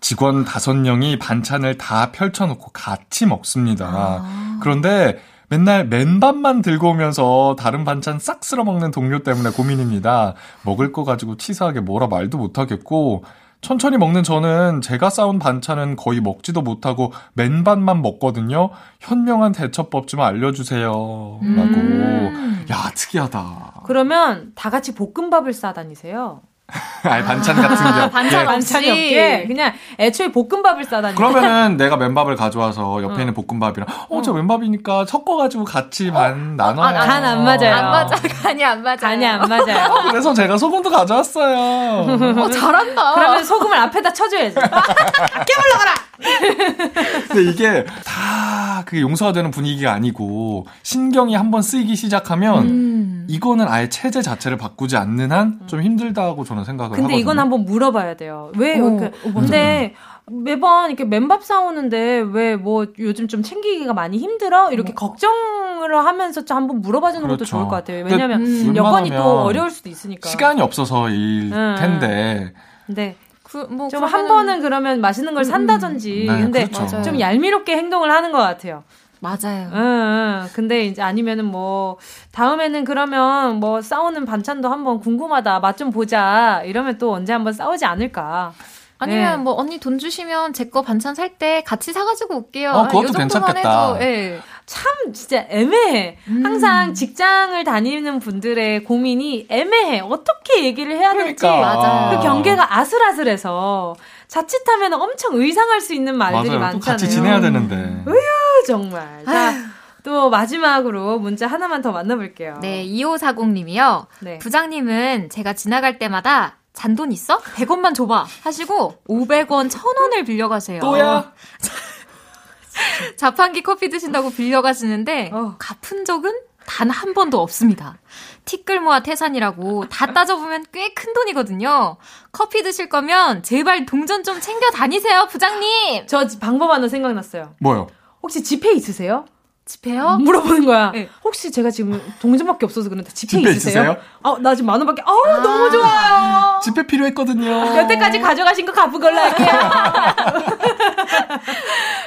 직원 0.00 0.44
다섯 0.44 0.74
명이 0.74 1.18
반찬을 1.18 1.78
다 1.78 2.10
펼쳐놓고 2.10 2.70
같이 2.72 3.26
먹습니다. 3.26 3.86
아. 3.92 4.58
그런데 4.60 5.20
맨날 5.52 5.86
맨밥만 5.86 6.62
들고 6.62 6.92
오면서 6.92 7.56
다른 7.58 7.84
반찬 7.84 8.18
싹 8.18 8.42
쓸어 8.42 8.64
먹는 8.64 8.90
동료 8.90 9.18
때문에 9.18 9.50
고민입니다. 9.50 10.32
먹을 10.64 10.92
거 10.92 11.04
가지고 11.04 11.36
치사하게 11.36 11.80
뭐라 11.80 12.06
말도 12.06 12.38
못하겠고, 12.38 13.22
천천히 13.60 13.98
먹는 13.98 14.22
저는 14.22 14.80
제가 14.80 15.10
싸운 15.10 15.38
반찬은 15.38 15.96
거의 15.96 16.22
먹지도 16.22 16.62
못하고 16.62 17.12
맨밥만 17.34 18.00
먹거든요. 18.00 18.70
현명한 19.00 19.52
대처법 19.52 20.08
좀 20.08 20.20
알려주세요. 20.22 20.86
라고. 20.86 21.42
음. 21.42 22.64
야, 22.70 22.90
특이하다. 22.94 23.82
그러면 23.84 24.52
다 24.54 24.70
같이 24.70 24.94
볶음밥을 24.94 25.52
싸 25.52 25.74
다니세요. 25.74 26.40
아니, 27.04 27.24
반찬 27.24 27.56
같은 27.56 27.76
게. 27.76 28.10
반찬 28.10 28.40
예. 28.40 28.44
반찬이. 28.46 28.90
없게 28.90 29.44
그냥 29.46 29.72
애초에 29.98 30.32
볶음밥을 30.32 30.84
싸 30.84 31.02
다니세요. 31.02 31.14
그러면은 31.16 31.76
내가 31.76 31.96
맨밥을 31.96 32.36
가져와서 32.36 33.02
옆에 33.02 33.22
있는 33.22 33.34
볶음밥이랑 33.34 33.86
어저 34.08 34.32
맨밥이니까 34.32 35.04
섞어가지고 35.06 35.64
같이 35.64 36.10
반 36.10 36.56
나눠요. 36.56 36.86
아, 36.86 37.06
간안 37.06 37.44
맞아요. 37.44 37.74
안 37.74 37.90
맞아. 37.90 38.16
간이 38.16 38.64
안 38.64 38.82
맞아. 38.82 39.08
간이 39.08 39.26
안 39.26 39.48
맞아요. 39.48 40.10
그래서 40.10 40.32
제가 40.32 40.56
소금도 40.56 40.90
가져왔어요. 40.90 42.38
어, 42.40 42.50
잘한다. 42.50 43.14
그러면 43.14 43.44
소금을 43.44 43.76
앞에다 43.76 44.12
쳐줘야지. 44.12 44.56
근데 47.28 47.50
이게 47.50 47.84
다 48.04 48.82
그게 48.86 49.00
용서가 49.00 49.32
되는 49.32 49.50
분위기가 49.50 49.92
아니고 49.92 50.66
신경이 50.82 51.34
한번 51.34 51.62
쓰이기 51.62 51.96
시작하면 51.96 52.58
음. 52.68 53.11
이거는 53.28 53.66
아예 53.68 53.88
체제 53.88 54.22
자체를 54.22 54.56
바꾸지 54.58 54.96
않는 54.96 55.32
한 55.32 55.60
좀 55.66 55.82
힘들다고 55.82 56.44
저는 56.44 56.64
생각을 56.64 56.90
근데 56.90 57.02
하거든요. 57.02 57.18
이건 57.20 57.38
한번 57.38 57.64
물어봐야 57.64 58.14
돼요. 58.16 58.50
왜 58.56 58.72
어, 58.80 58.88
이렇게? 58.88 59.06
어. 59.06 59.32
근데 59.34 59.94
매번 60.30 60.88
이렇게 60.90 61.04
맨밥 61.04 61.42
싸우는데 61.44 62.20
왜 62.32 62.56
뭐 62.56 62.86
요즘 62.98 63.28
좀 63.28 63.42
챙기기가 63.42 63.92
많이 63.92 64.18
힘들어? 64.18 64.70
이렇게 64.72 64.92
걱정을 64.94 65.96
하면서 66.06 66.44
좀 66.44 66.56
한번 66.56 66.80
물어봐주는 66.80 67.22
것도 67.26 67.36
그렇죠. 67.38 67.50
좋을 67.50 67.64
것 67.64 67.70
같아요. 67.70 68.04
왜냐면 68.04 68.42
음, 68.42 68.76
여건이 68.76 69.10
또 69.10 69.40
어려울 69.42 69.70
수도 69.70 69.88
있으니까. 69.88 70.28
시간이 70.28 70.60
없어서일 70.60 71.52
음, 71.52 71.74
텐데 71.78 72.52
근데 72.86 73.16
그, 73.42 73.58
뭐, 73.70 73.88
좀한 73.88 74.10
그러면은- 74.10 74.28
번은 74.28 74.60
그러면 74.62 75.00
맛있는 75.00 75.34
걸 75.34 75.44
산다든지. 75.44 76.24
네, 76.28 76.40
근데 76.40 76.66
그렇죠. 76.66 76.84
맞아요. 76.86 77.02
좀 77.04 77.20
얄미롭게 77.20 77.76
행동을 77.76 78.10
하는 78.10 78.32
것 78.32 78.38
같아요. 78.38 78.82
맞아요. 79.22 79.70
응, 79.72 79.78
응. 79.78 80.48
근데 80.52 80.84
이제 80.84 81.00
아니면은 81.00 81.44
뭐 81.44 81.96
다음에는 82.32 82.84
그러면 82.84 83.60
뭐 83.60 83.80
싸우는 83.80 84.24
반찬도 84.26 84.68
한번 84.68 84.98
궁금하다 84.98 85.60
맛 85.60 85.76
좀 85.76 85.90
보자 85.92 86.60
이러면 86.66 86.98
또 86.98 87.12
언제 87.12 87.32
한번 87.32 87.52
싸우지 87.52 87.84
않을까 87.84 88.52
아니면 88.98 89.30
네. 89.30 89.36
뭐 89.42 89.54
언니 89.54 89.78
돈 89.78 89.98
주시면 89.98 90.52
제 90.52 90.70
거 90.70 90.82
반찬 90.82 91.14
살 91.14 91.30
때 91.38 91.62
같이 91.64 91.92
사가지고 91.92 92.36
올게요. 92.36 92.70
어, 92.72 92.86
그것도 92.88 93.04
요 93.08 93.12
정도만 93.12 93.54
괜찮겠다. 93.54 93.94
해도, 93.94 94.04
예. 94.04 94.40
참 94.66 95.12
진짜 95.12 95.44
애매해. 95.48 96.18
음. 96.28 96.44
항상 96.44 96.94
직장을 96.94 97.62
다니는 97.64 98.20
분들의 98.20 98.84
고민이 98.84 99.46
애매해. 99.48 100.00
어떻게 100.00 100.64
얘기를 100.64 100.96
해야 100.96 101.12
될지. 101.14 101.34
그러니까. 101.46 101.74
맞아요. 101.76 102.16
그 102.16 102.22
경계가 102.22 102.78
아슬아슬해서 102.78 103.94
자칫하면 104.32 104.94
엄청 104.94 105.34
의상할 105.34 105.82
수 105.82 105.92
있는 105.92 106.16
말들이 106.16 106.56
맞아요. 106.56 106.58
많잖아요. 106.58 106.80
또 106.80 106.86
같이 106.86 107.10
지내야 107.10 107.42
되는데. 107.42 108.02
정말. 108.66 109.22
자, 109.26 109.52
또 110.02 110.30
마지막으로 110.30 111.18
문자 111.18 111.46
하나만 111.46 111.82
더 111.82 111.92
만나볼게요. 111.92 112.56
네, 112.62 112.82
2540님이요. 112.86 114.06
네. 114.20 114.38
부장님은 114.38 115.28
제가 115.28 115.52
지나갈 115.52 115.98
때마다 115.98 116.56
잔돈 116.72 117.12
있어? 117.12 117.40
100원만 117.40 117.94
줘봐. 117.94 118.24
하시고 118.44 119.02
500원, 119.06 119.70
1000원을 119.70 120.24
빌려가세요. 120.24 120.80
또야? 120.80 121.30
자판기 123.18 123.62
커피 123.62 123.90
드신다고 123.90 124.30
빌려가시는데 124.30 125.28
어. 125.34 125.56
갚은 125.58 126.06
적은 126.06 126.32
단 126.64 126.88
한 126.90 127.12
번도 127.12 127.38
없습니다. 127.42 127.98
티끌 128.44 128.80
모아 128.80 129.00
태산이라고 129.00 129.88
다 129.88 130.12
따져보면 130.12 130.64
꽤 130.72 130.92
큰 130.94 131.12
돈이거든요. 131.14 131.96
커피 132.32 132.62
드실 132.62 132.88
거면 132.88 133.42
제발 133.42 133.86
동전 133.86 134.22
좀 134.24 134.40
챙겨 134.40 134.70
다니세요, 134.70 135.26
부장님. 135.30 136.06
저 136.06 136.26
방법 136.40 136.70
하나 136.70 136.88
생각났어요. 136.88 137.54
뭐요? 137.60 137.88
혹시 138.22 138.42
지폐 138.42 138.72
있으세요? 138.72 139.24
집에요? 139.64 140.18
물어보는 140.20 140.66
거야. 140.66 140.90
네. 140.90 141.08
혹시 141.24 141.50
제가 141.52 141.70
지금 141.70 142.00
동전밖에 142.20 142.66
없어서 142.66 142.88
그런데 142.88 143.10
지폐, 143.12 143.38
지폐 143.38 143.50
있으세요? 143.50 143.82
있으세요? 143.82 143.96
아, 144.22 144.36
나 144.40 144.54
지금 144.54 144.66
만 144.66 144.78
원밖에. 144.80 145.02
아, 145.02 145.42
너무 145.42 145.70
좋아요. 145.70 146.60
집회 146.62 146.86
필요했거든요. 146.86 147.76
여태까지 147.78 148.20
가져가신 148.20 148.66
거 148.66 148.72
갚은 148.72 149.00
걸로 149.00 149.18
할게요. 149.18 149.48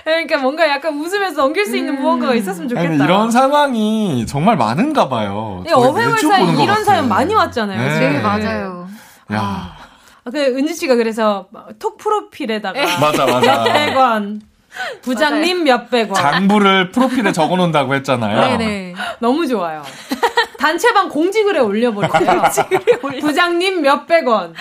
그러니까 0.04 0.38
뭔가 0.38 0.68
약간 0.70 0.94
웃으면서 1.00 1.42
넘길 1.42 1.66
수 1.66 1.76
있는 1.76 2.00
무언가가 2.00 2.36
있었으면 2.36 2.70
좋겠다. 2.70 2.88
아니, 2.90 3.04
이런 3.04 3.32
상황이 3.32 4.26
정말 4.28 4.56
많은가 4.58 5.10
봐요. 5.10 5.62
네, 5.64 5.72
저희 5.72 5.84
어회월사에 5.84 6.44
이런 6.44 6.56
같아요. 6.68 6.84
사연 6.84 7.10
많이 7.10 7.34
왔잖아요. 7.34 7.80
네. 7.80 8.00
네, 8.12 8.20
맞아요. 8.22 8.88
야, 9.34 9.76
아, 10.24 10.30
그 10.32 10.38
은지 10.38 10.76
씨가 10.76 10.96
그래서 10.96 11.48
톡 11.80 11.98
프로필에다가 11.98 12.80
맞아, 13.00 13.26
맞아. 13.26 13.64
몇백 13.64 13.98
원, 13.98 14.42
부장님 15.02 15.64
몇백 15.64 16.12
원. 16.12 16.22
장부를 16.22 16.92
프로필에 16.92 17.32
적어 17.34 17.56
놓는다고 17.56 17.94
했잖아요. 17.96 18.58
네네. 18.58 18.96
너무 19.20 19.48
좋아요. 19.48 19.84
단체방 20.60 21.10
공지글에 21.10 21.60
올려버릴게요. 21.60 22.42
부장님 23.22 23.82
몇백 23.82 24.28
원. 24.28 24.54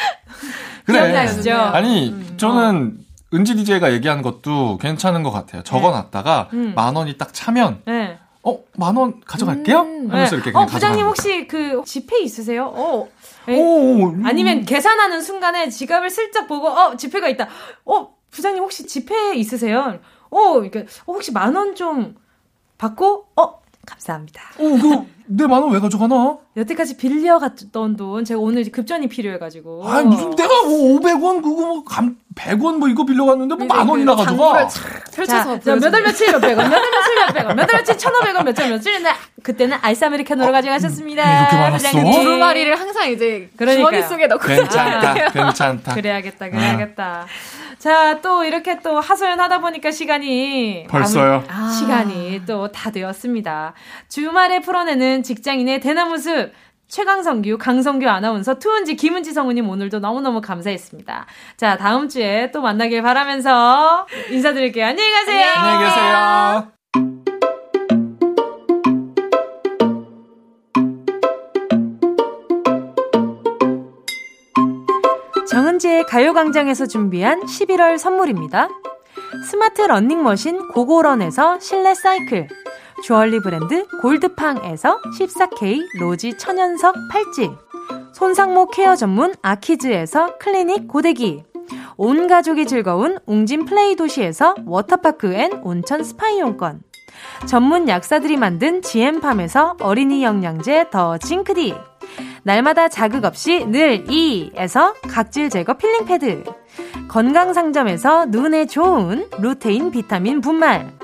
그래. 0.84 0.98
기억나시죠? 1.00 1.52
아니, 1.54 2.10
음. 2.10 2.34
저는 2.36 2.98
은지 3.32 3.54
DJ가 3.56 3.92
얘기한 3.92 4.22
것도 4.22 4.78
괜찮은 4.78 5.22
것 5.22 5.30
같아요. 5.30 5.62
적어 5.62 5.90
놨다가 5.90 6.50
음. 6.52 6.72
만 6.76 6.94
원이 6.94 7.16
딱 7.18 7.32
차면 7.32 7.80
네. 7.86 8.18
어, 8.44 8.58
만 8.76 8.96
원 8.96 9.20
가져갈게요? 9.24 9.78
하면서 9.78 10.30
네. 10.30 10.36
이렇게 10.36 10.52
그냥 10.52 10.64
어, 10.64 10.66
부장님 10.66 11.04
혹시 11.06 11.46
그 11.48 11.82
지폐 11.86 12.20
있으세요? 12.22 12.70
어. 12.74 13.08
에, 13.48 13.58
오, 13.58 14.10
음. 14.10 14.22
아니면 14.26 14.64
계산하는 14.64 15.20
순간에 15.22 15.68
지갑을 15.70 16.10
슬쩍 16.10 16.46
보고 16.46 16.68
어 16.68 16.96
지폐가 16.96 17.28
있다. 17.28 17.48
어 17.86 18.08
부장님 18.34 18.62
혹시 18.62 18.84
지폐 18.86 19.34
있으세요? 19.36 20.00
어 20.30 20.60
이렇게 20.60 20.80
어, 21.06 21.12
혹시 21.12 21.32
만 21.32 21.54
원 21.56 21.74
좀 21.76 22.16
받고 22.78 23.28
어 23.36 23.62
감사합니다. 23.86 24.42
오, 24.58 24.76
그, 24.78 25.06
내 25.26 25.46
만 25.46 25.62
원 25.62 25.70
왜 25.72 25.80
가져가나? 25.80 26.36
여태까지 26.56 26.96
빌려갔던 26.98 27.96
돈 27.96 28.24
제가 28.24 28.38
오늘 28.40 28.70
급전이 28.70 29.08
필요해가지고. 29.08 29.88
아, 29.88 30.02
무슨 30.02 30.30
내가 30.36 30.48
뭐 30.64 31.00
500원 31.00 31.42
그거 31.42 31.66
뭐 31.66 31.84
감, 31.84 32.16
100원 32.34 32.76
뭐 32.76 32.88
이거 32.88 33.04
빌려갔는데 33.04 33.54
뭐 33.54 33.66
만 33.66 33.88
원이나 33.88 34.14
가져가? 34.14 34.58
장부를 34.58 34.68
쫙 34.68 35.12
펼쳐서 35.14 35.60
자, 35.60 35.74
몇월 35.76 35.80
보여주는. 35.80 36.02
며칠 36.04 36.30
몇 36.32 36.40
백 36.40 36.58
원, 36.58 36.68
몇월 36.70 36.90
며칠 36.90 37.14
몇 37.16 37.34
백 37.34 37.46
원, 37.46 37.56
몇월 37.56 37.68
며칠 37.72 37.98
천오백 37.98 38.36
원, 38.36 38.44
몇월 38.44 38.70
며칠 38.70 39.02
네, 39.02 39.10
그때는 39.42 39.78
아이스 39.80 40.04
아메리카노로 40.04 40.52
가져가셨습니다. 40.52 41.22
음, 41.22 41.40
이렇게 41.40 41.56
많았어? 41.56 41.88
부장님. 41.88 42.12
두루마리를 42.22 42.78
항상 42.80 43.10
이제 43.10 43.50
그러니까요. 43.56 43.86
주머니 44.00 44.08
속에 44.08 44.26
넣고 44.26 44.46
괜찮다, 44.46 45.14
괜찮다. 45.32 45.94
그래야겠다, 45.94 46.50
그래야겠다. 46.50 47.26
자, 47.78 48.20
또 48.22 48.44
이렇게 48.44 48.78
또 48.80 48.98
하소연 49.00 49.40
하다 49.40 49.60
보니까 49.60 49.90
시간이. 49.90 50.86
벌써요? 50.88 51.44
아무- 51.48 51.72
시간이 51.72 52.42
또 52.46 52.68
다 52.68 52.90
되었습니다. 52.90 53.74
주말에 54.08 54.60
풀어내는 54.60 55.13
직장인의 55.22 55.80
대나무 55.80 56.18
숲. 56.18 56.52
최강성규, 56.86 57.56
강성규 57.58 58.06
아나운서, 58.06 58.58
투은지, 58.58 58.94
김은지 58.94 59.32
성우님 59.32 59.68
오늘도 59.68 60.00
너무너무 60.00 60.40
감사했습니다. 60.40 61.26
자, 61.56 61.76
다음 61.76 62.08
주에 62.08 62.50
또 62.52 62.60
만나길 62.60 63.02
바라면서 63.02 64.06
인사드릴게요. 64.30 64.86
안녕히 64.86 65.10
가세요. 65.10 65.50
안녕히 65.56 65.84
계세요. 65.86 66.72
정은지의 75.48 76.04
가요광장에서 76.06 76.86
준비한 76.86 77.40
11월 77.40 77.98
선물입니다. 77.98 78.68
스마트 79.50 79.82
러닝머신 79.82 80.68
고고런에서 80.68 81.60
실내 81.60 81.94
사이클, 81.94 82.48
주얼리 83.04 83.40
브랜드 83.40 83.86
골드팡에서 84.00 84.98
14K 85.02 85.98
로지 86.00 86.38
천연석 86.38 86.94
팔찌, 87.10 87.50
손상모 88.14 88.68
케어 88.68 88.96
전문 88.96 89.34
아키즈에서 89.42 90.38
클리닉 90.38 90.88
고데기, 90.88 91.44
온 91.98 92.26
가족이 92.26 92.64
즐거운 92.64 93.18
웅진 93.26 93.66
플레이 93.66 93.94
도시에서 93.94 94.54
워터파크 94.64 95.34
and 95.34 95.52
온천 95.62 96.02
스파 96.02 96.30
이용권, 96.30 96.80
전문 97.44 97.88
약사들이 97.88 98.38
만든 98.38 98.80
지엠팜에서 98.80 99.76
어린이 99.80 100.24
영양제 100.24 100.88
더 100.90 101.18
징크디, 101.18 101.74
날마다 102.42 102.88
자극 102.88 103.26
없이 103.26 103.66
늘 103.66 104.10
이에서 104.10 104.94
각질 105.10 105.50
제거 105.50 105.74
필링 105.74 106.06
패드. 106.06 106.44
건강 107.08 107.52
상점에서 107.52 108.26
눈에 108.26 108.64
좋은 108.64 109.28
루테인 109.40 109.90
비타민 109.90 110.40
분말. 110.40 111.03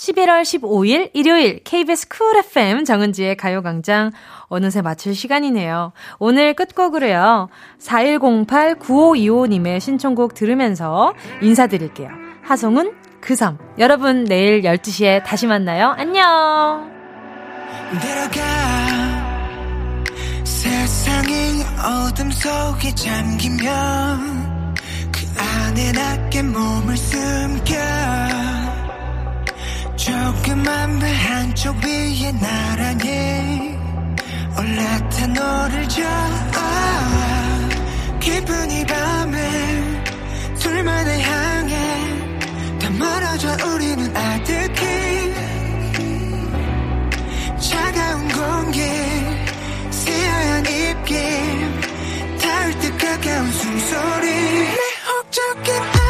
11월 0.00 0.42
15일 0.42 1.10
일요일 1.12 1.62
KBS 1.62 2.08
쿨 2.08 2.38
FM 2.38 2.84
정은지의 2.86 3.36
가요광장 3.36 4.12
어느새 4.44 4.80
마칠 4.80 5.14
시간이네요. 5.14 5.92
오늘 6.18 6.54
끝곡으로요. 6.54 7.50
4108-9525님의 7.80 9.78
신청곡 9.78 10.32
들으면서 10.32 11.12
인사드릴게요. 11.42 12.08
하송은 12.44 12.94
그섬. 13.20 13.58
여러분 13.78 14.24
내일 14.24 14.62
12시에 14.62 15.22
다시 15.22 15.46
만나요. 15.46 15.94
안녕. 15.98 16.90
세상의 20.44 21.62
어둠 22.08 22.30
속에 22.30 22.94
잠기면 22.94 24.74
그 25.12 25.26
안에 25.36 25.92
낮게 25.92 26.42
몸을 26.44 26.96
숨겨 26.96 27.74
조그만 30.00 30.98
배 30.98 31.12
한쪽 31.12 31.76
위에 31.84 32.32
나란히 32.32 33.76
올라타 34.58 35.26
너를 35.26 35.86
잡아 35.90 37.68
기분이 38.18 38.86
밤에 38.86 40.02
둘만의 40.58 41.22
향해 41.22 42.78
다 42.78 42.90
멀어져 42.98 43.54
우리는 43.74 44.16
아득히 44.16 45.34
차가운 47.60 48.26
공기 48.28 48.80
새하얀 49.90 50.64
입김 50.64 52.38
닿을 52.38 52.78
듯 52.78 52.96
가까운 52.96 53.52
숨소리. 53.52 54.28
내 54.30 54.78
혹적 55.12 55.62
깊은 55.62 56.09